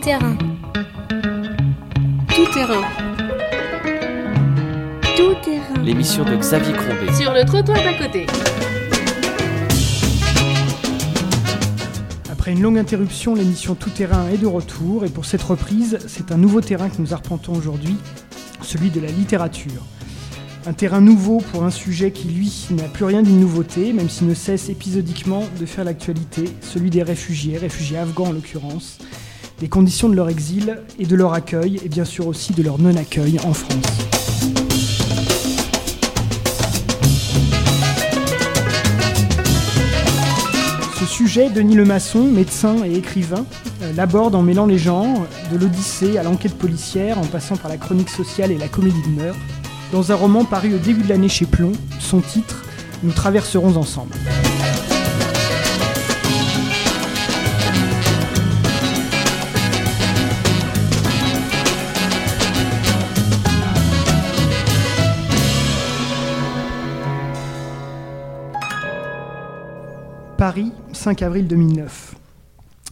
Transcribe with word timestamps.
terrain. 0.00 0.36
Tout 2.34 2.46
terrain. 2.54 2.82
Tout 5.14 5.34
terrain. 5.44 5.82
L'émission 5.82 6.24
de 6.24 6.36
Xavier 6.36 6.72
Crombé. 6.72 7.12
Sur 7.12 7.34
le 7.34 7.44
trottoir 7.44 7.76
d'à 7.84 7.92
côté. 7.98 8.26
Après 12.30 12.52
une 12.52 12.62
longue 12.62 12.78
interruption, 12.78 13.34
l'émission 13.34 13.74
Tout 13.74 13.90
Terrain 13.90 14.26
est 14.32 14.38
de 14.38 14.46
retour 14.46 15.04
et 15.04 15.10
pour 15.10 15.26
cette 15.26 15.42
reprise, 15.42 15.98
c'est 16.06 16.32
un 16.32 16.38
nouveau 16.38 16.62
terrain 16.62 16.88
que 16.88 17.00
nous 17.00 17.12
arpentons 17.12 17.52
aujourd'hui, 17.52 17.96
celui 18.62 18.88
de 18.88 19.00
la 19.00 19.08
littérature. 19.08 19.84
Un 20.66 20.72
terrain 20.72 21.02
nouveau 21.02 21.42
pour 21.52 21.64
un 21.64 21.70
sujet 21.70 22.10
qui, 22.10 22.28
lui, 22.28 22.68
n'a 22.70 22.84
plus 22.84 23.04
rien 23.04 23.22
d'une 23.22 23.40
nouveauté, 23.40 23.92
même 23.92 24.08
s'il 24.08 24.28
ne 24.28 24.34
cesse 24.34 24.70
épisodiquement 24.70 25.44
de 25.58 25.66
faire 25.66 25.84
l'actualité, 25.84 26.44
celui 26.62 26.88
des 26.88 27.02
réfugiés, 27.02 27.58
réfugiés 27.58 27.98
afghans 27.98 28.28
en 28.28 28.32
l'occurrence, 28.32 28.98
des 29.60 29.68
conditions 29.68 30.08
de 30.08 30.16
leur 30.16 30.30
exil 30.30 30.78
et 30.98 31.04
de 31.04 31.14
leur 31.14 31.34
accueil, 31.34 31.78
et 31.84 31.88
bien 31.88 32.06
sûr 32.06 32.26
aussi 32.26 32.54
de 32.54 32.62
leur 32.62 32.78
non-accueil 32.78 33.38
en 33.44 33.52
France. 33.52 33.76
Ce 40.98 41.04
sujet, 41.04 41.50
Denis 41.50 41.74
Lemasson, 41.74 42.24
médecin 42.24 42.76
et 42.84 42.94
écrivain, 42.94 43.44
euh, 43.82 43.92
l'aborde 43.94 44.34
en 44.34 44.42
mêlant 44.42 44.66
les 44.66 44.78
genres, 44.78 45.26
de 45.52 45.58
l'Odyssée 45.58 46.16
à 46.16 46.22
l'enquête 46.22 46.54
policière, 46.54 47.18
en 47.18 47.26
passant 47.26 47.56
par 47.56 47.70
la 47.70 47.76
chronique 47.76 48.10
sociale 48.10 48.50
et 48.50 48.58
la 48.58 48.68
comédie 48.68 49.02
de 49.02 49.32
dans 49.92 50.12
un 50.12 50.14
roman 50.14 50.44
paru 50.44 50.74
au 50.74 50.78
début 50.78 51.02
de 51.02 51.08
l'année 51.08 51.28
chez 51.28 51.46
Plomb, 51.46 51.72
son 51.98 52.20
titre 52.20 52.64
Nous 53.02 53.12
traverserons 53.12 53.76
ensemble. 53.76 54.14
Paris, 70.50 70.72
5 70.92 71.22
avril 71.22 71.46
2009. 71.46 72.16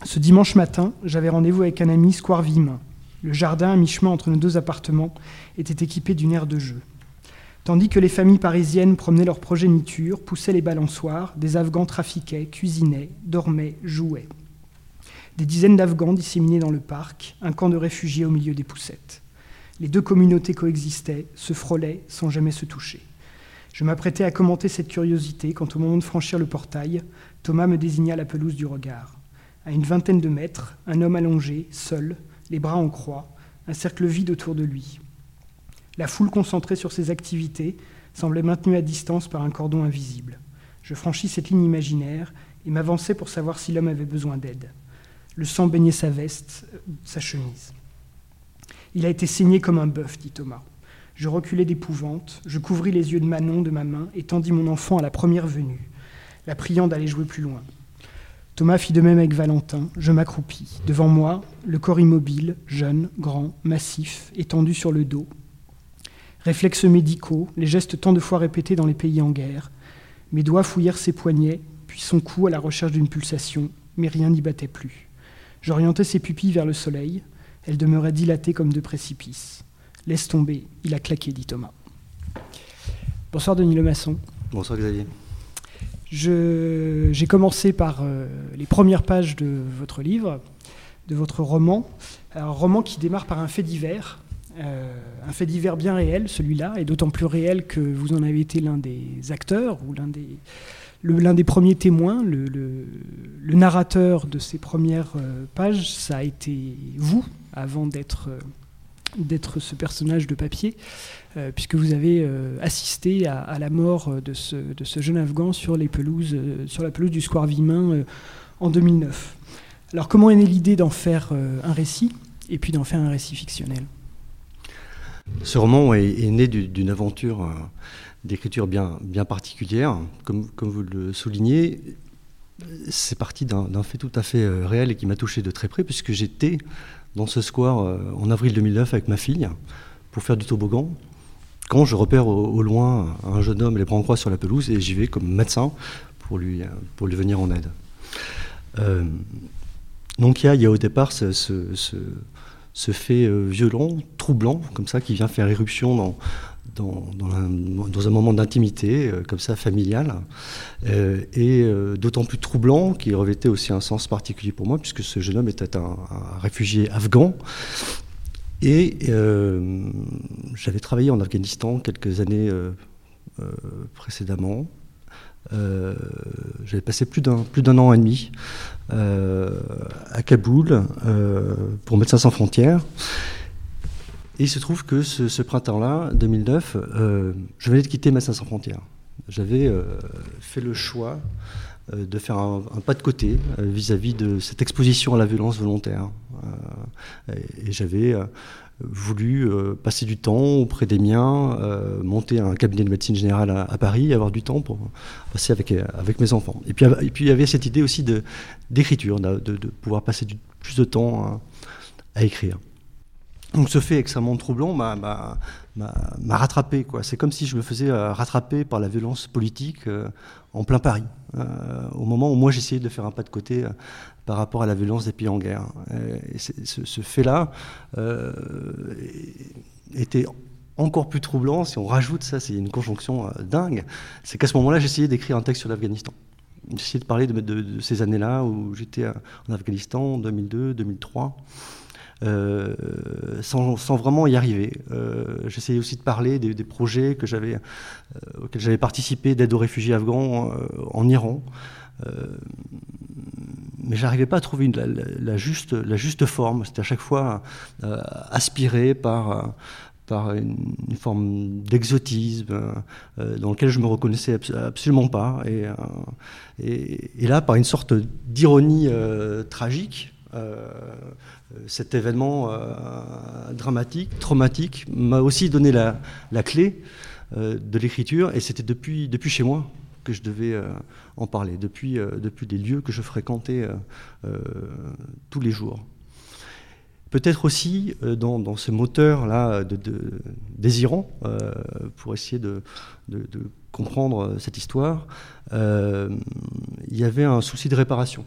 Ce 0.05 0.21
dimanche 0.21 0.55
matin, 0.55 0.93
j'avais 1.03 1.29
rendez-vous 1.29 1.63
avec 1.63 1.81
un 1.81 1.89
ami, 1.89 2.13
Square 2.13 2.43
Vimin. 2.43 2.79
Le 3.25 3.33
jardin, 3.33 3.73
à 3.73 3.75
mi-chemin 3.75 4.13
entre 4.13 4.31
nos 4.31 4.37
deux 4.37 4.57
appartements, 4.57 5.13
était 5.57 5.85
équipé 5.85 6.15
d'une 6.15 6.31
aire 6.31 6.47
de 6.47 6.61
jeu. 6.61 6.81
Tandis 7.65 7.89
que 7.89 7.99
les 7.99 8.09
familles 8.09 8.39
parisiennes 8.39 8.95
promenaient 8.95 9.25
leur 9.25 9.41
progéniture, 9.41 10.21
poussaient 10.21 10.53
les 10.53 10.63
balançoires, 10.63 11.35
des 11.37 11.57
Afghans 11.57 11.85
trafiquaient, 11.85 12.47
cuisinaient, 12.47 13.11
dormaient, 13.25 13.75
jouaient. 13.83 14.29
Des 15.37 15.45
dizaines 15.45 15.77
d'Afghans 15.77 16.13
disséminés 16.13 16.61
dans 16.61 16.71
le 16.71 16.79
parc, 16.79 17.35
un 17.43 17.51
camp 17.51 17.71
de 17.71 17.77
réfugiés 17.77 18.25
au 18.25 18.31
milieu 18.31 18.55
des 18.55 18.63
poussettes. 18.63 19.21
Les 19.81 19.89
deux 19.89 20.03
communautés 20.03 20.55
coexistaient, 20.55 21.27
se 21.35 21.55
frôlaient 21.55 22.03
sans 22.07 22.31
jamais 22.31 22.53
se 22.53 22.67
toucher. 22.67 23.01
Je 23.79 23.85
m'apprêtais 23.85 24.25
à 24.25 24.33
commenter 24.33 24.67
cette 24.67 24.89
curiosité 24.89 25.53
quand, 25.53 25.77
au 25.77 25.79
moment 25.79 25.99
de 25.99 26.03
franchir 26.03 26.39
le 26.41 26.47
portail, 26.47 27.03
Thomas 27.43 27.67
me 27.67 27.79
désigna 27.79 28.17
la 28.17 28.25
pelouse 28.25 28.57
du 28.57 28.67
regard. 28.67 29.19
À 29.65 29.71
une 29.73 29.83
vingtaine 29.83 30.21
de 30.21 30.29
mètres, 30.29 30.77
un 30.87 31.03
homme 31.03 31.17
allongé, 31.17 31.69
seul, 31.71 32.17
les 32.51 32.59
bras 32.59 32.77
en 32.77 32.89
croix, 32.89 33.29
un 33.67 33.75
cercle 33.75 34.07
vide 34.07 34.31
autour 34.31 34.55
de 34.55 34.65
lui. 34.65 35.01
La 35.99 36.07
foule 36.07 36.31
concentrée 36.31 36.77
sur 36.77 36.93
ses 36.93 37.11
activités 37.11 37.77
semblait 38.15 38.43
maintenue 38.43 38.77
à 38.77 38.83
distance 38.83 39.29
par 39.29 39.43
un 39.43 39.51
cordon 39.51 39.83
invisible. 39.83 40.39
Je 40.83 40.95
franchis 40.95 41.29
cette 41.29 41.51
ligne 41.51 41.65
imaginaire 41.65 42.33
et 42.67 42.71
m'avançai 42.71 43.15
pour 43.15 43.29
savoir 43.29 43.59
si 43.59 43.73
l'homme 43.73 43.89
avait 43.89 44.05
besoin 44.05 44.37
d'aide. 44.37 44.71
Le 45.37 45.45
sang 45.45 45.67
baignait 45.67 45.93
sa 45.93 46.11
veste, 46.11 46.67
sa 47.05 47.21
chemise. 47.21 47.73
Il 48.95 49.07
a 49.07 49.09
été 49.09 49.27
saigné 49.27 49.61
comme 49.61 49.79
un 49.79 49.87
bœuf, 49.87 50.19
dit 50.19 50.31
Thomas. 50.31 50.63
Je 51.15 51.29
reculai 51.29 51.65
d'épouvante, 51.65 52.41
je 52.47 52.59
couvris 52.59 52.93
les 52.93 53.13
yeux 53.13 53.21
de 53.21 53.27
Manon 53.27 53.61
de 53.61 53.71
ma 53.71 53.85
main 53.85 54.09
et 54.15 54.23
tendis 54.23 54.53
mon 54.53 54.69
enfant 54.69 54.99
à 54.99 55.03
la 55.03 55.11
première 55.11 55.47
venue, 55.47 55.91
la 56.49 56.55
priant 56.55 56.89
d'aller 56.89 57.07
jouer 57.07 57.27
plus 57.27 57.43
loin. 57.43 57.63
Thomas 58.57 58.79
fit 58.79 58.95
de 58.95 59.03
même 59.03 59.19
avec 59.19 59.35
Valentin. 59.35 59.91
Je 59.99 60.13
m'accroupis. 60.13 60.81
Devant 60.87 61.07
moi, 61.07 61.43
le 61.67 61.79
corps 61.79 62.01
immobile, 62.01 62.57
jeune, 62.67 63.11
grand, 63.19 63.53
massif, 63.65 64.33
étendu 64.35 64.73
sur 64.73 64.91
le 64.91 65.05
dos. 65.05 65.27
Réflexes 66.41 66.85
médicaux, 66.85 67.49
les 67.59 67.67
gestes 67.67 68.01
tant 68.01 68.15
de 68.15 68.19
fois 68.19 68.39
répétés 68.39 68.77
dans 68.77 68.87
les 68.87 68.95
pays 68.95 69.21
en 69.21 69.31
guerre. 69.31 69.71
Mes 70.33 70.43
doigts 70.43 70.63
fouillèrent 70.63 70.97
ses 70.97 71.13
poignets, 71.13 71.61
puis 71.87 72.01
son 72.01 72.19
cou 72.19 72.47
à 72.47 72.51
la 72.51 72.59
recherche 72.59 72.93
d'une 72.93 73.11
pulsation, 73.11 73.69
mais 73.99 74.09
rien 74.09 74.31
n'y 74.31 74.41
battait 74.41 74.69
plus. 74.69 75.11
J'orientai 75.61 76.03
ses 76.03 76.19
pupilles 76.19 76.53
vers 76.53 76.65
le 76.65 76.73
soleil. 76.73 77.23
Elles 77.67 77.77
demeuraient 77.77 78.11
dilatées 78.11 78.55
comme 78.55 78.73
deux 78.73 78.81
précipices. 78.81 79.65
Laisse 80.07 80.29
tomber, 80.29 80.67
il 80.83 80.95
a 80.95 80.99
claqué, 80.99 81.31
dit 81.31 81.45
Thomas. 81.45 81.73
Bonsoir 83.33 83.55
Denis 83.55 83.75
Lemasson. 83.75 84.17
Bonsoir 84.51 84.79
Xavier. 84.79 85.05
J'ai 86.11 87.27
commencé 87.29 87.73
par 87.73 88.01
euh, 88.03 88.27
les 88.57 88.67
premières 88.67 89.03
pages 89.03 89.37
de 89.37 89.61
votre 89.79 90.03
livre, 90.03 90.41
de 91.07 91.15
votre 91.15 91.43
roman. 91.43 91.89
Un 92.35 92.47
roman 92.47 92.83
qui 92.83 92.99
démarre 92.99 93.27
par 93.27 93.39
un 93.41 93.49
fait 93.49 93.63
divers, 93.63 94.19
euh, 94.59 94.91
un 95.27 95.33
fait 95.33 95.47
divers 95.47 95.77
bien 95.77 95.95
réel, 95.95 96.29
celui-là, 96.29 96.75
et 96.79 96.85
d'autant 96.85 97.11
plus 97.11 97.27
réel 97.27 97.67
que 97.67 97.81
vous 97.81 98.15
en 98.15 98.23
avez 98.23 98.41
été 98.41 98.61
l'un 98.61 98.79
des 98.79 99.31
acteurs 99.31 99.79
ou 99.87 99.93
l'un 99.93 100.09
des, 100.09 100.39
des 101.35 101.45
premiers 101.45 101.75
témoins, 101.75 102.23
le, 102.23 102.45
le, 102.47 102.87
le, 103.43 103.55
narrateur 103.55 104.27
de 104.27 104.39
ces 104.39 104.59
premières 104.59 105.13
euh, 105.17 105.45
pages, 105.55 105.93
ça 105.93 106.19
a 106.19 106.23
été 106.23 106.75
vous, 106.97 107.25
avant 107.53 107.87
d'être 107.87 108.31
d'être 109.17 109.61
ce 109.61 109.75
personnage 109.75 110.27
de 110.27 110.35
papier, 110.35 110.77
euh, 111.37 111.51
puisque 111.55 111.75
vous 111.75 111.93
avez 111.93 112.23
euh, 112.23 112.57
assisté 112.61 113.27
à, 113.27 113.59
la 113.59 113.71
mort 113.71 114.21
de 114.23 114.35
ce, 114.35 114.57
de 114.57 114.85
ce, 114.85 115.01
jeune 115.01 115.17
Afghan 115.17 115.53
sur, 115.53 115.77
les 115.77 115.89
pelouses, 115.89 116.35
euh, 116.35 116.67
sur 116.67 116.83
la 116.83 116.91
pelouse 116.91 117.11
du 117.11 117.21
Square 117.21 117.47
Vimin 117.47 118.05
en 118.61 118.71
2009. 118.71 119.37
Alors 119.93 120.09
comment 120.09 120.31
est 120.31 120.37
née 120.37 120.47
l'idée 120.47 120.77
d'en 120.77 120.91
faire 120.91 121.33
un 121.33 121.73
récit, 121.73 122.13
et 122.51 122.59
puis 122.59 122.73
d'en 122.73 122.85
faire 122.85 123.01
un 123.01 123.09
récit 123.09 123.35
fictionnel? 123.35 123.85
Ce 125.43 125.59
roman 125.59 125.95
est, 125.95 126.31
né 126.31 126.47
d'une 126.49 126.91
aventure 126.91 127.51
d'écriture 128.25 128.67
bien, 128.67 128.99
bien 129.03 129.25
particulière, 129.25 129.99
comme, 130.25 130.49
comme 130.51 130.69
vous 130.69 130.83
le 130.83 131.13
soulignez. 131.13 131.81
C'est 132.91 133.17
parti 133.17 133.47
d'un 133.47 133.83
fait 133.83 133.99
tout 133.99 134.11
à 134.15 134.23
fait 134.23 134.47
réel 134.47 134.91
et 134.91 134.95
qui 134.95 135.07
m'a 135.07 135.17
touché 135.17 135.43
de 135.43 135.51
très 135.51 135.69
près, 135.69 135.85
puisque 135.85 136.13
j'étais 136.13 136.59
dans 137.19 137.27
ce 137.27 137.43
square 137.43 137.81
euh, 137.81 137.99
en 138.17 138.31
avril 138.31 138.55
2009 138.55 138.95
avec 138.95 139.09
ma 139.09 139.17
fille 139.17 139.49
pour 140.11 140.23
faire 140.23 140.37
du 140.37 140.47
toboggan. 140.47 140.89
Quand 141.69 141.85
je 141.85 141.95
repère 141.95 142.27
au, 142.27 142.63
loin 142.63 143.15
un 143.25 143.43
jeune 143.43 143.61
homme 143.61 143.77
les 143.77 143.85
bras 143.85 143.97
en 143.97 144.03
croix 144.03 144.17
sur 144.17 144.31
la 144.31 144.39
pelouse 144.39 144.71
et 144.71 144.81
j'y 144.81 144.95
vais 144.95 145.07
comme 145.07 145.29
médecin 145.29 145.71
pour 146.21 146.39
lui, 146.39 146.63
pour 146.97 147.07
lui 147.07 147.15
venir 147.15 147.39
en 147.39 147.51
aide. 147.51 147.69
Euh, 148.79 149.05
donc 150.19 150.43
il 150.43 150.55
y, 150.55 150.67
a, 150.67 150.71
au 150.71 150.79
départ 150.79 151.13
ce, 151.13 151.33
ce, 151.33 151.75
ce, 151.75 151.97
ce 152.73 152.93
fait 152.93 153.27
euh, 153.27 153.47
violent, 153.47 153.99
troublant, 154.17 154.63
comme 154.73 154.87
ça, 154.87 155.01
qui 155.01 155.15
vient 155.15 155.29
faire 155.29 155.49
éruption 155.49 155.95
dans, 155.95 156.17
dans, 156.79 158.07
un, 158.07 158.11
moment 158.11 158.33
d'intimité, 158.33 159.09
euh, 159.09 159.23
comme 159.27 159.39
ça, 159.39 159.57
familial, 159.57 160.15
euh, 160.87 161.23
et 161.33 161.63
euh, 161.63 161.97
d'autant 161.97 162.25
plus 162.25 162.39
troublant 162.39 162.95
qu'il 162.95 163.15
revêtait 163.17 163.49
aussi 163.49 163.73
un 163.73 163.81
sens 163.81 164.07
particulier 164.07 164.53
pour 164.53 164.67
moi, 164.67 164.79
puisque 164.79 165.03
ce 165.03 165.21
jeune 165.21 165.39
homme 165.39 165.49
était 165.49 165.77
un, 165.77 165.97
un 166.11 166.39
réfugié 166.41 166.91
afghan. 166.91 167.35
Et 168.61 168.99
j'avais 170.55 170.81
travaillé 170.81 171.13
en 171.13 171.21
Afghanistan 171.21 171.79
quelques 171.79 172.19
années 172.19 172.51
précédemment. 173.95 174.67
j'avais 175.53 176.81
passé 176.81 177.07
plus 177.07 177.23
d'un 177.23 177.45
plus 177.53 177.63
d'un 177.63 177.79
an 177.79 177.93
et 177.93 177.99
demi 177.99 178.33
à 178.89 180.23
Kaboul 180.25 180.83
pour 181.85 181.99
Médecins 181.99 182.19
sans 182.19 182.33
frontières. 182.33 182.85
Et 184.39 184.45
il 184.45 184.49
se 184.49 184.61
trouve 184.61 184.85
que 184.85 185.03
ce, 185.03 185.43
printemps-là, 185.43 186.11
2009, 186.15 186.77
euh, 186.77 187.33
je 187.59 187.71
venais 187.71 187.83
de 187.83 187.89
quitter 187.89 188.13
Médecins 188.13 188.33
sans 188.33 188.45
frontières. 188.45 188.81
J'avais 189.29 189.67
euh, 189.67 189.83
fait 190.39 190.61
le 190.61 190.75
choix 190.75 191.19
euh, 191.93 192.07
de 192.07 192.19
faire 192.21 192.39
un, 192.39 192.63
pas 192.87 192.95
de 192.95 193.03
côté 193.03 193.37
vis-à-vis 193.59 194.15
-vis 194.15 194.17
de 194.17 194.39
cette 194.39 194.63
exposition 194.63 195.15
à 195.15 195.19
la 195.19 195.27
violence 195.27 195.59
volontaire. 195.59 196.09
et, 197.33 197.73
j'avais 197.73 198.15
voulu 198.81 199.51
passer 199.83 200.07
du 200.07 200.17
temps 200.17 200.61
auprès 200.63 200.87
des 200.87 201.01
miens, 201.01 201.59
monter 202.05 202.39
un 202.39 202.55
cabinet 202.55 202.85
de 202.85 202.91
médecine 202.91 203.17
générale 203.17 203.51
à, 203.51 203.77
Paris, 203.79 204.15
avoir 204.15 204.31
du 204.31 204.43
temps 204.43 204.61
pour 204.61 204.79
passer 205.33 205.53
avec, 205.53 205.73
avec 205.73 206.21
mes 206.21 206.33
enfants. 206.33 206.63
Et 206.69 206.75
puis, 206.75 207.25
il 207.25 207.27
y 207.27 207.33
avait 207.33 207.47
cette 207.47 207.67
idée 207.67 207.83
aussi 207.83 208.05
d'écriture, 208.71 209.19
de, 209.19 209.57
pouvoir 209.83 210.03
passer 210.03 210.27
plus 210.61 210.77
de 210.77 210.85
temps 210.85 211.41
à 212.15 212.23
écrire. 212.23 212.59
Donc 213.55 213.71
ce 213.71 213.81
fait 213.81 213.99
extrêmement 213.99 214.37
troublant 214.37 214.75
m'a 214.75 215.39
rattrapé. 216.29 216.87
C'est 217.03 217.17
comme 217.17 217.33
si 217.33 217.47
je 217.47 217.57
me 217.57 217.63
faisais 217.63 217.89
euh, 217.89 218.13
rattraper 218.13 218.65
par 218.65 218.79
la 218.79 218.89
violence 218.89 219.27
politique 219.27 219.87
euh, 219.87 220.09
en 220.53 220.65
plein 220.65 220.79
Paris. 220.79 221.05
Euh, 221.37 221.89
au 221.93 222.05
moment 222.05 222.31
où 222.31 222.35
moi 222.35 222.51
j'essayais 222.51 222.81
de 222.81 222.89
faire 222.89 223.07
un 223.07 223.11
pas 223.11 223.23
de 223.23 223.31
côté 223.31 223.65
par 224.27 224.37
rapport 224.37 224.63
à 224.63 224.67
la 224.67 224.75
violence 224.75 225.07
des 225.07 225.13
pays 225.13 225.29
en 225.29 225.39
guerre. 225.39 225.67
Ce, 226.37 227.01
fait-là 227.01 227.51
était 229.95 230.27
encore 230.77 231.09
plus 231.09 231.21
troublant 231.21 231.65
si 231.65 231.79
on 231.79 231.87
rajoute 231.87 232.23
ça, 232.23 232.41
c'est 232.41 232.55
une 232.55 232.71
conjonction 232.71 233.31
dingue, 233.41 233.85
c'est 234.23 234.37
qu'à 234.39 234.47
ce 234.47 234.57
moment-là, 234.59 234.79
j'essayais 234.79 235.09
d'écrire 235.09 235.37
un 235.37 235.43
texte 235.43 235.61
sur 235.61 235.71
l'Afghanistan. 235.71 236.13
J'essayais 236.77 237.01
de 237.01 237.07
parler 237.07 237.27
de, 237.27 237.81
ces 237.81 238.03
années-là 238.03 238.45
où 238.45 238.75
j'étais 238.75 239.07
en 239.07 239.53
Afghanistan, 239.53 240.19
2002, 240.19 240.75
2003. 240.75 241.37
Euh, 242.25 242.75
sans, 243.43 243.77
vraiment 243.97 244.27
y 244.27 244.35
arriver. 244.35 244.73
Euh, 244.91 245.39
j'essayais 245.47 245.79
aussi 245.79 245.97
de 245.97 246.03
parler 246.03 246.41
des, 246.41 246.65
projets 246.65 247.17
euh, 247.23 247.59
auxquels 248.43 248.61
j'avais 248.61 248.79
participé 248.79 249.37
d'aide 249.37 249.53
aux 249.53 249.59
réfugiés 249.59 249.95
afghans 249.95 250.53
en 250.93 251.09
Iran. 251.09 251.43
mais 253.79 253.97
j'arrivais 253.97 254.27
pas 254.27 254.39
à 254.39 254.41
trouver 254.41 254.69
la, 254.69 255.37
juste, 255.37 256.27
forme. 256.27 256.65
C'était 256.65 256.81
à 256.81 256.85
chaque 256.85 257.01
fois 257.01 257.43
aspiré 258.31 258.95
par 258.95 259.55
une, 260.11 260.57
forme 260.99 261.61
d'exotisme 261.61 262.83
dans 263.17 263.51
lequel 263.51 263.69
je 263.69 263.79
me 263.79 263.87
reconnaissais 263.87 264.41
absolument 264.55 265.07
pas, 265.07 265.43
et, 265.47 267.27
là 267.29 267.41
par 267.43 267.55
une 267.55 267.65
sorte 267.65 267.95
d'ironie 268.27 268.89
tragique, 269.51 270.13
cet 271.67 271.95
événement 271.95 272.51
euh, 272.51 273.53
dramatique, 273.53 274.19
traumatique, 274.19 274.87
m'a 274.95 275.21
aussi 275.21 275.51
donné 275.51 275.73
la, 275.73 276.43
clé 276.43 276.83
euh, 277.37 277.59
de 277.59 277.79
l'écriture, 277.79 278.35
et 278.35 278.41
c'était 278.41 278.63
depuis, 278.63 279.11
chez 279.27 279.43
moi 279.43 279.71
que 280.05 280.13
je 280.13 280.23
devais 280.23 280.59
en 281.17 281.27
parler, 281.27 281.59
depuis, 281.59 281.95
depuis 281.95 282.47
des 282.47 282.57
lieux 282.57 282.81
que 282.81 282.93
je 282.93 283.03
fréquentais 283.03 283.69
tous 285.29 285.41
les 285.41 285.51
jours. 285.51 285.85
Peut-être 287.11 287.45
aussi 287.45 287.95
dans, 288.01 288.57
ce 288.57 288.71
moteur-là 288.71 289.65
de, 289.65 289.79
désirant, 290.57 291.11
pour 291.97 292.15
essayer 292.15 292.39
de, 292.39 292.63
comprendre 293.71 294.39
cette 294.39 294.57
histoire, 294.57 295.07
il 295.53 296.17
y 296.97 297.05
avait 297.05 297.25
un 297.25 297.43
souci 297.43 297.69
de 297.69 297.75
réparation. 297.75 298.25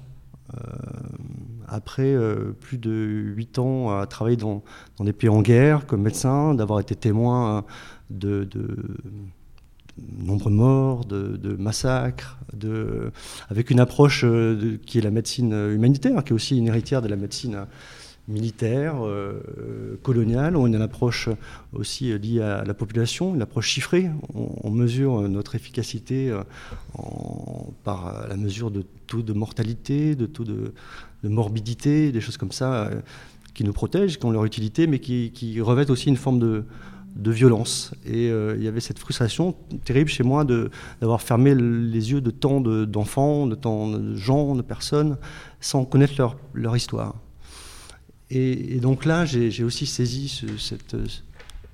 Après 1.71 2.15
plus 2.59 2.77
de 2.77 2.91
huit 2.91 3.57
ans 3.57 3.97
à 3.97 4.06
travailler 4.06 4.38
dans, 4.38 4.62
des 5.00 5.13
pays 5.13 5.29
en 5.29 5.41
guerre 5.41 5.88
comme 5.88 6.01
médecin, 6.01 6.53
d'avoir 6.53 6.79
été 6.79 6.95
témoin 6.95 7.65
de, 8.09 8.47
nombreux 9.97 10.51
morts, 10.51 11.06
de, 11.06 11.56
massacres, 11.57 12.38
de, 12.53 13.12
avec 13.50 13.69
une 13.69 13.79
approche 13.79 14.23
euh, 14.23 14.77
qui 14.85 14.97
est 14.97 15.01
la 15.01 15.12
médecine 15.12 15.53
humanitaire, 15.53 16.23
qui 16.23 16.31
est 16.31 16.35
aussi 16.35 16.57
une 16.57 16.68
héritière 16.68 17.01
de 17.01 17.07
la 17.07 17.15
médecine 17.15 17.65
militaire, 18.31 19.06
euh, 19.06 19.98
coloniale. 20.01 20.56
On 20.56 20.66
a 20.66 20.68
une 20.68 20.81
approche 20.81 21.30
aussi 21.74 22.18
liée 22.18 22.42
à 22.42 22.63
la 22.63 22.74
population, 22.74 23.36
une 23.36 23.42
approche 23.42 23.68
chiffrée. 23.68 24.10
On, 24.33 24.72
mesure 24.72 25.30
notre 25.30 25.56
efficacité 25.56 26.31
euh, 26.31 26.42
par 27.83 28.28
la 28.28 28.38
mesure 28.38 28.72
de 28.72 28.83
taux 29.06 29.22
de 29.22 29.33
mortalité, 29.33 30.16
de 30.16 30.25
taux 30.25 30.45
de, 30.45 30.74
morbidité, 31.24 32.12
des 32.12 32.22
choses 32.22 32.38
comme 32.38 32.51
ça, 32.51 32.74
euh, 32.74 33.01
qui 33.54 33.63
nous 33.63 33.74
protègent, 33.74 34.18
qui 34.18 34.25
ont 34.25 34.31
leur 34.31 34.45
utilité, 34.45 34.88
mais 34.88 35.00
qui, 35.00 35.62
revêtent 35.62 35.89
aussi 35.89 36.07
une 36.10 36.18
forme 36.18 36.39
de, 36.39 36.63
violence. 37.31 37.94
Et 38.06 38.28
il 38.28 38.63
y 38.63 38.68
avait 38.69 38.80
cette 38.80 38.98
frustration 38.98 39.54
terrible 39.83 40.10
chez 40.10 40.24
moi 40.24 40.45
d'avoir 40.45 41.22
fermé 41.22 41.54
les 41.54 42.12
yeux 42.12 42.22
de 42.22 42.31
tant 42.31 42.62
d'enfants, 42.62 43.45
de, 43.45 43.56
tant 43.56 43.89
de 43.89 44.16
gens, 44.16 44.56
de 44.56 44.62
personnes, 44.62 45.18
sans 45.60 45.83
connaître 45.83 46.13
leur, 46.18 46.38
leur 46.54 46.78
histoire. 46.78 47.16
Et, 48.33 48.80
donc 48.80 49.04
là, 49.06 49.25
j'ai 49.25 49.63
aussi 49.63 49.86
saisi 49.86 50.42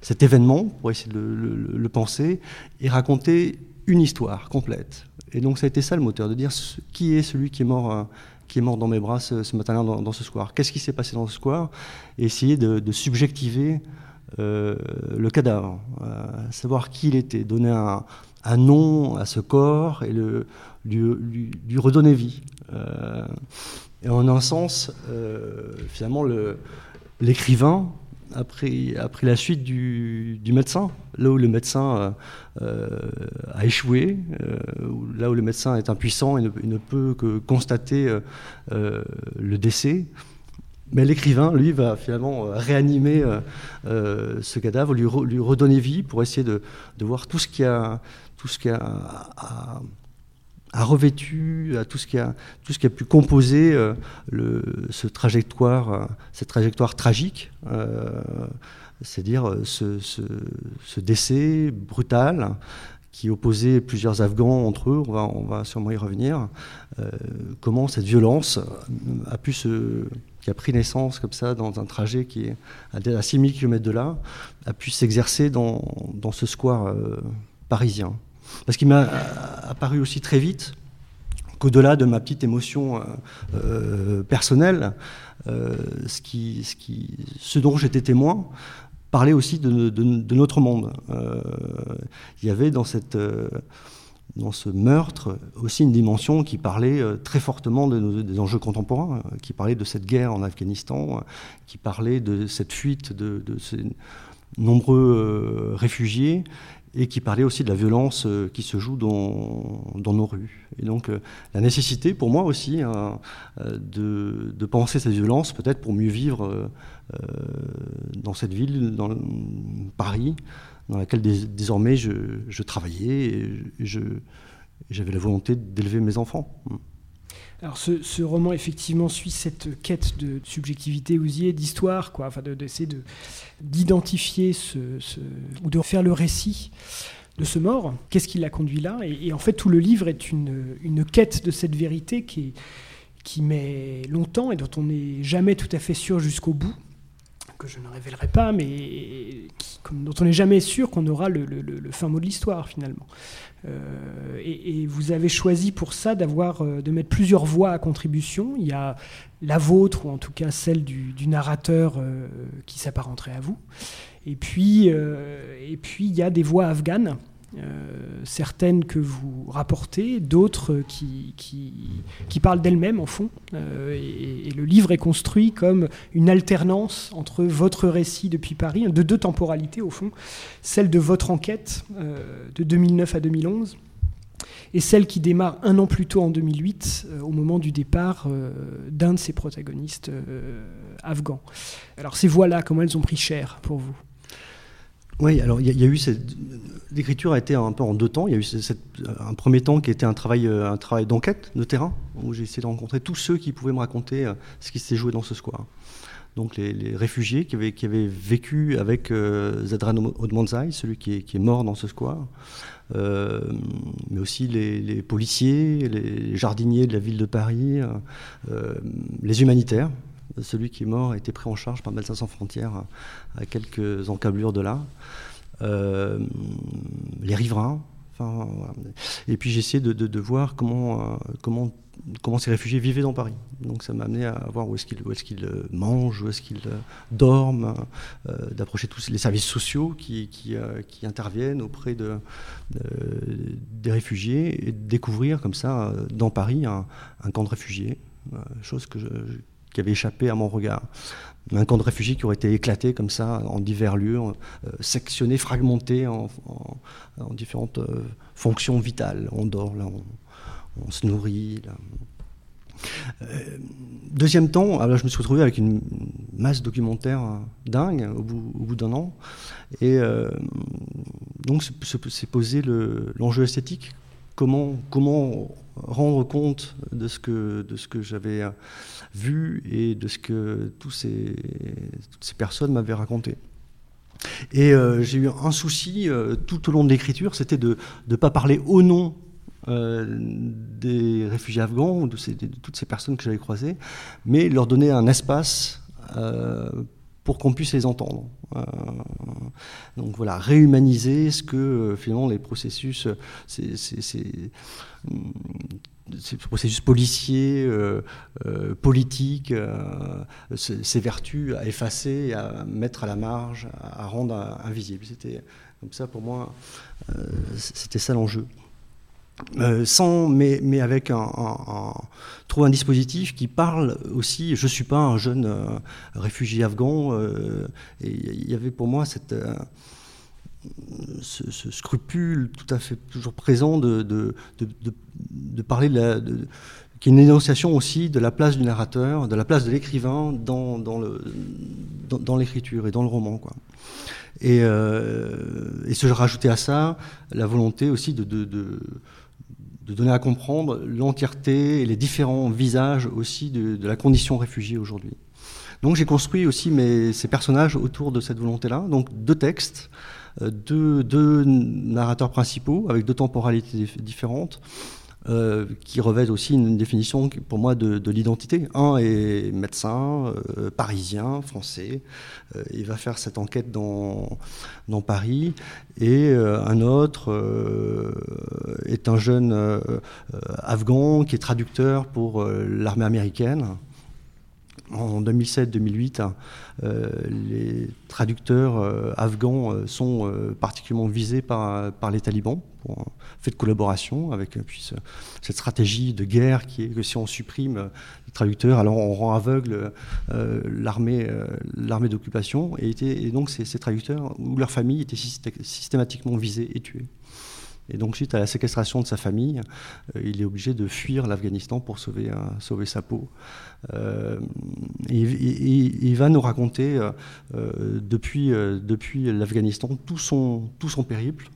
cet 0.01 0.23
événement 0.23 0.65
pour 0.65 0.89
essayer 0.89 1.11
de 1.11 1.19
le, 1.19 1.89
penser 1.89 2.39
et 2.81 2.89
raconter 2.89 3.59
une 3.85 4.01
histoire 4.01 4.49
complète. 4.49 5.05
Et 5.33 5.39
donc 5.39 5.59
ça 5.59 5.65
a 5.65 5.67
été 5.67 5.81
ça 5.81 5.95
le 5.95 6.01
moteur, 6.01 6.29
de 6.29 6.33
dire 6.33 6.51
qui 6.91 7.13
est 7.13 7.21
celui 7.21 7.51
qui 7.51 7.61
est 7.61 7.65
mort, 7.65 7.91
euh, 7.91 8.03
qui 8.47 8.59
est 8.59 8.61
mort 8.61 8.77
dans 8.77 8.87
mes 8.87 8.99
bras 8.99 9.19
ce, 9.19 9.55
matin-là 9.55 9.83
dans, 9.83 10.11
ce 10.11 10.23
square. 10.23 10.53
Qu'est-ce 10.53 10.71
qui 10.71 10.79
s'est 10.79 10.93
passé 10.93 11.15
dans 11.15 11.27
ce 11.27 11.35
square? 11.35 11.69
Et 12.17 12.25
essayer 12.25 12.57
de, 12.57 12.91
subjectiver 12.91 13.81
euh, 14.39 14.75
le 15.15 15.29
cadavre, 15.29 15.79
euh, 16.01 16.25
savoir 16.49 16.89
qui 16.89 17.09
il 17.09 17.15
était, 17.15 17.43
donner 17.43 17.69
un, 17.69 18.03
nom 18.57 19.17
à 19.17 19.25
ce 19.25 19.41
corps 19.41 20.03
et 20.03 20.13
lui 20.85 21.77
redonner 21.77 22.13
vie. 22.13 22.41
Et 24.03 24.09
en 24.09 24.27
un 24.27 24.41
sens, 24.41 24.91
euh, 25.09 25.73
finalement, 25.89 26.23
l'écrivain 27.19 27.91
a 28.35 28.43
pris, 28.43 28.93
la 29.21 29.35
suite 29.35 29.63
du, 29.63 30.39
médecin, 30.53 30.91
là 31.17 31.31
où 31.31 31.37
le 31.37 31.47
médecin 31.47 32.15
euh, 32.61 33.09
a 33.53 33.65
échoué, 33.65 34.17
euh, 34.41 34.57
là 35.17 35.29
où 35.31 35.33
le 35.33 35.41
médecin 35.41 35.75
est 35.77 35.89
impuissant 35.89 36.37
et 36.37 36.41
ne, 36.41 36.77
peut 36.77 37.15
que 37.17 37.39
constater 37.39 38.15
le 38.69 39.57
décès. 39.57 40.05
Mais 40.93 41.03
l'écrivain, 41.03 41.51
lui, 41.51 41.71
va 41.71 41.95
finalement 41.95 42.43
réanimer 42.51 43.23
ce 43.85 44.59
cadavre, 44.59 44.93
lui, 44.93 45.05
redonner 45.39 45.79
vie 45.79 46.03
pour 46.03 46.21
essayer 46.21 46.43
de, 46.43 46.61
voir 46.99 47.25
tout 47.25 47.39
ce 47.39 47.47
qui 47.47 47.63
a, 47.63 47.99
tout 48.35 48.47
ce 48.47 48.69
a, 48.69 49.31
a 49.37 49.81
revêtu, 50.73 51.75
à 51.77 51.85
tout 51.85 51.97
ce 51.97 52.07
qui 52.07 52.17
a, 52.17 52.35
tout 52.63 52.73
ce 52.73 52.79
qui 52.79 52.85
a 52.85 52.89
pu 52.89 53.05
composer 53.05 53.73
euh, 53.73 53.93
euh, 54.33 54.61
cette 54.89 55.13
trajectoire 55.13 56.95
tragique, 56.95 57.51
euh, 57.71 58.21
c'est-à-dire 59.01 59.55
ce, 59.63 59.99
décès 60.99 61.71
brutal 61.71 62.55
qui 63.11 63.29
opposait 63.29 63.81
plusieurs 63.81 64.21
Afghans 64.21 64.67
entre 64.67 64.91
eux, 64.91 65.03
on 65.07 65.11
va, 65.11 65.23
on 65.23 65.43
va 65.43 65.63
sûrement 65.63 65.91
y 65.91 65.97
revenir, 65.97 66.49
comment 67.61 67.87
cette 67.87 68.03
violence 68.03 68.59
a 69.25 69.37
pu 69.39 69.53
se, 69.53 70.05
qui 70.41 70.51
a 70.51 70.53
pris 70.53 70.71
naissance 70.71 71.19
comme 71.19 71.33
ça 71.33 71.55
dans 71.55 71.79
un 71.79 71.85
trajet 71.85 72.25
qui 72.25 72.43
est 72.43 72.55
à 72.93 73.21
6000 73.21 73.53
km 73.53 73.83
de 73.83 73.91
là, 73.91 74.17
a 74.67 74.73
pu 74.73 74.91
s'exercer 74.91 75.49
dans, 75.49 75.81
ce 76.31 76.45
square 76.45 76.93
parisien. 77.69 78.13
Parce 78.65 78.77
qu'il 78.77 78.87
m'a 78.87 79.07
apparu 79.67 79.99
aussi 79.99 80.21
très 80.21 80.39
vite 80.39 80.73
qu'au-delà 81.59 81.95
de 81.95 82.05
ma 82.05 82.19
petite 82.19 82.43
émotion 82.43 82.97
euh, 82.97 83.01
euh, 83.55 84.23
personnelle, 84.23 84.93
euh, 85.47 85.75
ce, 86.07 87.59
dont 87.59 87.77
j'étais 87.77 88.01
témoin 88.01 88.47
parlait 89.11 89.33
aussi 89.33 89.57
de, 89.59 90.33
notre 90.35 90.59
monde. 90.59 90.91
il 92.41 92.47
y 92.47 92.51
avait 92.51 92.71
dans, 92.71 92.83
ce 92.83 92.99
meurtre 94.69 95.39
aussi 95.55 95.83
une 95.83 95.93
dimension 95.93 96.43
qui 96.43 96.57
parlait 96.57 97.01
très 97.23 97.39
fortement 97.39 97.87
de 97.87 98.21
des 98.21 98.37
enjeux 98.37 98.59
contemporains, 98.59 99.23
qui 99.41 99.53
parlait 99.53 99.75
de 99.75 99.85
cette 99.85 100.05
guerre 100.05 100.33
en 100.33 100.43
Afghanistan, 100.43 101.23
qui 101.67 101.77
parlait 101.77 102.19
de 102.19 102.47
cette 102.47 102.73
fuite 102.73 103.13
de, 103.13 103.41
de 103.45 103.57
ces 103.57 103.85
nombreux 104.57 105.73
réfugiés 105.77 106.43
et 106.97 107.07
qui 107.07 107.21
parlait 107.21 107.43
aussi 107.43 107.63
de 107.63 107.69
la 107.69 107.75
violence 107.75 108.25
euh, 108.25 108.49
qui 108.51 108.63
se 108.63 108.79
joue 108.79 108.97
dans, 108.97 109.83
dans 109.95 110.13
nos 110.13 110.25
rues. 110.25 110.67
Et 110.79 110.85
donc 110.85 111.09
euh, 111.09 111.19
la 111.53 111.61
nécessité 111.61 112.15
pour 112.15 112.31
moi 112.31 112.41
aussi 112.41 112.81
hein, 112.81 113.19
euh, 113.61 113.77
de, 113.77 114.51
de, 114.57 114.65
penser 114.65 114.99
cette 114.99 115.13
violence 115.13 115.53
peut-être 115.53 115.79
pour 115.79 115.93
mieux 115.93 116.09
vivre 116.09 116.69
dans 118.17 118.33
cette 118.33 118.53
ville, 118.53 118.95
dans 118.95 119.15
Paris, 119.95 120.35
dans 120.89 120.97
laquelle 120.97 121.21
désormais 121.21 121.95
je, 121.95 122.11
je 122.49 122.63
travaillais 122.63 123.25
et 123.79 123.95
j'avais 124.89 125.11
la 125.11 125.19
volonté 125.19 125.55
d'élever 125.55 126.01
mes 126.01 126.17
enfants. 126.17 126.61
Alors 127.63 127.77
ce, 127.77 128.21
roman 128.21 128.53
effectivement 128.53 129.09
suit 129.09 129.31
cette 129.31 129.81
quête 129.81 130.17
de 130.17 130.39
subjectivité 130.43 131.17
ousier, 131.17 131.53
d'histoire, 131.53 132.11
quoi, 132.11 132.27
enfin 132.27 132.41
d'essayer 132.43 132.85
de, 132.85 133.01
d'identifier 133.61 134.53
ce, 134.53 134.77
ou 135.63 135.69
de 135.71 135.81
faire 135.81 136.03
le 136.03 136.11
récit 136.11 136.71
de 137.39 137.45
ce 137.45 137.57
mort. 137.57 137.95
Qu'est-ce 138.11 138.27
qui 138.27 138.37
l'a 138.37 138.51
conduit 138.51 138.79
là? 138.79 138.99
Et, 139.03 139.33
en 139.33 139.39
fait 139.39 139.53
tout 139.53 139.69
le 139.69 139.79
livre 139.79 140.07
est 140.07 140.31
une, 140.31 141.05
quête 141.11 141.43
de 141.43 141.51
cette 141.51 141.75
vérité 141.75 142.25
qui 142.25 142.53
met 143.41 144.03
longtemps 144.07 144.51
et 144.51 144.55
dont 144.55 144.69
on 144.77 144.83
n'est 144.83 145.23
jamais 145.23 145.55
tout 145.55 145.69
à 145.71 145.79
fait 145.79 145.95
sûr 145.95 146.19
jusqu'au 146.19 146.53
bout 146.53 146.75
que 147.57 147.67
je 147.67 147.79
ne 147.79 147.87
révélerai 147.87 148.27
pas, 148.27 148.51
mais 148.51 149.47
dont 149.91 150.13
on 150.19 150.25
n'est 150.25 150.33
jamais 150.33 150.59
sûr 150.59 150.89
qu'on 150.89 151.05
aura 151.07 151.29
le, 151.29 151.45
fin 151.91 152.07
mot 152.07 152.19
de 152.19 152.25
l'histoire 152.25 152.67
finalement. 152.67 153.07
Euh, 153.67 154.39
et, 154.43 154.85
vous 154.85 155.11
avez 155.11 155.29
choisi 155.29 155.71
pour 155.71 155.93
ça 155.93 156.15
d'avoir, 156.15 156.63
euh, 156.63 156.81
de 156.81 156.91
mettre 156.91 157.09
plusieurs 157.09 157.45
voix 157.45 157.71
à 157.71 157.79
contribution. 157.79 158.55
Il 158.57 158.67
y 158.67 158.71
a 158.71 158.95
la 159.41 159.57
vôtre, 159.57 160.05
ou 160.05 160.09
en 160.09 160.17
tout 160.17 160.31
cas 160.31 160.51
celle 160.51 160.83
du, 160.83 161.27
narrateur 161.27 161.95
euh, 161.97 162.27
qui 162.65 162.79
s'apparenterait 162.79 163.33
à 163.33 163.39
vous. 163.39 163.57
Et 164.25 164.35
puis, 164.35 164.87
et 164.87 165.77
puis 165.81 166.05
il 166.05 166.13
y 166.13 166.21
a 166.21 166.29
des 166.29 166.43
voix 166.43 166.67
afghanes 166.67 167.15
certaines 168.23 168.85
que 168.85 168.99
vous 168.99 169.45
rapportez, 169.47 170.19
d'autres 170.19 170.81
qui, 170.87 171.33
parlent 172.41 172.61
d'elles-mêmes, 172.61 172.99
en 172.99 173.05
fond. 173.05 173.29
Et, 173.53 174.47
et, 174.47 174.51
le 174.51 174.65
livre 174.65 174.91
est 174.91 174.97
construit 174.97 175.51
comme 175.51 175.87
une 176.13 176.29
alternance 176.29 177.09
entre 177.13 177.43
votre 177.43 177.87
récit 177.87 178.29
depuis 178.29 178.55
Paris, 178.55 178.85
de 178.91 179.03
deux 179.03 179.17
temporalités, 179.17 179.81
au 179.81 179.89
fond, 179.89 180.11
celle 180.61 180.89
de 180.89 180.99
votre 180.99 181.31
enquête 181.31 181.85
de 182.55 182.63
2009 182.63 183.15
à 183.15 183.19
2011 183.19 183.77
et 184.73 184.79
celle 184.79 185.07
qui 185.07 185.19
démarre 185.19 185.57
un 185.63 185.77
an 185.79 185.87
plus 185.87 186.05
tôt 186.05 186.21
en 186.21 186.29
2008, 186.29 187.07
euh, 187.09 187.21
au 187.21 187.31
moment 187.31 187.59
du 187.59 187.71
départ 187.71 188.25
euh, 188.27 188.51
d'un 188.89 189.13
de 189.13 189.19
ses 189.19 189.33
protagonistes 189.33 190.09
euh, 190.09 190.63
afghans. 191.03 191.41
Alors 191.97 192.15
ces 192.15 192.27
voix-là, 192.27 192.61
comment 192.61 192.81
elles 192.81 192.97
ont 192.97 193.01
pris 193.01 193.17
cher 193.17 193.59
pour 193.61 193.77
vous? 193.77 193.95
Oui, 195.19 195.41
alors 195.41 195.59
il 195.61 195.79
y, 195.79 195.83
a 195.83 195.87
eu 195.87 195.97
cette. 195.97 196.35
L'écriture 196.91 197.33
a 197.33 197.37
été 197.37 197.55
un 197.55 197.71
peu 197.71 197.83
en 197.83 197.93
deux 197.93 198.09
temps. 198.09 198.27
Il 198.27 198.33
y 198.33 198.35
a 198.35 198.39
eu 198.39 198.45
un 199.19 199.33
premier 199.33 199.61
temps 199.61 199.81
qui 199.81 199.91
était 199.91 200.05
un 200.05 200.13
travail, 200.13 200.47
un 200.47 200.77
travail 200.77 201.05
d'enquête 201.05 201.51
de 201.55 201.63
terrain, 201.63 201.93
où 202.23 202.33
j'ai 202.33 202.43
essayé 202.43 202.61
de 202.61 202.67
rencontrer 202.67 202.99
tous 202.99 203.15
ceux 203.15 203.37
qui 203.37 203.51
pouvaient 203.51 203.73
me 203.73 203.79
raconter 203.79 204.31
ce 204.59 204.71
qui 204.71 204.79
s'était 204.79 204.95
joué 204.95 205.11
dans 205.11 205.23
ce 205.23 205.35
square 205.35 205.65
donc 206.37 206.55
les, 206.55 206.95
réfugiés 206.95 207.45
qui 207.45 207.55
avaient, 207.55 208.07
vécu 208.07 208.77
avec 208.77 209.11
euh, 209.11 209.65
Zadran 209.65 209.95
Odmanzai, 210.19 210.71
celui 210.71 210.95
qui 210.95 211.15
est, 211.15 211.39
mort 211.39 211.63
dans 211.63 211.73
ce 211.73 211.87
square, 211.87 212.27
euh, 212.95 213.41
mais 214.11 214.19
aussi 214.19 214.47
les, 214.47 215.01
policiers, 215.01 215.89
les 215.89 216.37
jardiniers 216.37 216.85
de 216.85 216.93
la 216.93 216.99
ville 216.99 217.17
de 217.17 217.25
Paris, 217.25 217.81
euh, 218.51 218.75
les 219.23 219.41
humanitaires. 219.41 219.89
Celui 220.41 220.69
qui 220.69 220.83
est 220.83 220.87
mort 220.87 221.11
a 221.11 221.17
été 221.17 221.31
pris 221.31 221.49
en 221.49 221.55
charge 221.55 221.81
par 221.83 221.93
Médecins 221.93 222.15
sans 222.15 222.27
frontières 222.27 222.83
à 223.37 223.45
quelques 223.45 224.09
encablures 224.09 224.53
de 224.53 224.61
là. 224.61 224.79
les 225.61 227.35
riverains, 227.35 227.81
et 229.27 229.37
puis 229.37 229.51
j'ai 229.51 229.79
de, 229.79 230.19
voir 230.19 230.55
comment, 230.55 231.19
comment 232.21 232.37
ces 232.37 232.51
réfugiés 232.51 232.79
vivaient 232.79 233.01
dans 233.01 233.13
Paris. 233.13 233.33
Donc 233.61 233.83
ça 233.83 233.93
m'a 233.93 234.05
amené 234.05 234.25
à 234.25 234.47
voir 234.51 234.67
où 234.67 234.75
est-ce 234.75 234.85
qu'ils 234.85 235.45
euh, 235.45 235.67
mangent, 235.71 236.21
où 236.21 236.29
est-ce 236.29 236.41
qu'ils 236.41 236.67
euh, 236.67 236.77
dorment, 237.11 237.73
euh, 238.27 238.49
d'approcher 238.51 238.87
tous 238.87 239.09
les 239.09 239.17
services 239.17 239.45
sociaux 239.45 239.95
qui, 239.97 240.29
interviennent 241.03 241.61
auprès 241.61 241.95
de, 241.95 242.19
des 243.71 243.91
réfugiés 243.91 244.67
et 244.67 244.71
de 244.71 244.87
découvrir 244.87 245.41
comme 245.41 245.53
ça 245.53 245.93
dans 246.11 246.29
Paris 246.29 246.65
un, 246.65 246.85
camp 247.33 247.43
de 247.43 247.49
réfugiés, 247.49 247.97
chose 248.61 248.85
que 248.85 248.99
qui 249.77 249.81
avait 249.81 249.91
échappé 249.91 250.27
à 250.27 250.33
mon 250.33 250.47
regard. 250.47 250.81
Un 251.53 251.65
camp 251.65 251.77
de 251.77 251.83
réfugiés 251.83 252.15
qui 252.15 252.25
aurait 252.25 252.33
été 252.33 252.51
éclaté 252.51 252.95
comme 252.95 253.11
ça 253.11 253.43
en 253.45 253.59
divers 253.59 253.95
lieux, 253.95 254.19
sectionné, 254.79 255.37
fragmenté 255.37 256.07
en, 256.07 256.29
en 257.19 257.33
différentes 257.35 257.79
fonctions 258.33 258.79
vitales. 258.79 259.29
On 259.31 259.45
dort 259.45 259.75
là, 259.75 259.85
on, 260.83 260.89
se 260.89 261.05
nourrit. 261.05 261.61
Euh, 263.21 263.57
deuxième 264.11 264.49
temps, 264.49 264.79
alors 264.79 264.97
je 264.97 265.03
me 265.03 265.09
suis 265.09 265.19
retrouvé 265.19 265.43
avec 265.43 265.59
une 265.59 265.79
masse 266.35 266.63
documentaire 266.63 267.21
dingue 267.67 268.09
au 268.15 268.23
bout, 268.23 268.75
d'un 268.75 268.93
an. 268.93 269.13
Et 269.79 269.99
euh, 269.99 270.31
donc, 271.45 271.63
c'est 272.09 272.29
posé 272.29 272.63
l'enjeu 273.15 273.43
esthétique. 273.43 273.91
Comment, 274.37 274.77
comment 274.89 275.53
rendre 275.75 276.23
compte 276.23 276.77
de 276.93 277.09
ce 277.09 277.19
que, 277.19 277.63
de 277.63 277.75
ce 277.75 277.89
que 277.89 278.01
j'avais 278.01 278.43
vu 279.13 279.61
et 279.69 279.95
de 279.95 280.07
ce 280.07 280.17
que 280.17 280.71
ces, 280.89 281.35
toutes 282.11 282.23
ces 282.23 282.33
personnes 282.35 282.71
m'avaient 282.71 282.93
raconté. 282.93 283.35
Et 284.53 284.73
euh, 284.73 285.01
j'ai 285.01 285.17
eu 285.17 285.27
un 285.27 285.51
souci 285.51 286.07
tout 286.47 286.69
au 286.69 286.71
long 286.71 286.85
de 286.85 286.89
l'écriture, 286.89 287.35
c'était 287.35 287.57
de 287.57 287.77
ne 288.07 288.15
pas 288.15 288.31
parler 288.31 288.61
au 288.65 288.81
nom 288.81 289.15
euh, 289.69 290.05
des 290.79 291.27
réfugiés 291.27 291.61
afghans 291.61 291.99
ou 291.99 292.07
de, 292.07 292.15
toutes 292.61 292.77
ces 292.77 292.85
personnes 292.85 293.17
que 293.17 293.23
j'avais 293.23 293.37
croisées, 293.37 293.75
mais 294.25 294.47
leur 294.47 294.65
donner 294.65 294.91
un 294.91 295.07
espace 295.07 295.83
euh, 296.15 296.69
pour 297.27 297.37
qu'on 297.37 297.51
puisse 297.51 297.73
les 297.73 297.85
entendre. 297.85 298.23
Euh, 298.55 298.63
donc 299.97 300.15
voilà, 300.15 300.37
réhumaniser 300.37 301.29
ce 301.29 301.43
que 301.43 301.93
finalement 301.99 302.29
les 302.29 302.39
processus, 302.39 303.05
ces, 303.47 303.73
processus 306.49 306.79
policiers, 306.79 307.69
politiques, 308.81 309.53
ces 310.55 310.99
vertus 311.01 311.53
à 311.55 311.65
effacer, 311.65 312.31
à 312.31 312.63
mettre 312.63 313.03
à 313.03 313.07
la 313.07 313.17
marge, 313.17 313.67
à, 313.81 314.07
rendre 314.07 314.57
invisible. 314.63 315.03
C'était 315.03 315.43
comme 315.81 315.91
ça 315.91 316.07
pour 316.07 316.21
moi, 316.21 316.53
c'était 317.57 317.99
ça 317.99 318.13
l'enjeu. 318.13 318.47
Euh, 319.59 319.85
sans, 319.85 320.27
mais, 320.29 320.59
mais 320.63 320.81
avec 320.81 321.11
un, 321.11 321.31
un, 321.37 321.93
un 322.63 322.69
dispositif 322.71 323.35
qui 323.35 323.47
parle 323.47 323.97
aussi. 324.13 324.55
Je 324.55 324.67
suis 324.67 324.83
pas 324.83 324.97
un 324.97 325.17
jeune 325.17 325.45
euh, 325.45 325.67
réfugié 326.15 326.63
afghan, 326.63 327.13
euh, 327.13 327.67
il 328.01 328.49
y 328.49 328.55
avait 328.55 328.71
pour 328.71 328.87
moi 328.87 329.05
cette, 329.05 329.35
ce, 331.21 331.71
scrupule 331.71 332.49
tout 332.57 332.73
à 332.73 332.79
fait 332.79 332.95
toujours 332.95 333.33
présent 333.33 333.77
de, 333.77 334.01
de, 334.01 334.33
de, 334.59 335.61
parler 335.61 335.89
de 335.89 335.99
la, 335.99 336.19
qui 336.99 337.09
est 337.09 337.11
une 337.11 337.19
énonciation 337.19 337.75
aussi 337.75 338.09
de 338.09 338.19
la 338.19 338.31
place 338.31 338.57
du 338.57 338.63
narrateur, 338.63 339.27
de 339.27 339.35
la 339.35 339.45
place 339.45 339.65
de 339.65 339.71
l'écrivain 339.71 340.33
dans, 340.33 340.79
dans, 340.79 340.99
dans, 342.09 342.37
l'écriture 342.37 342.87
et 342.87 342.91
dans 342.91 343.03
le 343.03 343.07
roman. 343.07 343.37
Quoi. 343.37 343.53
Et, 344.41 344.57
et 344.57 345.93
se 345.93 346.07
rajouter 346.07 346.49
à 346.49 346.55
ça 346.57 346.97
la 347.31 347.45
volonté 347.45 347.91
aussi 347.91 348.15
de 348.15 348.23
de 349.87 349.93
donner 349.93 350.11
à 350.11 350.19
comprendre 350.19 350.81
l'entièreté 350.85 351.81
et 351.81 351.85
les 351.85 351.95
différents 351.95 352.49
visages 352.49 353.07
aussi 353.07 353.49
de, 353.49 353.87
la 353.87 353.95
condition 353.95 354.37
réfugiée 354.37 354.77
aujourd'hui. 354.77 355.11
Donc 355.81 355.95
j'ai 355.95 356.05
construit 356.05 356.45
aussi 356.45 356.71
mes, 356.71 357.13
ces 357.13 357.27
personnages 357.27 357.75
autour 357.75 358.11
de 358.11 358.19
cette 358.19 358.39
volonté-là. 358.39 358.85
Donc 358.89 359.07
deux 359.13 359.35
textes, 359.35 359.89
euh, 360.41 360.51
deux, 360.51 361.03
deux 361.03 361.43
narrateurs 361.45 362.31
principaux 362.31 362.87
avec 362.89 363.05
deux 363.05 363.13
temporalités 363.13 363.87
différentes. 364.01 364.59
Euh, 365.29 365.65
qui 365.83 365.99
revêtent 365.99 366.29
aussi 366.29 366.53
une 366.53 366.77
définition 366.77 367.27
pour 367.27 367.59
moi 367.59 367.75
de, 367.75 368.11
l'identité. 368.11 368.69
Un 368.73 368.95
est 368.95 369.51
médecin, 369.51 370.33
euh, 370.57 370.69
parisien, 370.69 371.41
français. 371.41 372.01
Euh, 372.55 372.63
il 372.71 372.85
va 372.85 372.95
faire 372.95 373.17
cette 373.17 373.37
enquête 373.37 373.69
dans, 373.69 374.37
dans 374.87 375.01
Paris. 375.01 375.53
Et 375.99 376.33
un 376.33 376.81
autre 376.81 377.33
est 378.85 379.09
un 379.09 379.17
jeune 379.17 379.81
afghan 380.59 381.23
qui 381.23 381.35
est 381.35 381.39
traducteur 381.39 382.05
pour 382.05 382.45
l'armée 382.45 383.05
américaine 383.05 383.77
en 384.93 385.21
2007-2008, 385.21 386.21
hein, 386.21 386.35
euh, 386.83 387.09
les 387.29 387.89
traducteurs 388.07 388.77
euh, 388.77 389.13
afghans 389.17 389.73
euh, 389.73 389.87
sont 389.87 390.31
particulièrement 390.59 391.09
visés 391.09 391.41
par, 391.41 391.91
les 392.11 392.21
talibans 392.21 392.59
pour 392.85 392.99
un 392.99 393.05
fait 393.41 393.51
de 393.51 393.55
collaboration 393.55 394.31
avec 394.31 394.57
cette 395.41 395.55
stratégie 395.55 396.13
de 396.13 396.23
guerre 396.23 396.65
qui 396.65 396.83
est 396.83 396.89
que 396.89 397.03
si 397.03 397.17
on 397.17 397.25
supprime 397.25 397.89
les 398.25 398.31
traducteurs, 398.31 398.79
alors 398.79 398.97
on 398.97 399.13
rend 399.13 399.33
aveugle 399.33 399.91
l'armée 400.29 401.27
d'occupation. 402.09 402.77
Et, 402.77 402.91
et, 403.01 403.31
donc 403.31 403.49
ces, 403.49 403.65
ces, 403.65 403.79
traducteurs 403.79 404.39
ou 404.39 404.57
leurs 404.57 404.71
familles 404.71 405.01
étaient 405.01 405.17
systématiquement 405.17 406.37
visés 406.37 406.69
et 406.75 406.79
tués. 406.79 407.07
Et 407.89 407.97
donc, 407.97 408.15
suite 408.15 408.33
à 408.33 408.39
la 408.39 408.47
séquestration 408.47 409.01
de 409.01 409.07
sa 409.07 409.17
famille, 409.17 409.61
euh, 410.15 410.21
il 410.23 410.41
est 410.41 410.45
obligé 410.45 410.73
de 410.73 410.87
fuir 410.87 411.27
l'Afghanistan 411.27 411.79
pour 411.79 411.99
sauver, 411.99 412.31
sa 412.85 413.01
peau. 413.01 413.29
Euh, 413.93 414.39
il 415.09 416.15
va 416.15 416.29
nous 416.29 416.41
raconter, 416.41 416.99
euh, 417.55 417.99
depuis, 418.01 418.51
l'Afghanistan, 419.31 419.89
tout 420.05 420.17
son 420.17 421.03
périple. 421.07 421.49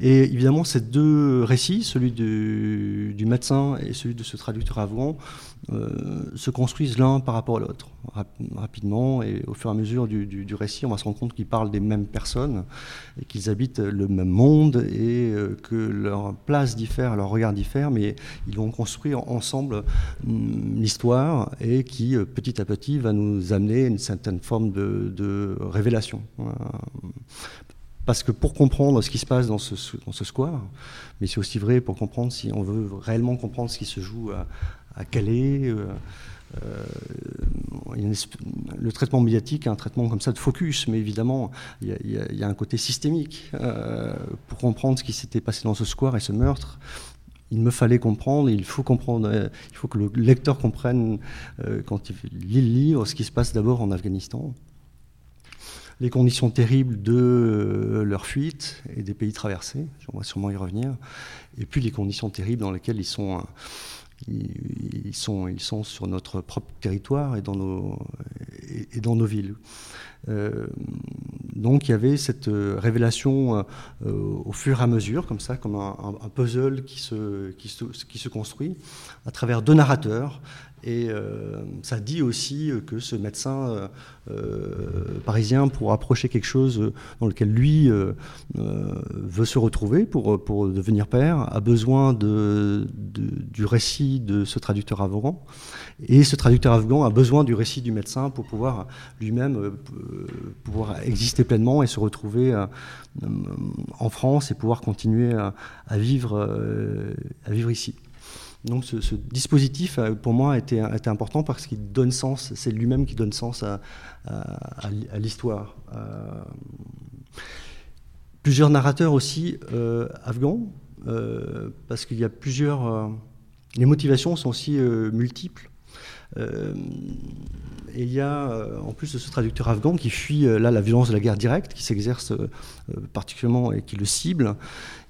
Et 0.00 0.24
évidemment, 0.24 0.64
ces 0.64 0.80
deux 0.80 1.44
récits, 1.44 1.82
celui 1.82 2.12
du, 2.12 3.24
médecin 3.26 3.76
et 3.78 3.92
celui 3.92 4.14
de 4.14 4.22
ce 4.22 4.36
traducteur 4.36 4.78
afghan, 4.78 5.16
euh, 5.72 6.24
se 6.34 6.50
construisent 6.50 6.98
l'un 6.98 7.20
par 7.20 7.34
rapport 7.34 7.56
à 7.56 7.60
l'autre, 7.60 7.88
rapidement, 8.54 9.22
et 9.22 9.42
au 9.46 9.54
fur 9.54 9.70
et 9.70 9.72
à 9.72 9.76
mesure 9.76 10.06
du, 10.06 10.54
récit, 10.54 10.84
on 10.84 10.90
va 10.90 10.98
se 10.98 11.04
rendre 11.04 11.18
compte 11.18 11.32
qu'ils 11.32 11.46
parlent 11.46 11.70
des 11.70 11.80
mêmes 11.80 12.06
personnes, 12.06 12.64
et 13.20 13.24
qu'ils 13.24 13.48
habitent 13.48 13.78
le 13.78 14.06
même 14.06 14.28
monde, 14.28 14.84
et 14.92 15.30
euh, 15.32 15.56
que 15.62 15.74
leur 15.74 16.34
place 16.34 16.76
diffère, 16.76 17.16
leur 17.16 17.30
regard 17.30 17.54
diffère, 17.54 17.90
mais 17.90 18.14
ils 18.46 18.56
vont 18.56 18.70
construire 18.70 19.30
ensemble 19.30 19.84
hum, 20.26 20.74
l'histoire, 20.76 21.50
et 21.60 21.82
qui, 21.84 22.14
euh, 22.14 22.26
petit 22.26 22.60
à 22.60 22.66
petit, 22.66 22.98
va 22.98 23.12
nous 23.12 23.54
amener 23.54 23.86
une 23.86 23.98
certaine 23.98 24.40
forme 24.40 24.70
de, 24.70 25.56
révélation. 25.60 26.20
Parce 28.06 28.22
que 28.22 28.32
pour 28.32 28.52
comprendre 28.52 29.00
ce 29.02 29.08
qui 29.08 29.18
se 29.18 29.26
passe 29.26 29.46
dans 29.46 29.58
ce, 29.58 29.74
square, 30.24 30.60
mais 31.20 31.26
c'est 31.26 31.38
aussi 31.38 31.58
vrai 31.58 31.80
pour 31.80 31.96
comprendre 31.96 32.32
si 32.32 32.50
on 32.52 32.62
veut 32.62 32.94
réellement 32.94 33.36
comprendre 33.36 33.70
ce 33.70 33.78
qui 33.78 33.86
se 33.86 34.00
joue 34.00 34.30
à, 34.32 35.04
Calais. 35.06 35.62
Euh, 35.64 35.86
euh, 36.62 36.84
le 38.76 38.92
traitement 38.92 39.20
médiatique, 39.20 39.66
un 39.66 39.74
traitement 39.74 40.08
comme 40.08 40.20
ça 40.20 40.30
de 40.32 40.38
focus, 40.38 40.86
mais 40.86 40.98
évidemment, 40.98 41.50
il 41.82 41.96
y 42.04 42.42
a, 42.42 42.46
un 42.46 42.54
côté 42.54 42.76
systémique. 42.76 43.50
pour 44.48 44.58
comprendre 44.58 44.98
ce 44.98 45.04
qui 45.04 45.12
s'était 45.12 45.40
passé 45.40 45.62
dans 45.64 45.74
ce 45.74 45.84
square 45.84 46.16
et 46.16 46.20
ce 46.20 46.32
meurtre, 46.32 46.78
il 47.50 47.60
me 47.60 47.70
fallait 47.70 47.98
comprendre, 47.98 48.50
il 48.50 48.64
faut 48.64 48.82
comprendre, 48.82 49.50
il 49.70 49.76
faut 49.76 49.88
que 49.88 49.98
le 49.98 50.10
lecteur 50.14 50.58
comprenne 50.58 51.18
quand 51.86 52.10
il 52.10 52.16
lit 52.38 52.60
le 52.60 52.68
livre 52.68 53.04
ce 53.06 53.14
qui 53.14 53.24
se 53.24 53.32
passe 53.32 53.52
d'abord 53.52 53.82
en 53.82 53.90
Afghanistan, 53.90 54.54
les 56.00 56.10
conditions 56.10 56.50
terribles 56.50 57.00
de 57.02 57.14
euh, 57.14 58.04
leur 58.04 58.26
fuite 58.26 58.82
et 58.96 59.02
des 59.02 59.14
pays 59.14 59.32
traversés, 59.32 59.86
on 60.12 60.18
va 60.18 60.24
sûrement 60.24 60.50
y 60.50 60.56
revenir, 60.56 60.96
et 61.58 61.66
puis 61.66 61.80
les 61.80 61.90
conditions 61.90 62.30
terribles 62.30 62.62
dans 62.62 62.72
lesquelles 62.72 62.98
ils 62.98 63.04
sont, 63.04 63.38
euh, 63.38 63.42
ils 64.28 65.14
sont, 65.14 65.48
ils 65.48 65.60
sont 65.60 65.84
sur 65.84 66.06
notre 66.06 66.40
propre 66.40 66.72
territoire 66.80 67.36
et 67.36 67.42
dans 67.42 67.54
nos, 67.54 67.98
et 68.92 69.00
dans 69.00 69.16
nos 69.16 69.26
villes. 69.26 69.54
Euh, 70.28 70.66
donc 71.54 71.88
il 71.88 71.90
y 71.90 71.94
avait 71.94 72.16
cette 72.16 72.48
révélation 72.48 73.64
au 74.04 74.52
fur 74.52 74.80
et 74.80 74.82
à 74.82 74.86
mesure, 74.86 75.26
comme 75.26 75.40
ça, 75.40 75.56
comme 75.56 75.76
un, 75.76 76.30
puzzle 76.34 76.84
qui 76.84 77.00
se, 77.00 77.50
qui, 77.52 77.68
se, 77.68 77.84
qui 77.84 78.18
se 78.18 78.28
construit 78.28 78.76
à 79.26 79.30
travers 79.30 79.62
deux 79.62 79.74
narrateurs 79.74 80.40
et 80.86 81.08
euh, 81.08 81.62
ça 81.82 81.98
dit 81.98 82.20
aussi 82.20 82.70
que 82.86 82.98
ce 82.98 83.16
médecin 83.16 83.70
euh, 83.70 83.88
euh, 84.30 85.18
parisien, 85.24 85.68
pour 85.68 85.92
approcher 85.92 86.28
quelque 86.28 86.44
chose 86.44 86.92
dans 87.20 87.26
lequel 87.26 87.50
lui 87.50 87.90
veut 88.54 89.44
se 89.44 89.58
retrouver 89.58 90.04
pour, 90.04 90.44
pour 90.44 90.68
devenir 90.68 91.06
père, 91.06 91.54
a 91.54 91.60
besoin 91.60 92.12
de, 92.12 92.86
du 92.92 93.64
récit 93.64 94.20
de 94.20 94.44
ce 94.44 94.58
traducteur 94.58 95.00
afghan. 95.00 95.42
Et 96.06 96.22
ce 96.22 96.36
traducteur 96.36 96.74
afghan 96.74 97.04
a 97.04 97.10
besoin 97.10 97.44
du 97.44 97.54
récit 97.54 97.80
du 97.80 97.92
médecin 97.92 98.28
pour 98.28 98.44
pouvoir 98.44 98.86
lui-même 99.20 99.72
pouvoir 100.64 101.00
exister 101.02 101.44
pleinement 101.44 101.82
et 101.82 101.86
se 101.86 101.98
retrouver 101.98 102.54
en 103.98 104.10
France 104.10 104.50
et 104.50 104.54
pouvoir 104.54 104.80
continuer 104.82 105.32
à, 105.32 105.98
vivre, 105.98 106.48
à 107.46 107.50
vivre 107.50 107.70
ici. 107.70 107.94
Donc 108.64 108.84
ce, 108.84 109.14
dispositif, 109.14 109.98
euh, 109.98 110.14
pour 110.14 110.32
moi, 110.32 110.56
était, 110.56 110.80
était 110.94 111.10
important 111.10 111.42
parce 111.42 111.66
qu'il 111.66 111.92
donne 111.92 112.10
sens, 112.10 112.52
c'est 112.54 112.70
lui-même 112.70 113.04
qui 113.04 113.14
donne 113.14 113.32
sens 113.32 113.62
à, 113.62 113.80
l'histoire. 115.18 115.76
Euh, 115.94 116.42
plusieurs 118.42 118.70
narrateurs 118.70 119.12
aussi 119.12 119.58
euh, 119.72 120.08
afghans, 120.24 120.72
parce 121.86 122.06
qu'il 122.06 122.18
y 122.18 122.24
a 122.24 122.30
plusieurs... 122.30 123.10
les 123.76 123.84
motivations 123.84 124.36
sont 124.36 124.48
aussi 124.48 124.72
multiples. 124.72 125.70
Euh, 126.36 126.74
et 127.96 128.02
il 128.02 128.12
y 128.12 128.20
a, 128.20 128.50
euh, 128.50 128.80
en 128.80 128.92
plus 128.92 129.12
de 129.12 129.18
ce 129.18 129.30
traducteur 129.30 129.68
afghan 129.68 129.94
qui 129.94 130.10
fuit 130.10 130.46
euh, 130.46 130.58
là 130.58 130.72
la 130.72 130.80
violence 130.80 131.08
de 131.08 131.12
la 131.12 131.20
guerre 131.20 131.36
directe, 131.36 131.74
qui 131.74 131.82
s'exerce 131.84 132.32
particulièrement 133.12 133.72
et 133.72 133.82
qui 133.82 133.96
le 133.96 134.04
cible, 134.04 134.56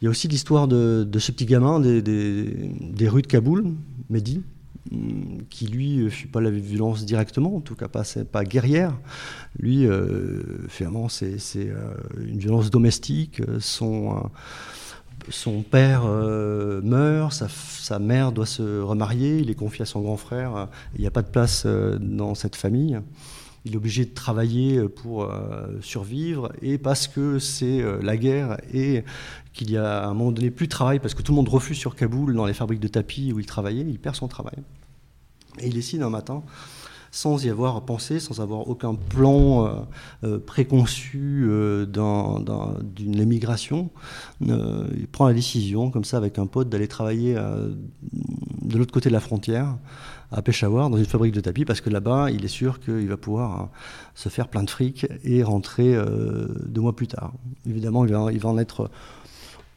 il 0.00 0.04
y 0.04 0.09
a 0.09 0.11
aussi 0.11 0.28
l'histoire 0.28 0.69
de, 0.69 1.09
ce 1.19 1.33
petit 1.33 1.47
gamin 1.47 1.81
des, 1.81 3.09
rues 3.09 3.23
de 3.23 3.26
Kaboul, 3.26 3.73
Mehdi, 4.11 4.43
mm, 4.90 5.45
qui 5.49 5.66
lui 5.66 6.11
fuit 6.11 6.28
pas 6.28 6.43
la 6.43 6.50
violence 6.50 7.07
directement, 7.07 7.57
en 7.57 7.61
tout 7.61 7.75
cas 7.75 7.88
pas, 7.88 8.02
pas 8.31 8.45
guerrière. 8.45 8.95
Lui, 9.59 9.87
finalement, 10.69 11.09
c'est 11.09 11.38
une 12.19 12.38
violence 12.38 12.71
domestique. 12.71 13.40
Son, 13.61 14.31
son 15.28 15.62
père 15.62 16.02
euh, 16.04 16.80
meurt, 16.83 17.33
sa, 17.33 17.99
mère 17.99 18.33
doit 18.33 18.47
se 18.47 18.80
remarier, 18.80 19.38
il 19.38 19.50
est 19.50 19.54
confié 19.54 19.83
à 19.83 19.87
son 19.87 20.00
grand 20.00 20.16
frère, 20.16 20.68
il 20.94 21.00
n'y 21.00 21.06
a 21.06 21.11
pas 21.11 21.23
de 21.23 21.28
place 21.28 21.64
euh, 21.66 21.99
dans 21.99 22.35
cette 22.35 22.56
famille. 22.56 23.00
Il 23.64 23.73
est 23.73 23.76
obligé 23.76 24.04
de 24.04 24.12
travailler 24.12 24.87
pour 24.88 25.25
euh, 25.25 25.66
survivre 25.80 26.52
et 26.61 26.76
parce 26.76 27.09
que 27.09 27.38
c'est 27.38 27.83
la 28.02 28.18
guerre 28.18 28.59
et 28.75 29.04
qu'il 29.54 29.71
y 29.71 29.78
a 29.78 30.04
à 30.04 30.06
un 30.06 30.12
moment 30.12 30.33
donné 30.33 30.50
plus 30.50 30.66
de 30.66 30.71
travail 30.71 30.99
parce 30.99 31.14
que 31.14 31.23
tout 31.23 31.33
le 31.33 31.37
monde 31.37 31.49
refuse 31.49 31.78
sur 31.78 31.97
Kaboul 31.97 32.35
dans 32.35 32.44
les 32.44 32.52
fabriques 32.52 32.80
de 32.80 32.88
tapis 32.88 33.33
où 33.33 33.40
il 33.40 33.47
travaillait, 33.47 33.87
il 33.88 33.99
perd 33.99 34.16
son 34.16 34.28
travail. 34.28 34.56
Et 35.61 35.68
il 35.68 35.75
décide 35.75 36.02
un 36.02 36.11
matin 36.11 36.42
sans 37.14 37.44
y 37.44 37.49
avoir 37.49 37.80
pensé, 37.83 38.18
sans 38.18 38.40
avoir 38.40 38.68
aucun 38.68 38.97
plan 38.97 39.64
euh, 39.64 39.71
euh, 40.25 40.38
préconçu 40.40 41.44
euh, 41.46 41.87
d'une 42.83 43.20
émigration. 43.20 43.90
il 44.40 45.07
prend 45.12 45.29
la 45.29 45.33
décision, 45.33 45.92
comme 45.92 46.03
ça, 46.03 46.16
avec 46.16 46.40
un 46.40 46.46
pote, 46.46 46.68
d'aller 46.68 46.88
travailler 46.88 47.35
de 47.35 48.77
l'autre 48.79 48.92
côté 48.92 49.11
de 49.11 49.14
la 49.14 49.20
frontière, 49.20 49.77
à 50.33 50.42
Peshawar, 50.42 50.90
dans 50.90 50.96
une 50.96 51.05
fabrique 51.05 51.33
de 51.33 51.40
tapis, 51.40 51.64
parce 51.64 51.81
que 51.81 51.88
là-bas, 51.88 52.33
il 52.33 52.44
est 52.44 52.48
sûr 52.48 52.81
qu'il 52.81 53.07
va 53.07 53.16
pouvoir 53.16 53.68
se 54.16 54.29
faire 54.29 54.48
plein 54.48 54.64
de 54.64 54.70
fric 54.70 55.07
et 55.22 55.44
rentrer 55.44 55.96
deux 56.66 56.81
mois 56.81 56.96
plus 56.96 57.07
tard. 57.07 57.33
Évidemment, 57.64 58.05
il 58.05 58.12
va, 58.12 58.33
il 58.33 58.40
va 58.40 58.48
en 58.48 58.59
être 58.59 58.90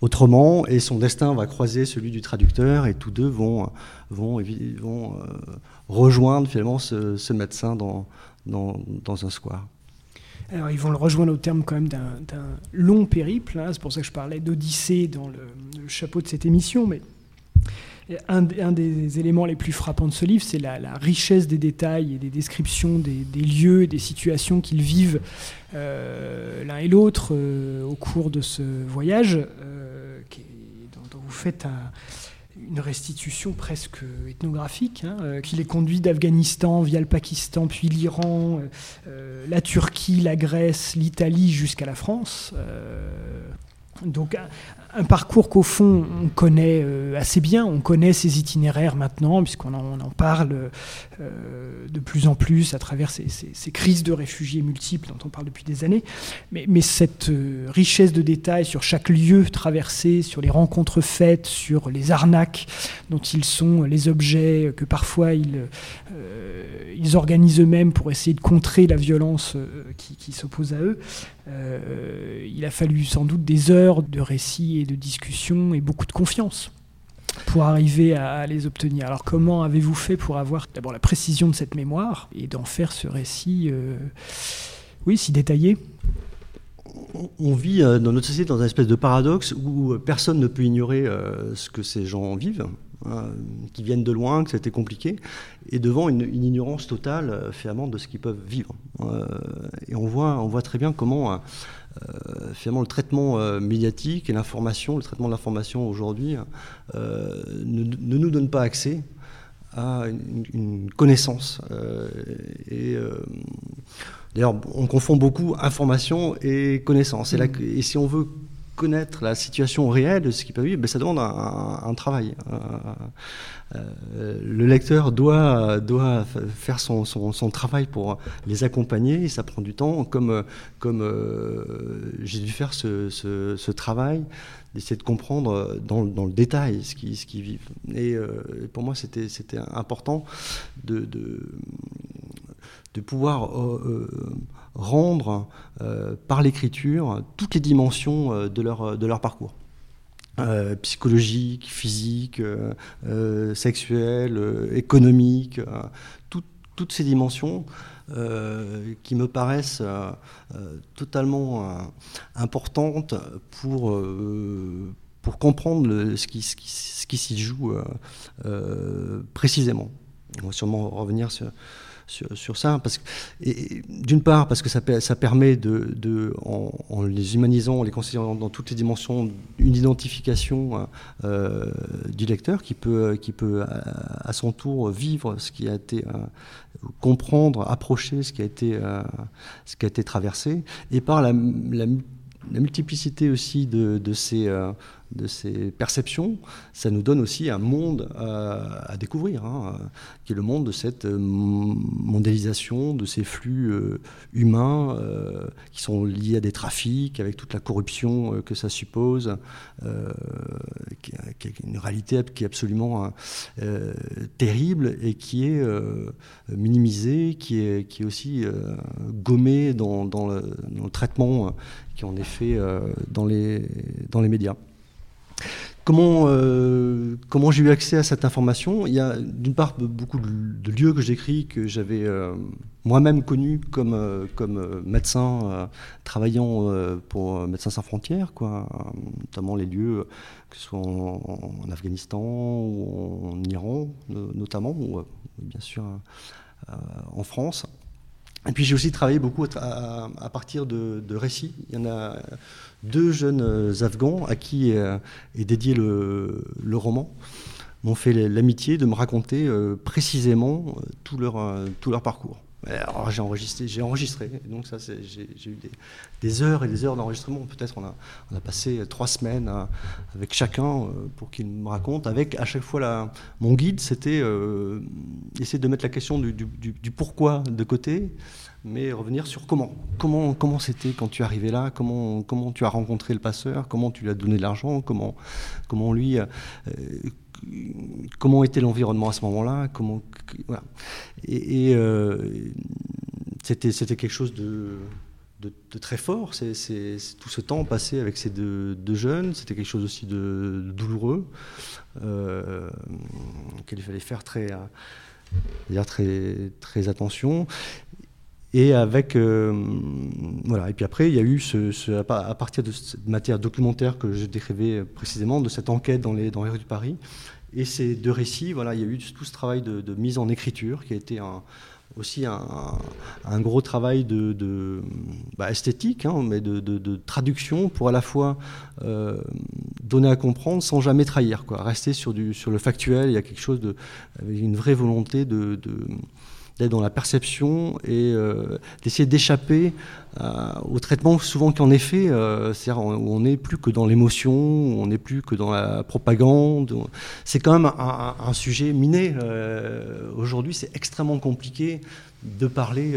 autrement 0.01 0.65
et 0.67 0.79
son 0.79 0.99
destin 0.99 1.33
va 1.33 1.47
croiser 1.47 1.85
celui 1.85 2.11
du 2.11 2.21
traducteur 2.21 2.85
et 2.85 2.93
tous 2.93 3.11
deux 3.11 3.27
vont, 3.27 3.71
euh, 4.11 5.15
rejoindre 5.87 6.47
finalement 6.47 6.79
ce, 6.79 7.33
médecin 7.33 7.75
dans, 7.75 8.05
un 8.45 9.29
square. 9.29 9.67
Alors 10.51 10.69
ils 10.69 10.79
vont 10.79 10.91
le 10.91 10.97
rejoindre 10.97 11.33
au 11.33 11.37
terme 11.37 11.63
quand 11.63 11.75
même 11.75 11.89
d'un 11.89 12.57
long 12.71 13.05
périple, 13.05 13.59
hein. 13.59 13.69
c'est 13.73 13.81
pour 13.81 13.91
ça 13.91 14.01
que 14.01 14.07
je 14.07 14.11
parlais 14.11 14.39
d'Odyssée 14.39 15.07
dans 15.07 15.27
le, 15.27 15.87
chapeau 15.87 16.21
de 16.21 16.27
cette 16.27 16.45
émission, 16.45 16.85
mais 16.85 17.01
un, 18.29 18.41
des 18.41 19.19
éléments 19.19 19.45
les 19.45 19.55
plus 19.55 19.73
frappants 19.73 20.07
de 20.07 20.13
ce 20.13 20.25
livre, 20.25 20.43
c'est 20.43 20.59
la, 20.59 20.93
richesse 20.95 21.47
des 21.47 21.57
détails 21.57 22.15
et 22.15 22.17
des 22.17 22.29
descriptions 22.29 22.99
des, 22.99 23.41
lieux 23.41 23.83
et 23.83 23.87
des 23.87 23.99
situations 23.99 24.61
qu'ils 24.61 24.81
vivent 24.81 25.19
euh, 25.75 26.63
l'un 26.63 26.77
et 26.77 26.87
l'autre 26.87 27.29
euh, 27.31 27.83
au 27.83 27.95
cours 27.95 28.29
de 28.29 28.39
ce 28.39 28.61
voyage, 28.61 29.39
faites 31.37 31.67
une 32.59 32.79
restitution 32.79 33.53
presque 33.53 33.99
ethnographique, 34.27 35.05
hein, 35.05 35.41
qui 35.41 35.55
les 35.55 35.65
conduit 35.65 36.01
d'Afghanistan 36.01 36.81
via 36.81 36.99
le 36.99 37.05
Pakistan, 37.05 37.67
puis 37.67 37.87
l'Iran, 37.87 38.61
la 39.47 39.61
Turquie, 39.61 40.21
la 40.21 40.35
Grèce, 40.35 40.95
l'Italie 40.95 41.51
jusqu'à 41.51 41.85
la 41.85 41.95
France. 41.95 42.53
Donc 44.05 44.35
un 44.97 45.03
parcours 45.03 45.49
qu'au 45.49 45.63
fond 45.63 46.05
on 46.23 46.27
connaît 46.27 46.81
euh, 46.83 47.17
assez 47.17 47.39
bien, 47.41 47.65
on 47.65 47.79
connaît 47.79 48.13
ces 48.13 48.39
itinéraires 48.39 48.95
maintenant, 48.95 49.43
puisqu'on 49.43 49.73
en, 49.73 49.97
parle 50.09 50.71
euh, 51.19 51.87
de 51.87 51.99
plus 51.99 52.27
en 52.27 52.35
plus 52.35 52.73
à 52.73 52.79
travers 52.79 53.11
ces, 53.11 53.71
crises 53.71 54.03
de 54.03 54.11
réfugiés 54.11 54.61
multiples 54.61 55.09
dont 55.09 55.17
on 55.25 55.29
parle 55.29 55.45
depuis 55.45 55.63
des 55.63 55.83
années. 55.83 56.03
Mais, 56.51 56.81
cette 56.81 57.29
euh, 57.29 57.67
richesse 57.69 58.13
de 58.13 58.21
détails 58.21 58.65
sur 58.65 58.81
chaque 58.81 59.09
lieu 59.09 59.45
traversé, 59.45 60.21
sur 60.21 60.41
les 60.41 60.49
rencontres 60.49 61.01
faites, 61.01 61.45
sur 61.45 61.89
les 61.89 62.11
arnaques 62.11 62.65
dont 63.09 63.17
ils 63.19 63.43
sont 63.43 63.83
les 63.83 64.07
objets, 64.07 64.73
que 64.75 64.85
parfois 64.85 65.33
ils, 65.33 65.67
organisent 67.13 67.59
eux-mêmes 67.59 67.93
pour 67.93 68.11
essayer 68.11 68.33
de 68.33 68.41
contrer 68.41 68.85
la 68.85 68.95
violence 68.95 69.55
qui 69.97 70.31
s'oppose 70.31 70.73
à 70.73 70.77
eux, 70.77 70.99
il 71.47 72.65
a 72.65 72.71
fallu 72.71 73.03
sans 73.03 73.25
doute 73.25 73.43
des 73.45 73.71
heures 73.71 74.03
de 74.03 74.19
récits 74.19 74.79
et 74.79 74.85
de 74.85 74.95
discussion 74.95 75.73
et 75.73 75.81
beaucoup 75.81 76.05
de 76.05 76.11
confiance 76.11 76.71
pour 77.45 77.63
arriver 77.63 78.15
à, 78.15 78.45
les 78.47 78.65
obtenir. 78.65 79.05
Alors 79.05 79.23
comment 79.23 79.63
avez-vous 79.63 79.93
fait 79.93 80.17
pour 80.17 80.37
avoir 80.37 80.67
d'abord 80.73 80.91
la 80.91 80.99
précision 80.99 81.49
de 81.49 81.55
cette 81.55 81.75
mémoire 81.75 82.29
et 82.33 82.47
d'en 82.47 82.65
faire 82.65 82.91
ce 82.91 83.07
récit, 83.07 83.69
euh, 83.71 83.97
oui, 85.05 85.17
si 85.17 85.31
détaillé? 85.31 85.77
On 87.39 87.53
vit 87.53 87.83
euh, 87.83 87.99
dans 87.99 88.11
notre 88.11 88.27
société 88.27 88.49
dans 88.49 88.61
un 88.61 88.65
espèce 88.65 88.87
de 88.87 88.95
paradoxe 88.95 89.53
où 89.53 89.93
euh, 89.93 89.99
personne 89.99 90.39
ne 90.39 90.47
peut 90.47 90.63
ignorer 90.63 91.05
ce 91.53 91.69
que 91.69 91.83
ces 91.83 92.05
gens 92.05 92.35
vivent, 92.35 92.65
hein, 93.05 93.29
qui 93.73 93.83
viennent 93.83 94.03
de 94.03 94.11
loin, 94.11 94.43
que 94.43 94.51
c'était 94.51 94.71
compliqué, 94.71 95.17
et 95.69 95.79
devant 95.79 96.09
une, 96.09 96.21
ignorance 96.21 96.87
totale 96.87 97.49
finalement 97.51 97.87
de 97.87 97.97
ce 97.97 98.07
qu'ils 98.07 98.19
peuvent 98.19 98.43
vivre. 98.47 98.73
et 99.87 99.95
on 99.95 100.07
voit, 100.07 100.39
on 100.41 100.47
voit 100.47 100.61
très 100.61 100.77
bien 100.77 100.93
comment 100.93 101.41
euh, 101.97 102.53
finalement 102.53 102.81
le 102.81 102.87
traitement 102.87 103.39
euh, 103.39 103.59
médiatique 103.59 104.29
et 104.29 104.33
l'information, 104.33 104.97
le 104.97 105.03
traitement 105.03 105.27
de 105.27 105.31
l'information 105.31 105.87
aujourd'hui 105.87 106.35
euh, 106.95 107.43
ne, 107.65 108.17
nous 108.17 108.29
donne 108.29 108.49
pas 108.49 108.61
accès 108.61 109.03
à 109.73 110.05
une, 110.53 110.89
connaissance. 110.95 111.61
et 112.67 112.97
d'ailleurs, 114.33 114.55
on 114.73 114.87
confond 114.87 115.15
beaucoup 115.17 115.55
information 115.59 116.35
et 116.41 116.81
connaissance. 116.83 117.33
Et, 117.33 117.51
et 117.61 117.81
si 117.83 117.97
on 117.97 118.07
veut 118.07 118.27
connaître 118.77 119.23
la 119.23 119.35
situation 119.35 119.89
réelle 119.89 120.21
de 120.21 120.31
ce 120.31 120.45
qui 120.45 120.53
peut 120.53 120.61
vivre, 120.61 120.79
ben 120.79 120.87
ça 120.87 120.99
demande 120.99 121.19
un, 121.19 121.93
travail. 121.95 122.35
Euh, 123.75 124.39
le 124.45 124.65
lecteur 124.65 125.11
doit, 125.11 125.81
doit 125.81 126.25
faire 126.55 126.79
son, 126.79 127.03
son, 127.03 127.49
travail 127.49 127.87
pour 127.87 128.19
les 128.45 128.63
accompagner, 128.63 129.27
ça 129.27 129.43
prend 129.43 129.61
du 129.61 129.73
temps, 129.73 130.05
comme, 130.05 130.43
comme 130.79 131.01
euh, 131.01 132.13
j'ai 132.21 132.39
dû 132.39 132.51
faire 132.51 132.73
ce, 132.73 133.09
ce, 133.09 133.71
travail, 133.71 134.23
d'essayer 134.75 134.95
de 134.95 135.03
comprendre 135.03 135.77
dans, 135.81 136.05
dans, 136.05 136.25
le 136.25 136.33
détail 136.33 136.83
ce 136.83 136.95
qu'ils 136.95 137.17
ce 137.17 137.25
qui 137.25 137.41
vivent. 137.41 137.69
Et 137.93 138.13
euh, 138.13 138.69
pour 138.71 138.83
moi, 138.83 138.93
c'était 138.95 139.57
important 139.73 140.23
de, 140.85 140.99
de 140.99 141.41
de 142.93 143.01
pouvoir 143.01 143.51
rendre 144.77 145.47
par 146.27 146.41
l'écriture 146.41 147.23
toutes 147.35 147.55
les 147.55 147.59
dimensions 147.59 148.47
de 148.47 148.61
leur, 148.61 148.97
de 148.97 149.05
leur 149.05 149.19
parcours. 149.19 149.53
psychologique, 150.81 151.65
physique, 151.67 152.41
sexuelle, 153.53 154.69
économique, 154.73 155.59
toutes 156.77 156.93
ces 156.93 157.03
dimensions 157.03 157.65
euh, 158.09 158.93
qui 159.03 159.15
me 159.15 159.27
paraissent 159.27 159.81
euh, 159.81 160.11
euh, 160.55 160.77
totalement 160.95 161.91
importantes 162.35 163.15
pour, 163.59 164.01
pour 165.21 165.39
comprendre 165.39 166.15
ce 166.15 166.25
qui, 166.27 166.41
ce 166.41 166.55
qui, 167.05 167.17
s'y 167.17 167.37
joue 167.37 167.75
précisément. 169.33 169.91
On 170.41 170.47
va 170.47 170.51
sûrement 170.53 170.89
revenir 170.89 171.31
sur, 171.31 171.51
sur, 172.07 172.57
ça. 172.57 172.79
Parce 172.81 172.99
d'une 173.89 174.21
part, 174.21 174.47
parce 174.47 174.61
que 174.61 174.69
ça, 174.69 174.81
ça 174.99 175.15
permet, 175.15 175.55
de, 175.55 175.93
de 175.95 176.33
en, 176.43 177.03
les 177.03 177.35
humanisant, 177.35 177.79
en 177.79 177.83
les 177.83 177.91
considérant 177.91 178.35
dans 178.35 178.49
toutes 178.49 178.69
les 178.69 178.75
dimensions, 178.75 179.29
une 179.59 179.75
identification 179.75 180.87
euh, 181.23 181.71
du 182.07 182.25
lecteur 182.25 182.63
qui 182.63 182.73
peut, 182.73 183.17
qui 183.21 183.31
peut 183.31 183.63
à, 183.63 184.33
son 184.33 184.51
tour 184.51 184.89
vivre 184.89 185.35
ce 185.37 185.51
qui 185.51 185.67
a 185.67 185.75
été, 185.75 186.05
euh, 186.07 186.87
comprendre, 187.01 187.69
approcher 187.69 188.23
ce 188.23 188.33
qui 188.33 188.41
a 188.41 188.45
été, 188.45 188.75
euh, 188.75 189.03
ce 189.65 189.75
qui 189.75 189.85
a 189.85 189.89
été 189.89 190.03
traversé, 190.03 190.63
et 190.91 191.01
par 191.01 191.21
la, 191.21 191.33
la, 191.33 191.85
la 192.51 192.59
multiplicité 192.59 193.29
aussi 193.29 193.67
de, 193.67 193.97
de 193.97 194.13
ces 194.13 194.49
de 195.15 195.27
ces 195.27 195.71
perceptions, 195.71 196.37
ça 196.73 196.91
nous 196.91 197.01
donne 197.01 197.19
aussi 197.19 197.49
un 197.49 197.57
monde 197.57 198.09
à, 198.15 198.97
découvrir, 198.97 199.45
hein, 199.45 199.77
qui 200.25 200.33
est 200.33 200.35
le 200.35 200.41
monde 200.41 200.65
de 200.65 200.71
cette 200.71 201.05
euh, 201.05 201.17
mondialisation, 201.17 202.93
de 202.93 203.05
ces 203.05 203.23
flux 203.23 203.71
euh, 203.71 204.01
humains 204.33 204.97
euh, 204.99 205.47
qui 205.71 205.81
sont 205.81 206.03
liés 206.03 206.37
à 206.37 206.39
des 206.39 206.51
trafics, 206.51 207.19
avec 207.19 207.37
toute 207.37 207.53
la 207.53 207.59
corruption 207.59 208.41
que 208.41 208.55
ça 208.55 208.69
suppose, 208.69 209.37
qui, 211.01 211.11
est 211.47 211.59
une 211.63 211.77
réalité 211.77 212.21
qui 212.33 212.43
est 212.43 212.47
absolument 212.47 213.13
terrible 214.37 214.97
et 215.01 215.13
qui 215.13 215.45
est 215.45 215.63
minimisée, 216.49 217.35
qui 217.35 217.59
est, 217.59 218.05
aussi 218.05 218.45
gommée 219.23 219.73
dans, 219.73 220.05
le, 220.27 220.89
traitement 220.91 221.55
qui 221.95 222.05
en 222.05 222.15
est 222.15 222.23
fait 222.23 222.57
dans 223.09 223.25
les 223.25 224.29
médias. 224.29 224.55
Comment, 225.87 226.25
euh, 226.27 227.15
comment 227.29 227.49
j'ai 227.49 227.63
eu 227.63 227.69
accès 227.69 227.95
à 227.95 228.03
cette 228.03 228.25
information? 228.25 228.87
Il 228.87 228.93
y 228.93 228.99
a 228.99 229.15
d'une 229.15 229.55
part 229.55 229.77
beaucoup 229.77 230.19
de, 230.19 230.69
lieux 230.69 230.91
que 230.91 230.99
j'écris 230.99 231.47
que 231.47 231.65
j'avais 231.65 232.03
euh, 232.03 232.35
moi-même 232.83 233.23
connus 233.23 233.61
comme, 233.71 233.93
euh, 233.93 234.25
comme 234.35 234.83
médecin 234.85 235.69
travaillant 236.03 236.67
pour 237.07 237.47
Médecins 237.47 237.69
sans 237.69 237.83
frontières, 237.83 238.33
quoi, 238.33 238.67
notamment 239.21 239.55
les 239.55 239.65
lieux 239.65 240.07
que 240.49 240.57
ce 240.57 240.63
soit 240.63 240.79
en, 240.79 241.71
Afghanistan 241.71 242.19
ou 242.19 243.29
en 243.31 243.43
Iran 243.49 243.87
notamment, 244.09 244.71
ou 244.71 245.05
bien 245.41 245.61
sûr 245.61 245.85
en 247.13 247.23
France. 247.23 247.65
Et 248.47 248.53
puis 248.53 248.63
j'ai 248.63 248.75
aussi 248.75 248.91
travaillé 248.91 249.19
beaucoup 249.19 249.45
à, 249.55 250.29
partir 250.31 250.65
de, 250.65 251.15
récits. 251.15 251.53
Il 251.69 251.75
y 251.75 251.77
en 251.77 251.85
a 251.85 252.17
deux 252.83 253.11
jeunes 253.11 253.41
euh, 253.41 253.83
Afghans 253.83 254.25
à 254.25 254.35
qui 254.35 254.71
est, 254.71 254.99
dédié 255.35 255.73
le, 255.73 256.43
roman 256.73 257.09
m'ont 257.83 257.95
fait 257.95 258.13
l'amitié 258.13 258.77
de 258.77 258.85
me 258.85 258.95
raconter 258.95 259.45
euh, 259.47 259.75
précisément 259.75 260.77
euh, 260.77 261.67
tout 261.79 261.91
leur 261.91 262.01
parcours. 262.01 262.37
Alors 262.65 263.11
j'ai 263.11 263.21
enregistré, 263.21 263.67
j'ai 263.67 263.81
enregistré, 263.83 264.31
donc 264.45 264.65
ça 264.65 264.77
j'ai 264.79 265.49
eu 265.49 265.57
des, 266.21 266.41
heures 266.41 266.63
et 266.63 266.67
des 266.67 266.85
heures 266.85 266.95
d'enregistrement. 266.95 267.41
Peut-être 267.41 267.77
on 267.77 267.85
a, 267.85 268.39
passé 268.41 268.81
trois 268.89 269.05
semaines 269.05 269.49
avec 270.15 270.33
chacun 270.33 270.87
pour 271.17 271.29
qu'il 271.29 271.45
me 271.45 271.69
raconte. 271.69 272.07
Avec 272.07 272.35
à 272.35 272.45
chaque 272.45 272.63
fois 272.63 273.11
mon 273.39 273.53
guide, 273.53 273.79
c'était 273.79 274.23
essayer 275.39 275.59
de 275.59 275.67
mettre 275.67 275.85
la 275.85 275.89
question 275.89 276.17
du, 276.17 276.91
pourquoi 276.91 277.43
de 277.49 277.63
côté 277.63 278.11
mais 278.65 278.91
revenir 278.91 279.27
sur 279.27 279.45
comment. 279.47 279.71
Comment 279.97 280.33
comment 280.33 280.59
c'était 280.59 280.89
quand 280.89 281.07
tu 281.07 281.23
arrivais 281.23 281.51
là? 281.51 281.71
Comment 281.73 282.21
comment 282.23 282.51
tu 282.51 282.65
as 282.65 282.69
rencontré 282.69 283.13
le 283.13 283.19
passeur? 283.19 283.67
Comment 283.67 283.91
tu 283.91 284.03
lui 284.03 284.09
as 284.09 284.13
donné 284.13 284.35
de 284.35 284.41
l'argent? 284.41 284.81
Comment 284.81 285.15
comment 285.67 285.93
lui 285.93 286.19
euh, 286.19 286.25
comment 288.19 288.43
était 288.43 288.61
l'environnement 288.61 289.09
à 289.09 289.13
ce 289.13 289.23
moment-là 289.25 289.67
Comment 289.69 290.01
voilà. 290.47 290.63
Et, 291.27 291.73
euh, 291.75 292.51
c'était 293.43 293.71
c'était 293.71 293.95
quelque 293.95 294.11
chose 294.11 294.33
de 294.33 294.77
de, 295.39 295.77
très 295.77 295.97
fort, 295.97 296.33
c'est 296.33 296.97
tout 297.19 297.29
ce 297.29 297.41
temps 297.41 297.63
passé 297.63 297.99
avec 297.99 298.17
ces 298.17 298.29
deux, 298.29 298.75
jeunes, 298.95 299.35
c'était 299.35 299.55
quelque 299.55 299.67
chose 299.67 299.83
aussi 299.83 300.05
de, 300.05 300.71
douloureux, 300.73 301.27
euh, 302.01 302.69
auquel 303.59 303.79
il 303.79 303.81
fallait 303.83 303.99
faire 303.99 304.23
très, 304.23 304.47
dire 305.69 305.85
très, 305.85 306.51
très 306.59 306.89
attention. 306.89 307.45
Et 308.57 308.73
avec 308.73 309.15
euh, 309.15 309.53
voilà. 310.45 310.71
Et 310.71 310.73
puis 310.73 310.83
après, 310.83 311.09
il 311.09 311.13
y 311.13 311.19
a 311.19 311.21
eu 311.21 311.39
ce, 311.39 311.99
à 311.99 312.33
partir 312.33 312.63
de 312.63 312.71
cette 312.71 313.07
matière 313.07 313.37
documentaire 313.37 313.99
que 313.99 314.13
je 314.13 314.25
décrivais 314.25 314.83
précisément, 314.83 315.41
de 315.41 315.47
cette 315.47 315.69
enquête 315.69 316.01
dans 316.01 316.13
les 316.13 316.31
dans 316.31 316.43
les 316.43 316.49
rues 316.49 316.57
de 316.57 316.63
Paris, 316.63 316.97
et 317.53 317.65
ces 317.65 317.93
deux 317.93 318.09
récits. 318.09 318.53
Voilà, 318.53 318.73
il 318.73 318.81
y 318.81 318.83
a 318.83 318.87
eu 318.87 318.97
tout 318.97 319.25
ce 319.25 319.31
travail 319.31 319.61
de, 319.61 319.93
mise 319.93 320.17
en 320.17 320.27
écriture 320.27 320.85
qui 320.85 320.93
a 320.93 320.95
été 320.95 321.19
aussi 321.95 322.25
un, 322.25 323.41
gros 323.41 323.61
travail 323.61 324.05
de, 324.05 324.81
bah, 325.37 325.51
esthétique, 325.51 326.07
hein, 326.07 326.23
mais 326.23 326.41
de, 326.41 326.95
traduction 327.05 327.69
pour 327.69 327.89
à 327.89 327.91
la 327.91 328.01
fois 328.01 328.39
euh, 328.81 329.21
donner 329.83 330.09
à 330.09 330.15
comprendre 330.15 330.63
sans 330.63 330.81
jamais 330.81 331.05
trahir, 331.05 331.45
quoi. 331.45 331.61
Rester 331.61 331.93
sur, 331.93 332.11
le 332.11 332.57
factuel, 332.57 333.11
il 333.11 333.13
y 333.13 333.17
a 333.17 333.21
quelque 333.21 333.39
chose 333.39 333.61
de, 333.61 333.75
une 334.27 334.55
vraie 334.55 334.73
volonté 334.73 335.25
de, 335.25 335.59
d'être 336.59 336.71
dans 336.71 336.81
la 336.81 336.89
perception 336.89 337.77
et 337.83 338.11
euh, 338.13 338.57
d'essayer 338.83 339.05
d'échapper 339.05 339.73
euh, 340.19 340.53
au 340.63 340.79
traitement 340.79 341.19
souvent 341.19 341.51
qu'en 341.51 341.69
effet, 341.69 342.09
euh, 342.09 342.53
c'est-à-dire 342.53 342.83
où 342.83 343.15
on 343.15 343.19
n'est 343.19 343.37
plus 343.37 343.57
que 343.57 343.69
dans 343.69 343.85
l'émotion, 343.85 344.33
on 344.33 344.87
n'est 344.87 344.97
plus 344.97 345.21
que 345.21 345.35
dans 345.35 345.51
la 345.51 345.83
propagande. 345.83 346.73
C'est 347.25 347.39
quand 347.39 347.53
même 347.53 347.71
un, 347.77 348.33
sujet 348.33 348.73
miné. 348.73 349.15
Aujourd'hui, 350.15 350.53
c'est 350.53 350.75
extrêmement 350.75 351.19
compliqué 351.19 351.81
de 352.23 352.47
parler 352.47 352.93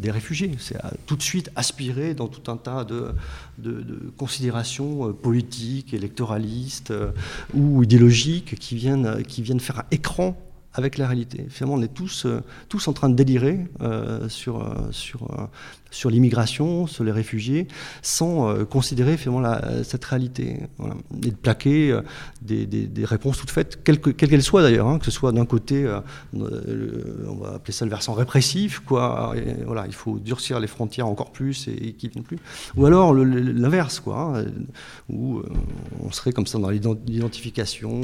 des 0.00 0.10
réfugiés. 0.10 0.52
C'est 0.58 0.76
tout 1.06 1.16
de 1.16 1.22
suite 1.22 1.50
aspiré 1.54 2.14
dans 2.14 2.28
tout 2.28 2.50
un 2.50 2.56
tas 2.56 2.84
de, 2.84 3.12
de, 3.58 3.82
de 3.82 4.12
considérations 4.16 5.12
politiques, 5.12 5.92
électoralistes 5.94 6.92
ou 7.52 7.82
idéologiques 7.82 8.56
qui 8.58 8.76
viennent, 8.76 9.22
qui 9.24 9.42
viennent 9.42 9.60
faire 9.60 9.80
un 9.80 9.86
écran 9.90 10.36
avec 10.74 10.98
la 10.98 11.06
réalité. 11.06 11.46
Finalement, 11.48 11.76
on 11.76 11.82
est 11.82 11.94
tous, 11.94 12.26
euh, 12.26 12.42
tous 12.68 12.88
en 12.88 12.92
train 12.92 13.08
de 13.08 13.14
délirer 13.14 13.60
euh, 13.80 14.28
sur, 14.28 14.60
euh, 14.60 14.74
sur, 14.90 15.28
sur 15.90 16.10
l'immigration, 16.10 16.88
sur 16.88 17.04
les 17.04 17.12
réfugiés, 17.12 17.68
sans 18.02 18.64
considérer 18.64 19.16
finalement 19.16 19.56
cette 19.84 20.04
réalité. 20.04 20.58
Et 21.24 21.30
de 21.30 21.36
plaquer 21.36 21.96
des, 22.42 22.66
des, 22.66 23.04
réponses 23.04 23.38
toutes 23.38 23.52
faites, 23.52 23.84
quelles 23.84 24.00
qu'elles 24.00 24.42
soient 24.42 24.62
d'ailleurs, 24.62 24.88
hein, 24.88 24.98
que 24.98 25.04
ce 25.04 25.12
soit 25.12 25.30
d'un 25.30 25.46
côté, 25.46 25.86
on 26.32 27.36
va 27.36 27.54
appeler 27.54 27.72
ça 27.72 27.84
le 27.84 27.90
versant 27.90 28.14
répressif, 28.14 28.80
quoi, 28.80 29.34
voilà, 29.64 29.86
il 29.86 29.94
faut 29.94 30.18
durcir 30.18 30.58
les 30.58 30.66
frontières 30.66 31.06
encore 31.06 31.30
plus 31.30 31.68
et, 31.68 31.92
qu'ils 31.92 32.10
viennent 32.10 32.24
plus. 32.24 32.38
Ou 32.76 32.86
alors 32.86 33.14
l'inverse, 33.14 34.00
quoi, 34.00 34.38
hein, 34.40 34.46
où 35.08 35.42
on 36.02 36.10
serait 36.10 36.32
comme 36.32 36.48
ça 36.48 36.58
dans 36.58 36.70
l'identification 36.70 38.02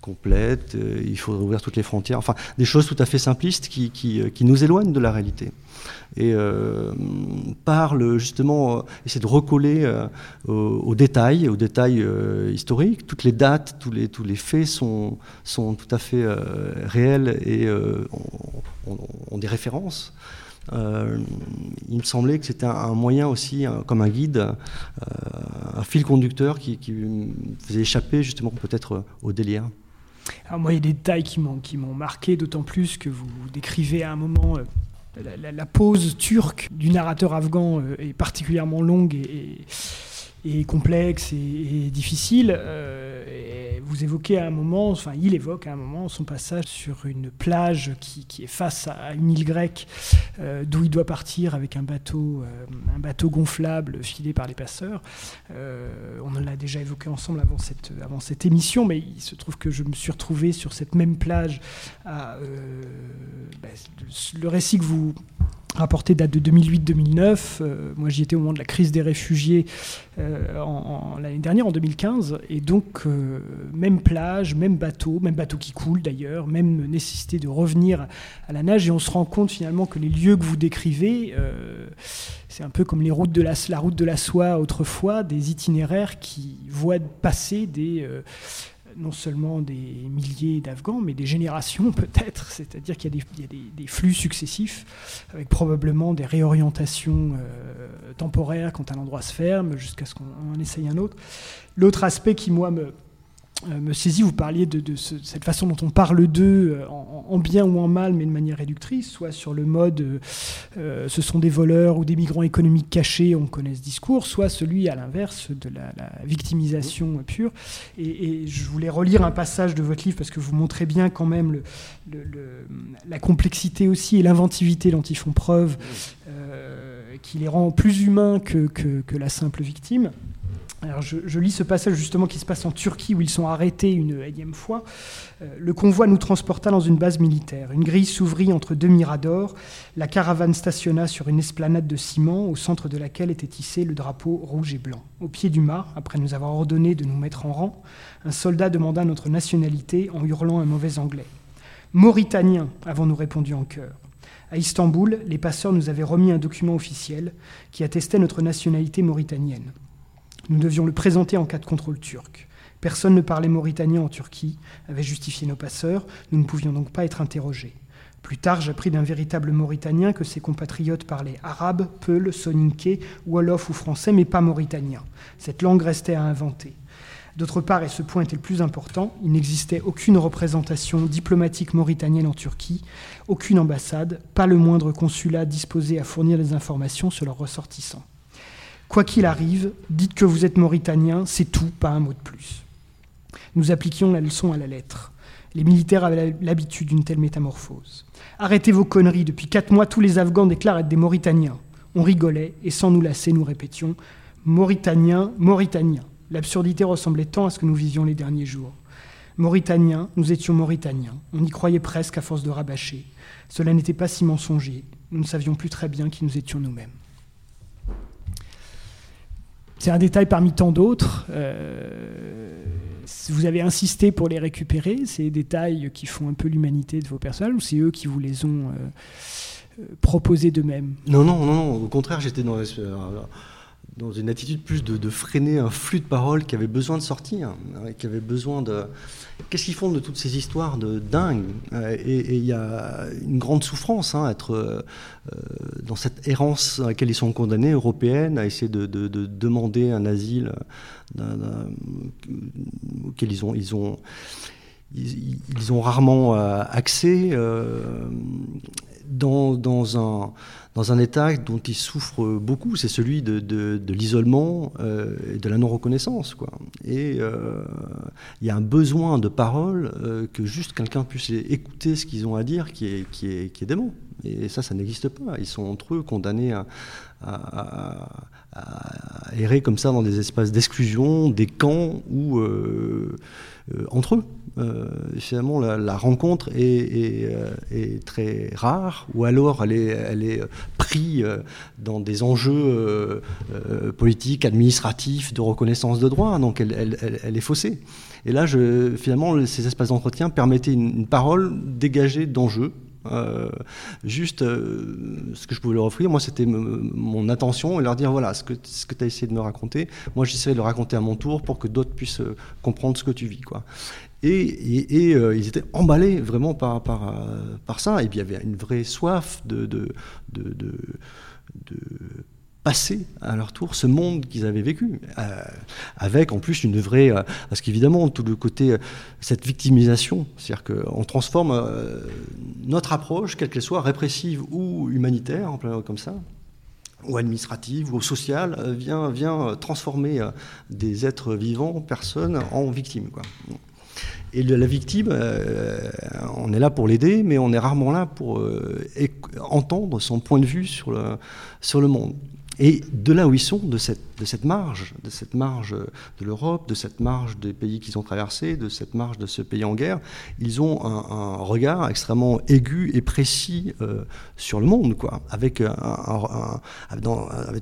complète, 0.00 0.74
euh, 0.74 1.02
il 1.04 1.18
faut 1.18 1.32
ouvrir 1.32 1.60
toutes 1.60 1.76
les 1.76 1.82
frontières, 1.82 2.18
enfin 2.18 2.34
des 2.58 2.64
choses 2.64 2.86
tout 2.86 2.96
à 2.98 3.06
fait 3.06 3.18
simplistes 3.18 3.68
qui, 3.68 3.90
qui, 3.90 4.20
euh, 4.20 4.30
nous 4.40 4.64
éloignent 4.64 4.92
de 4.92 5.00
la 5.00 5.12
réalité. 5.12 5.52
Et 6.16 6.32
euh, 6.34 6.92
parle 7.64 8.18
justement, 8.18 8.78
euh, 8.78 9.18
de 9.20 9.26
recoller 9.26 9.90
aux, 10.46 10.94
détails, 10.94 11.48
aux 11.48 11.56
détails 11.56 12.04
historiques. 12.52 13.06
Toutes 13.06 13.24
les 13.24 13.32
dates, 13.32 13.76
tous 13.78 13.90
les, 13.90 14.08
tous 14.08 14.24
les 14.24 14.36
faits 14.36 14.66
sont, 14.66 15.18
sont 15.44 15.74
tout 15.74 15.94
à 15.94 15.98
fait 15.98 16.26
réels 16.84 17.38
et 17.44 17.68
ont, 19.30 19.38
des 19.38 19.46
références. 19.46 20.14
il 20.72 21.96
me 21.96 22.02
semblait 22.02 22.38
que 22.38 22.46
c'était 22.46 22.66
un, 22.66 22.94
moyen 22.94 23.28
aussi, 23.28 23.66
comme 23.86 24.02
un 24.02 24.08
guide, 24.08 24.54
un 25.76 25.82
fil 25.82 26.04
conducteur 26.04 26.58
qui, 26.58 26.78
qui 26.78 26.94
faisait 27.66 27.80
échapper 27.80 28.22
justement 28.22 28.50
peut-être 28.50 29.04
au 29.22 29.32
délire. 29.32 29.64
Alors 30.46 30.60
moi, 30.60 30.72
il 30.72 30.76
y 30.76 30.78
a 30.78 30.80
des 30.80 30.92
détails 30.92 31.22
qui 31.22 31.40
m'ont, 31.40 31.58
qui 31.58 31.76
m'ont 31.76 31.94
marqué, 31.94 32.36
d'autant 32.36 32.62
plus 32.62 32.96
que 32.96 33.08
vous 33.08 33.26
décrivez 33.52 34.02
à 34.02 34.12
un 34.12 34.16
moment 34.16 34.56
euh, 34.56 35.22
la, 35.36 35.66
pause 35.66 36.16
turque 36.16 36.68
du 36.70 36.90
narrateur 36.90 37.34
afghan 37.34 37.80
euh, 37.80 37.96
est 37.98 38.12
particulièrement 38.12 38.82
longue 38.82 39.14
et, 39.14 39.58
complexe 40.66 41.32
et, 41.32 41.90
difficile. 41.90 42.54
Euh, 42.56 43.78
vous 43.82 44.04
évoquez 44.04 44.38
à 44.38 44.46
un 44.46 44.50
moment, 44.50 44.90
enfin 44.90 45.12
il 45.20 45.34
évoque 45.34 45.66
à 45.66 45.72
un 45.72 45.76
moment 45.76 46.08
son 46.08 46.24
passage 46.24 46.66
sur 46.66 47.06
une 47.06 47.30
plage 47.30 47.92
qui, 47.98 48.44
est 48.44 48.46
face 48.46 48.86
à 48.88 49.14
une 49.14 49.30
île 49.30 49.44
grecque 49.44 49.88
euh, 50.38 50.64
d'où 50.64 50.84
il 50.84 50.90
doit 50.90 51.04
partir 51.04 51.54
avec 51.54 51.76
un 51.76 51.82
bateau, 51.82 52.42
euh, 52.42 52.66
un 52.94 52.98
bateau 53.00 53.30
gonflable 53.30 54.02
filé 54.02 54.32
par 54.32 54.46
les 54.46 54.54
passeurs. 54.54 55.02
on 55.50 56.36
en 56.36 56.46
a 56.46 56.56
déjà 56.56 56.80
évoqué 56.80 57.08
ensemble 57.08 57.40
avant 57.40 57.58
cette, 57.58 57.92
avant 58.02 58.20
cette 58.20 58.46
émission, 58.46 58.84
mais 58.84 58.98
il 58.98 59.20
se 59.20 59.34
trouve 59.34 59.58
que 59.58 59.70
je 59.70 59.82
me 59.82 59.92
suis 59.92 60.12
retrouvé 60.12 60.52
sur 60.52 60.72
cette 60.72 60.94
même 60.94 61.16
plage. 61.16 61.60
Ben, 62.04 62.38
le 64.40 64.48
récit 64.48 64.78
que 64.78 64.84
vous 64.84 65.14
rapporté 65.76 66.14
date 66.14 66.30
de 66.30 66.50
2008-2009. 66.50 67.38
Euh, 67.60 67.92
moi, 67.96 68.08
j'y 68.08 68.22
étais 68.22 68.36
au 68.36 68.40
moment 68.40 68.52
de 68.52 68.58
la 68.58 68.64
crise 68.64 68.92
des 68.92 69.02
réfugiés 69.02 69.66
euh, 70.18 70.60
en, 70.60 71.18
l'année 71.20 71.38
dernière, 71.38 71.66
en 71.66 71.72
2015. 71.72 72.38
Et 72.48 72.60
donc, 72.60 73.06
euh, 73.06 73.40
même 73.72 74.00
plage, 74.00 74.54
même 74.54 74.76
bateau, 74.76 75.20
même 75.20 75.34
bateau 75.34 75.56
qui 75.56 75.72
coule 75.72 76.02
d'ailleurs, 76.02 76.46
même 76.46 76.86
nécessité 76.86 77.38
de 77.38 77.48
revenir 77.48 78.06
à 78.48 78.52
la 78.52 78.62
nage. 78.62 78.86
Et 78.86 78.90
on 78.90 78.98
se 78.98 79.10
rend 79.10 79.24
compte 79.24 79.50
finalement 79.50 79.86
que 79.86 79.98
les 79.98 80.08
lieux 80.08 80.36
que 80.36 80.44
vous 80.44 80.56
décrivez, 80.56 81.34
c'est 82.48 82.64
un 82.64 82.70
peu 82.70 82.84
comme 82.84 83.02
les 83.02 83.10
routes 83.10 83.32
de 83.32 83.42
la, 83.42 83.52
la 83.68 83.78
route 83.78 83.94
de 83.94 84.04
la 84.04 84.16
soie 84.16 84.58
autrefois, 84.58 85.22
des 85.22 85.50
itinéraires 85.50 86.18
qui 86.18 86.58
voient 86.68 86.98
passer 86.98 87.66
des 87.66 88.06
non 88.96 89.12
seulement 89.12 89.60
des 89.60 89.74
milliers 89.74 90.60
d'Afghans, 90.60 91.00
mais 91.00 91.14
des 91.14 91.26
générations 91.26 91.92
peut-être, 91.92 92.50
c'est-à-dire 92.50 92.96
qu'il 92.96 93.14
y 93.14 93.20
a, 93.20 93.46
des, 93.46 93.86
flux 93.86 94.14
successifs, 94.14 95.26
avec 95.32 95.48
probablement 95.48 96.14
des 96.14 96.26
réorientations 96.26 97.32
euh, 97.34 98.12
temporaires 98.16 98.72
quand 98.72 98.92
un 98.92 98.96
endroit 98.96 99.22
se 99.22 99.32
ferme, 99.32 99.76
jusqu'à 99.76 100.06
ce 100.06 100.14
qu'on 100.14 100.58
essaye 100.60 100.88
un 100.88 100.96
autre. 100.96 101.16
L'autre 101.76 102.04
aspect 102.04 102.34
qui, 102.34 102.50
moi, 102.50 102.70
me, 102.70 102.92
me 103.66 103.92
saisit. 103.92 104.22
Vous 104.22 104.32
parliez 104.32 104.66
de, 104.66 104.96
cette 104.96 105.44
façon 105.44 105.66
dont 105.66 105.76
on 105.82 105.90
parle 105.90 106.26
d'eux, 106.26 106.78
euh, 106.80 106.86
en, 106.88 107.38
bien 107.38 107.64
ou 107.64 107.78
en 107.78 107.88
mal, 107.88 108.12
mais 108.12 108.24
de 108.24 108.30
manière 108.30 108.58
réductrice, 108.58 109.10
soit 109.10 109.32
sur 109.32 109.54
le 109.54 109.64
mode 109.64 110.20
euh, 110.76 111.08
ce 111.08 111.22
sont 111.22 111.38
des 111.38 111.48
voleurs 111.48 111.98
ou 111.98 112.04
des 112.04 112.16
migrants 112.16 112.42
économiques 112.42 112.90
cachés, 112.90 113.34
on 113.34 113.46
connaît 113.46 113.74
ce 113.74 113.80
discours, 113.80 114.26
soit 114.26 114.48
celui 114.48 114.88
à 114.88 114.94
l'inverse 114.94 115.50
de 115.50 115.68
la, 115.68 115.92
victimisation 116.24 117.22
pure. 117.26 117.52
Et, 117.98 118.46
je 118.46 118.64
voulais 118.64 118.88
relire 118.88 119.22
un 119.24 119.30
passage 119.30 119.74
de 119.74 119.82
votre 119.82 120.04
livre 120.04 120.16
parce 120.16 120.30
que 120.30 120.40
vous 120.40 120.54
montrez 120.54 120.86
bien 120.86 121.10
quand 121.10 121.26
même 121.26 121.52
le, 121.52 121.62
la 123.08 123.18
complexité 123.18 123.88
aussi 123.88 124.18
et 124.18 124.22
l'inventivité 124.22 124.90
dont 124.90 125.02
ils 125.02 125.16
font 125.16 125.32
preuve, 125.32 125.76
qui 127.22 127.38
les 127.38 127.48
rend 127.48 127.70
plus 127.70 128.02
humains 128.02 128.38
que, 128.38 128.66
que 128.66 129.16
la 129.16 129.28
simple 129.28 129.62
victime. 129.62 130.10
Alors 130.82 131.02
je, 131.02 131.38
lis 131.38 131.50
ce 131.50 131.62
passage 131.62 131.92
justement 131.92 132.26
qui 132.26 132.38
se 132.38 132.46
passe 132.46 132.64
en 132.64 132.72
Turquie 132.72 133.14
où 133.14 133.20
ils 133.20 133.28
sont 133.28 133.46
arrêtés 133.46 133.92
une 133.92 134.22
énième 134.22 134.54
fois. 134.54 134.82
Euh, 135.42 135.54
le 135.58 135.74
convoi 135.74 136.06
nous 136.06 136.16
transporta 136.16 136.70
dans 136.70 136.80
une 136.80 136.96
base 136.96 137.18
militaire. 137.18 137.70
Une 137.72 137.84
grille 137.84 138.06
s'ouvrit 138.06 138.50
entre 138.50 138.74
deux 138.74 138.88
miradors. 138.88 139.54
La 139.98 140.06
caravane 140.06 140.54
stationna 140.54 141.06
sur 141.06 141.28
une 141.28 141.38
esplanade 141.38 141.86
de 141.86 141.96
ciment 141.96 142.48
au 142.48 142.56
centre 142.56 142.88
de 142.88 142.96
laquelle 142.96 143.30
était 143.30 143.46
tissé 143.46 143.84
le 143.84 143.94
drapeau 143.94 144.36
rouge 144.36 144.72
et 144.72 144.78
blanc. 144.78 145.02
Au 145.20 145.28
pied 145.28 145.50
du 145.50 145.60
mât, 145.60 145.86
après 145.96 146.18
nous 146.18 146.32
avoir 146.32 146.54
ordonné 146.54 146.94
de 146.94 147.04
nous 147.04 147.16
mettre 147.16 147.44
en 147.44 147.52
rang, 147.52 147.82
un 148.24 148.32
soldat 148.32 148.70
demanda 148.70 149.04
notre 149.04 149.28
nationalité 149.28 150.08
en 150.14 150.24
hurlant 150.24 150.60
un 150.60 150.64
mauvais 150.66 150.98
anglais. 150.98 151.26
Mauritanien, 151.92 152.68
avons-nous 152.86 153.16
répondu 153.16 153.52
en 153.52 153.64
chœur. 153.64 153.92
À 154.50 154.56
Istanbul, 154.56 155.20
les 155.26 155.38
passeurs 155.38 155.74
nous 155.74 155.90
avaient 155.90 156.02
remis 156.02 156.32
un 156.32 156.38
document 156.38 156.74
officiel 156.74 157.34
qui 157.70 157.84
attestait 157.84 158.18
notre 158.18 158.40
nationalité 158.40 159.02
mauritanienne. 159.02 159.72
Nous 160.50 160.58
devions 160.58 160.84
le 160.84 160.90
présenter 160.90 161.36
en 161.36 161.44
cas 161.44 161.58
de 161.58 161.64
contrôle 161.64 162.00
turc. 162.00 162.48
Personne 162.80 163.14
ne 163.14 163.20
parlait 163.20 163.46
mauritanien 163.46 164.00
en 164.00 164.08
Turquie, 164.08 164.58
avait 164.88 165.04
justifié 165.04 165.46
nos 165.46 165.54
passeurs, 165.54 166.04
nous 166.32 166.40
ne 166.40 166.44
pouvions 166.44 166.72
donc 166.72 166.90
pas 166.90 167.04
être 167.04 167.20
interrogés. 167.20 167.72
Plus 168.20 168.36
tard, 168.36 168.60
j'appris 168.60 168.90
d'un 168.90 169.04
véritable 169.04 169.52
Mauritanien 169.52 170.12
que 170.12 170.24
ses 170.24 170.40
compatriotes 170.40 171.04
parlaient 171.04 171.38
arabe, 171.44 171.86
peul, 172.00 172.32
soninké, 172.32 172.98
wolof 173.28 173.70
ou 173.70 173.72
français, 173.72 174.10
mais 174.10 174.24
pas 174.24 174.40
mauritanien. 174.40 175.04
Cette 175.38 175.62
langue 175.62 175.82
restait 175.82 176.16
à 176.16 176.22
inventer. 176.22 176.74
D'autre 177.36 177.60
part, 177.60 177.84
et 177.84 177.88
ce 177.88 178.02
point 178.02 178.22
était 178.22 178.34
le 178.34 178.42
plus 178.42 178.60
important, 178.60 179.14
il 179.22 179.30
n'existait 179.30 179.80
aucune 179.80 180.18
représentation 180.18 181.06
diplomatique 181.06 181.74
mauritanienne 181.74 182.26
en 182.26 182.34
Turquie, 182.34 182.82
aucune 183.28 183.60
ambassade, 183.60 184.20
pas 184.34 184.48
le 184.48 184.56
moindre 184.56 184.90
consulat 184.90 185.44
disposé 185.44 186.00
à 186.00 186.04
fournir 186.04 186.38
des 186.38 186.54
informations 186.54 187.08
sur 187.08 187.24
leurs 187.24 187.38
ressortissants. 187.38 188.02
Quoi 188.90 189.04
qu'il 189.04 189.24
arrive, 189.24 189.70
dites 189.88 190.14
que 190.14 190.24
vous 190.24 190.44
êtes 190.44 190.58
mauritanien, 190.58 191.24
c'est 191.24 191.44
tout, 191.44 191.70
pas 191.78 191.90
un 191.90 192.00
mot 192.00 192.12
de 192.12 192.18
plus. 192.18 192.64
Nous 193.54 193.70
appliquions 193.70 194.10
la 194.10 194.20
leçon 194.20 194.52
à 194.52 194.56
la 194.56 194.66
lettre. 194.66 195.12
Les 195.54 195.62
militaires 195.62 196.02
avaient 196.02 196.34
l'habitude 196.42 196.88
d'une 196.88 197.04
telle 197.04 197.20
métamorphose. 197.20 198.04
Arrêtez 198.40 198.72
vos 198.72 198.84
conneries, 198.84 199.24
depuis 199.24 199.46
quatre 199.46 199.72
mois 199.72 199.86
tous 199.86 200.00
les 200.00 200.18
Afghans 200.18 200.46
déclarent 200.46 200.78
être 200.78 200.88
des 200.88 200.96
Mauritaniens. 200.96 201.56
On 201.94 202.02
rigolait, 202.02 202.52
et 202.64 202.72
sans 202.72 202.90
nous 202.90 203.00
lasser, 203.00 203.32
nous 203.32 203.44
répétions 203.44 203.94
Mauritaniens, 204.44 205.30
Mauritaniens. 205.38 206.02
L'absurdité 206.32 206.82
ressemblait 206.82 207.26
tant 207.26 207.46
à 207.46 207.50
ce 207.50 207.60
que 207.60 207.66
nous 207.66 207.76
vivions 207.76 208.02
les 208.02 208.16
derniers 208.16 208.44
jours. 208.44 208.72
Mauritaniens, 209.36 210.08
nous 210.16 210.32
étions 210.32 210.52
Mauritaniens. 210.52 211.14
On 211.32 211.44
y 211.44 211.50
croyait 211.50 211.78
presque 211.78 212.18
à 212.18 212.22
force 212.22 212.42
de 212.42 212.50
rabâcher. 212.50 213.06
Cela 213.48 213.72
n'était 213.72 213.92
pas 213.92 214.08
si 214.08 214.24
mensonger. 214.24 214.82
Nous 215.12 215.20
ne 215.20 215.26
savions 215.26 215.54
plus 215.54 215.70
très 215.70 215.88
bien 215.88 216.10
qui 216.10 216.24
nous 216.24 216.36
étions 216.36 216.58
nous-mêmes. 216.58 216.90
C'est 219.80 219.90
un 219.90 219.98
détail 219.98 220.26
parmi 220.26 220.52
tant 220.52 220.72
d'autres. 220.72 221.26
Euh, 221.30 222.52
vous 223.30 223.46
avez 223.46 223.62
insisté 223.62 224.12
pour 224.12 224.28
les 224.28 224.38
récupérer, 224.38 225.06
ces 225.06 225.30
détails 225.30 225.90
qui 225.94 226.04
font 226.04 226.28
un 226.28 226.34
peu 226.34 226.48
l'humanité 226.48 227.00
de 227.00 227.08
vos 227.08 227.18
personnages, 227.18 227.54
ou 227.54 227.60
c'est 227.60 227.78
eux 227.78 227.90
qui 227.90 228.06
vous 228.06 228.18
les 228.18 228.44
ont 228.44 228.68
euh, 228.68 229.80
euh, 229.80 229.84
proposés 230.02 230.50
d'eux-mêmes? 230.50 230.96
Non, 231.06 231.24
non, 231.24 231.46
non, 231.46 231.76
au 231.76 231.88
contraire, 231.88 232.20
j'étais 232.20 232.42
dans, 232.42 232.58
dans 234.00 234.12
une 234.12 234.30
attitude 234.30 234.62
plus 234.62 234.82
de, 234.82 235.10
freiner 235.10 235.58
un 235.58 235.68
flux 235.68 236.00
de 236.00 236.06
paroles 236.06 236.46
qui 236.46 236.54
avait 236.54 236.66
besoin 236.66 236.96
de 236.96 237.02
sortir, 237.02 237.50
hein, 237.50 237.92
qui 237.98 238.06
avait 238.06 238.20
besoin 238.20 238.62
de. 238.62 238.86
Qu'est-ce 239.50 239.66
qu'ils 239.66 239.74
font 239.74 239.90
de 239.90 240.00
toutes 240.00 240.16
ces 240.16 240.38
histoires 240.38 240.78
de 240.78 240.98
dingue 240.98 241.44
euh, 241.74 241.96
Et 242.02 242.36
il 242.36 242.44
y 242.44 242.52
a 242.52 243.06
une 243.22 243.38
grande 243.38 243.62
souffrance 243.62 244.14
à 244.14 244.18
hein, 244.18 244.30
être 244.30 244.54
euh, 244.54 244.82
dans 245.82 245.96
cette 245.96 246.26
errance 246.26 246.80
à 246.80 246.88
laquelle 246.88 247.10
ils 247.10 247.14
sont 247.14 247.32
condamnés, 247.32 247.72
européenne, 247.72 248.38
à 248.38 248.46
essayer 248.46 248.70
de, 248.70 248.86
demander 248.86 249.90
un 249.90 250.06
asile 250.06 250.52
auquel 253.06 253.32
ils 253.32 253.44
ont, 253.44 253.54
ils 253.54 253.74
ont, 253.74 253.98
ils, 254.94 255.72
ont 255.72 255.80
rarement 255.82 256.36
euh, 256.36 256.62
accès 256.70 257.36
dans, 259.10 259.54
dans 259.54 259.98
un 259.98 260.32
dans 260.80 260.92
un 260.92 260.98
état 260.98 261.36
dont 261.36 261.58
ils 261.58 261.74
souffrent 261.74 262.38
beaucoup, 262.38 262.74
c'est 262.74 262.88
celui 262.88 263.20
de, 263.20 263.38
de, 263.38 263.92
l'isolement 263.92 264.72
euh, 264.80 265.14
et 265.34 265.36
de 265.36 265.46
la 265.50 265.58
non-reconnaissance. 265.58 266.34
Et 266.86 267.18
euh, 267.20 267.62
il 268.40 268.46
y 268.46 268.50
a 268.50 268.56
un 268.56 268.62
besoin 268.62 269.18
de 269.18 269.28
parole 269.28 269.92
euh, 270.02 270.26
que 270.32 270.46
juste 270.46 270.72
quelqu'un 270.72 271.04
puisse 271.04 271.28
écouter 271.28 271.96
ce 271.96 272.06
qu'ils 272.06 272.26
ont 272.26 272.34
à 272.34 272.44
dire 272.44 272.72
qui 272.72 272.86
est, 272.86 273.10
qui 273.10 273.26
est, 273.26 273.52
qui 273.52 273.64
est 273.64 273.66
dément. 273.66 273.92
Et 274.24 274.48
ça, 274.48 274.62
ça 274.62 274.74
n'existe 274.74 275.10
pas. 275.10 275.38
Ils 275.38 275.44
sont 275.44 275.64
entre 275.64 275.96
eux 275.96 276.02
condamnés 276.02 276.54
à, 276.54 276.66
à, 277.20 278.08
errer 279.36 279.60
comme 279.60 279.76
ça 279.76 279.92
dans 279.92 280.02
des 280.02 280.18
espaces 280.18 280.50
d'exclusion, 280.50 281.28
des 281.28 281.46
camps 281.46 282.02
ou 282.10 282.40
entre 283.90 284.14
eux. 284.14 284.24
Euh, 284.58 284.86
finalement, 285.18 285.60
la, 285.60 285.96
rencontre 285.96 286.50
euh, 286.54 287.50
est, 287.70 288.04
très 288.04 288.50
rare, 288.54 289.06
ou 289.14 289.24
alors 289.24 289.62
elle 289.62 289.72
est, 289.72 289.88
est 289.88 290.42
prise 290.76 291.22
euh, 291.22 291.38
dans 291.78 292.00
des 292.00 292.22
enjeux 292.22 293.22
politiques, 293.96 294.44
administratifs, 294.44 295.32
de 295.32 295.40
reconnaissance 295.40 296.00
de 296.00 296.08
droits, 296.08 296.38
donc 296.38 296.60
elle, 296.60 297.36
est 297.36 297.40
faussée. 297.40 297.80
Et 298.26 298.32
là, 298.32 298.46
finalement, 298.96 299.46
ces 299.46 299.66
espaces 299.66 299.88
d'entretien 299.88 300.30
permettaient 300.30 300.72
une, 300.72 301.06
parole 301.06 301.52
dégagée 301.78 302.26
d'enjeux, 302.26 302.72
juste 304.04 304.40
ce 304.40 305.46
que 305.46 305.54
je 305.54 305.60
pouvais 305.60 305.74
leur 305.74 305.84
offrir, 305.84 306.10
moi, 306.10 306.20
c'était 306.20 306.46
mon 306.46 307.28
attention 307.28 307.80
et 307.80 307.82
leur 307.82 307.96
dire 307.96 308.12
voilà, 308.12 308.34
ce 308.34 308.44
que, 308.44 308.52
tu 308.52 309.04
as 309.04 309.06
essayé 309.06 309.26
de 309.26 309.32
me 309.32 309.40
raconter, 309.40 309.88
moi, 310.16 310.24
j'essaie 310.24 310.50
de 310.50 310.56
le 310.56 310.62
raconter 310.62 310.96
à 310.96 311.00
mon 311.00 311.16
tour 311.16 311.42
pour 311.42 311.58
que 311.58 311.68
d'autres 311.68 311.94
puissent 311.94 312.22
comprendre 312.62 312.98
ce 312.98 313.04
que 313.04 313.12
tu 313.12 313.26
vis. 313.26 313.40
Quoi. 313.40 313.64
Et, 314.22 315.14
euh, 315.14 315.34
ils 315.34 315.48
étaient 315.48 315.64
emballés 315.72 316.20
vraiment 316.20 316.54
par, 316.54 316.82
par, 316.82 317.08
euh, 317.08 317.56
par, 317.66 317.80
ça. 317.80 318.02
Et 318.02 318.08
puis 318.08 318.18
il 318.18 318.22
y 318.30 318.34
avait 318.34 318.42
une 318.44 318.56
vraie 318.56 318.84
soif 318.84 319.42
de, 319.46 319.66
de, 319.66 319.92
de, 320.32 320.54
de, 320.54 320.74
passer 322.62 323.06
à 323.22 323.36
leur 323.36 323.54
tour 323.54 323.74
ce 323.74 323.86
monde 323.86 324.26
qu'ils 324.26 324.44
avaient 324.44 324.60
vécu. 324.60 325.00
Euh, 325.18 325.42
avec 325.96 326.32
en 326.32 326.38
plus 326.38 326.64
une 326.64 326.78
vraie. 326.78 327.10
parce 327.48 327.62
qu'évidemment, 327.62 328.10
tout 328.10 328.22
le 328.22 328.36
côté. 328.36 328.76
cette 329.20 329.46
victimisation, 329.46 330.26
c'est-à-dire 330.36 330.64
qu'on 330.64 331.04
transforme 331.04 331.70
notre 332.66 332.92
approche, 332.92 333.36
quelle 333.36 333.48
qu'elle 333.48 333.62
soit, 333.62 333.80
répressive 333.80 334.42
ou 334.50 334.90
humanitaire, 334.90 335.50
en 335.50 335.56
plein 335.56 335.80
comme 335.80 335.98
ça 335.98 336.14
ou 337.08 337.16
administrative 337.16 337.94
ou 337.94 338.02
sociale, 338.02 338.74
vient, 338.76 339.08
vient 339.08 339.56
transformer 339.56 340.20
des 340.68 341.06
êtres 341.06 341.34
vivants, 341.34 341.80
personnes, 341.80 342.42
en 342.52 342.70
victimes. 342.70 343.08
Et 344.32 344.42
la 344.42 344.66
victime, 344.66 345.12
on 346.36 346.52
est 346.52 346.58
là 346.58 346.70
pour 346.70 346.86
l'aider, 346.86 347.22
mais 347.24 347.38
on 347.38 347.52
est 347.52 347.58
rarement 347.58 347.90
là 347.90 348.06
pour 348.06 348.42
entendre 349.40 350.00
son 350.00 350.20
point 350.20 350.38
de 350.38 350.46
vue 350.46 350.66
sur 350.66 350.92
le, 350.92 351.18
sur 351.60 351.80
le 351.80 351.88
monde. 351.88 352.14
Et 352.62 352.82
de 352.92 353.14
là 353.14 353.26
où 353.26 353.32
ils 353.32 353.40
sont, 353.40 353.56
de 353.56 353.78
cette, 353.78 354.44
marge, 354.44 354.92
de 355.02 355.08
cette 355.08 355.32
marge 355.32 355.74
de 356.18 356.24
l'Europe, 356.26 356.68
de 356.68 356.74
cette 356.74 357.00
marge 357.00 357.38
des 357.38 357.54
pays 357.54 357.80
qu'ils 357.80 357.96
ont 357.96 358.02
traversés, 358.02 358.58
de 358.58 358.68
cette 358.68 358.92
marge 358.92 359.16
de 359.16 359.24
ce 359.24 359.40
pays 359.40 359.64
en 359.64 359.74
guerre, 359.74 359.98
ils 360.40 360.60
ont 360.60 360.84
un, 360.84 361.36
regard 361.36 361.88
extrêmement 361.88 362.38
aigu 362.48 362.90
et 362.92 363.00
précis 363.00 363.72
euh, 363.80 364.04
sur 364.36 364.60
le 364.60 364.66
monde, 364.66 364.94
quoi, 364.94 365.22
avec, 365.30 365.62
un, 365.62 366.60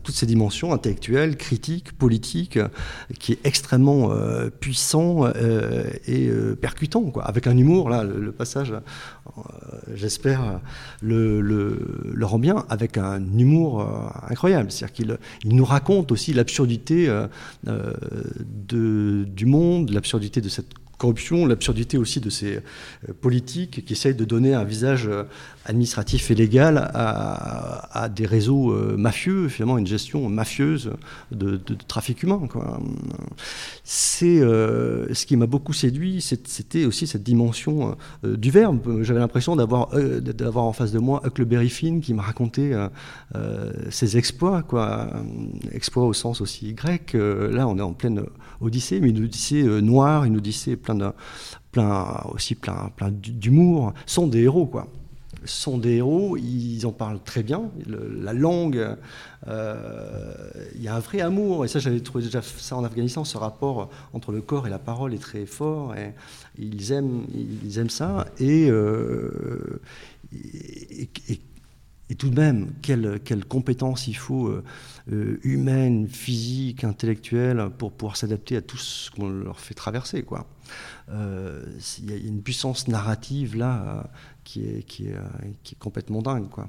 toutes 0.03 0.17
ces 0.17 0.27
dimensions 0.27 0.73
intellectuelles, 0.73 1.37
critiques, 1.37 1.97
politiques, 1.97 2.59
qui 3.21 3.33
est 3.35 3.41
extrêmement 3.45 4.11
euh, 4.11 4.51
puissant 4.51 5.27
euh, 5.27 5.85
et 6.09 6.29
percutant, 6.61 7.05
quoi, 7.05 7.25
avec 7.25 7.47
un 7.47 7.57
humour, 7.57 7.89
là, 7.89 8.03
le, 8.03 8.33
passage, 8.33 8.75
j'espère, 9.95 10.61
le, 11.03 12.17
rend 12.23 12.39
bien, 12.39 12.65
avec 12.69 12.99
un 12.99 13.23
humour 13.39 13.87
incroyable. 14.29 14.71
C'est-à-dire 14.71 14.95
qu'il 14.95 15.19
nous 15.45 15.65
raconte 15.65 16.13
aussi 16.13 16.33
l'absurdité 16.33 17.09
euh, 17.09 17.27
euh, 17.67 17.93
du 19.27 19.47
monde, 19.47 19.91
l'absurdité 19.91 20.41
de 20.41 20.49
cette 20.49 20.73
corruption, 20.99 21.47
l'absurdité 21.47 21.97
aussi 21.97 22.21
de 22.21 22.31
ces 22.31 22.57
euh, 22.57 22.61
politiques 23.21 23.85
qui 23.85 23.93
essayent 23.93 24.15
de 24.15 24.25
donner 24.25 24.55
un 24.55 24.65
visage 24.65 25.09
administratif 25.69 26.31
et 26.31 26.35
légal 26.35 26.91
à, 26.95 28.09
des 28.09 28.27
réseaux 28.27 28.73
euh, 28.73 28.97
mafieux, 28.97 29.49
finalement 29.49 29.77
une 29.77 29.87
gestion 29.87 30.29
mafieuse 30.29 30.93
de, 31.31 31.61
trafic 31.87 32.23
humain. 32.23 32.41
C'est 33.85 34.41
euh, 34.41 35.13
ce 35.13 35.27
qui 35.27 35.37
m'a 35.37 35.47
beaucoup 35.47 35.75
séduit, 35.75 36.21
c'était 36.21 36.87
aussi 36.87 37.07
cette 37.07 37.23
dimension 37.23 37.97
euh, 38.25 38.37
du 38.37 38.51
verbe. 38.51 39.03
J'avais 39.03 39.21
l'impression 39.21 39.57
d'avoir 39.57 40.65
en 40.65 40.73
face 40.73 40.93
de 40.93 40.99
moi 40.99 41.21
Huckleberry 41.25 41.69
Finn 41.69 42.01
qui 42.01 42.15
me 42.15 42.21
racontait 42.21 42.73
ses 43.91 44.17
exploits, 44.17 44.63
quoi, 44.63 45.11
exploits 45.73 46.07
au 46.07 46.13
sens 46.13 46.41
aussi 46.41 46.73
grec. 46.73 47.13
là, 47.15 47.69
on 47.69 47.77
est 47.79 47.83
en 47.83 47.93
pleine 47.93 48.25
Odyssée, 48.61 49.01
mais 49.01 49.11
une 49.11 49.25
Odyssée 49.25 49.63
noire, 49.83 50.25
une 50.25 50.39
Odyssée 50.39 50.77
plein 50.89 50.95
de, 50.95 51.13
plein 51.73 52.23
aussi 52.33 52.55
plein, 52.55 52.91
plein 52.97 53.11
d'humour, 53.11 53.93
sont 54.07 54.27
des 54.27 54.43
héros, 54.43 54.67
quoi. 54.67 54.87
Sont 55.45 55.79
des 55.79 55.97
héros, 55.97 56.37
ils 56.37 56.85
en 56.85 56.93
parlent 56.93 57.23
très 57.23 57.43
bien. 57.43 57.71
la 57.87 58.33
langue, 58.33 58.97
euh, 59.47 60.51
il 60.75 60.83
y 60.83 60.89
a 60.89 60.97
un 60.97 60.99
vrai 60.99 61.21
amour, 61.21 61.65
et 61.65 61.69
ça 61.69 61.79
j'avais 61.79 62.01
trouvé 62.01 62.25
déjà 62.25 62.43
ça 62.43 62.77
en 62.77 62.85
Afghanistan, 62.85 63.25
ce 63.25 63.39
rapport 63.39 63.89
entre 64.13 64.33
le 64.33 64.41
corps 64.41 64.67
et 64.67 64.71
la 64.71 64.81
parole 64.81 65.15
est 65.15 65.23
très 65.23 65.47
fort, 65.47 65.95
et 65.95 66.13
ils 66.59 66.93
aiment, 66.93 67.25
ils 67.65 67.79
aiment 67.79 67.91
ça, 67.91 68.27
euh, 68.41 69.81
tout 72.15 72.31
de 72.31 72.41
même, 72.41 72.73
quelle, 72.83 73.21
quelle 73.25 73.45
compétence 73.45 74.09
il 74.09 74.17
faut 74.17 74.49
euh, 74.49 75.41
humaine, 75.43 76.09
physique, 76.09 76.85
intellectuelle, 76.85 77.69
pour 77.77 77.93
pouvoir 77.93 78.17
s'adapter 78.17 78.57
à 78.57 78.63
tout 78.63 78.79
ce 78.79 79.11
qu'on 79.11 79.29
leur 79.29 79.61
fait 79.61 79.75
traverser. 79.75 80.23
Quoi. 80.23 80.47
il 81.09 82.11
y 82.11 82.13
a 82.13 82.17
une 82.17 82.43
puissance 82.43 82.89
narrative 82.89 83.57
là 83.57 84.09
qui 84.49 84.65
est, 84.65 84.83
qui 84.83 85.09
est, 85.09 85.15
euh, 85.15 85.23
qui 85.63 85.75
est 85.75 85.79
complètement 85.79 86.23
dingue. 86.23 86.49
Quoi. 86.49 86.69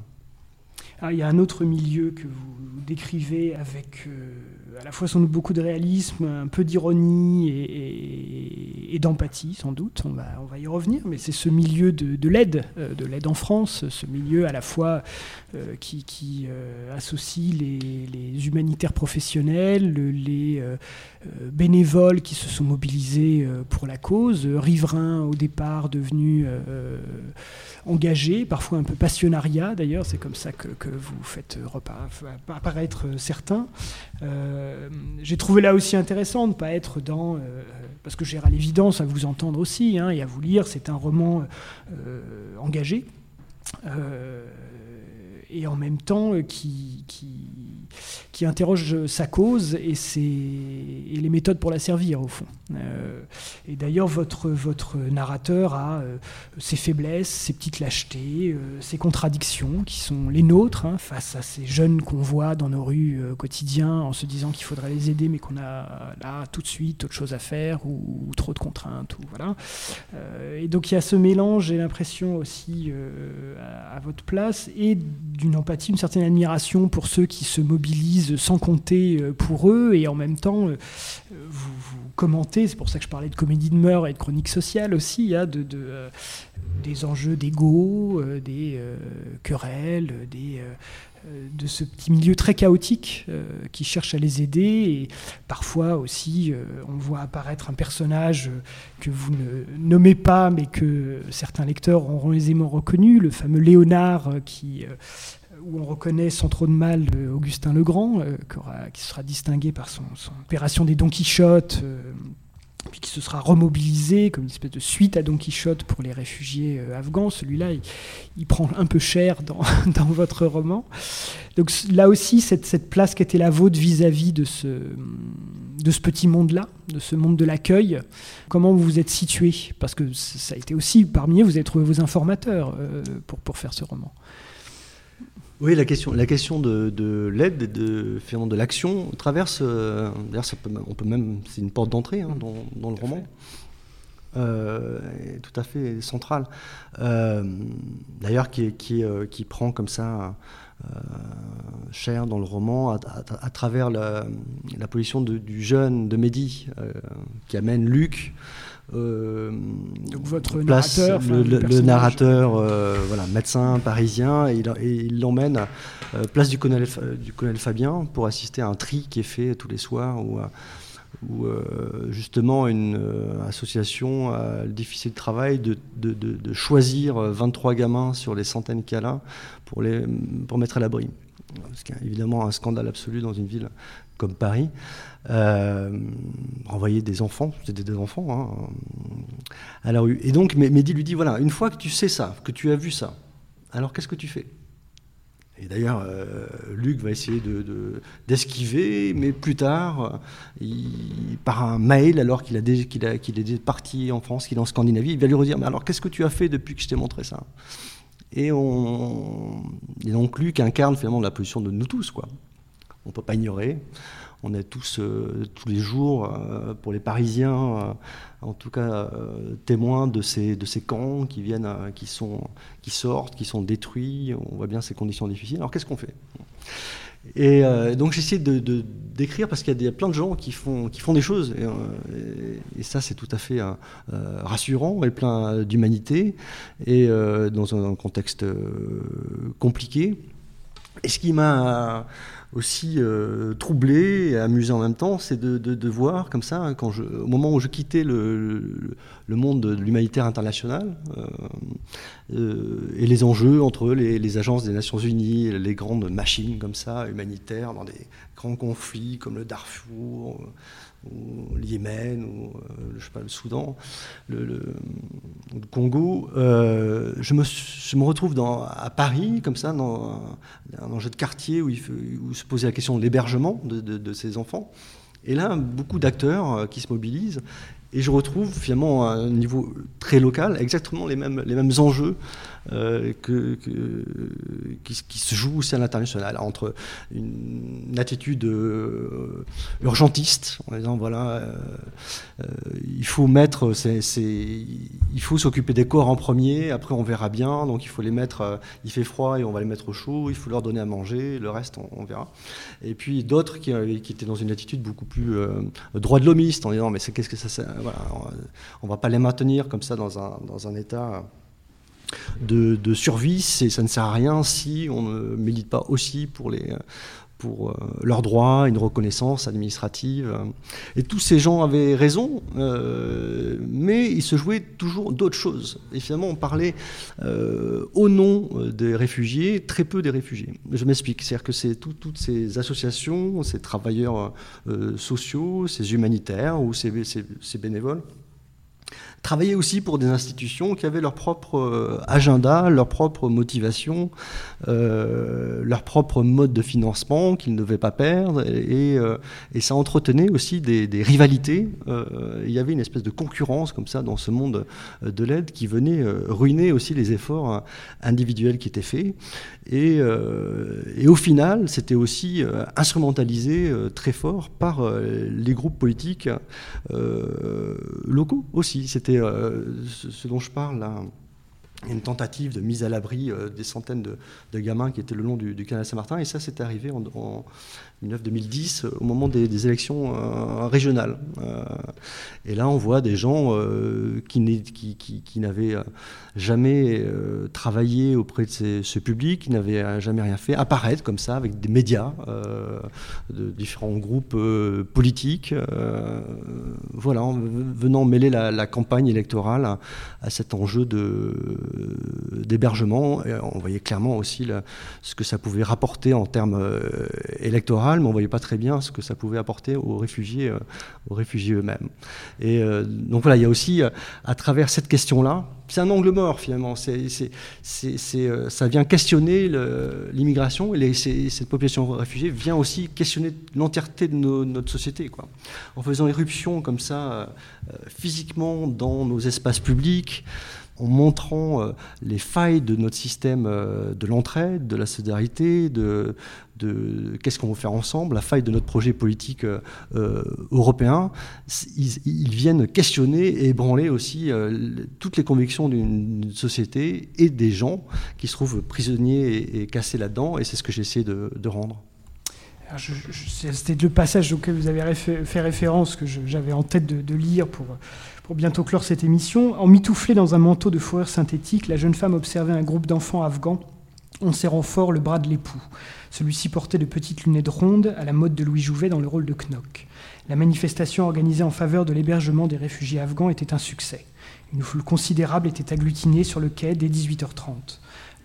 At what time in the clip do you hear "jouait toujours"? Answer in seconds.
324.35-325.11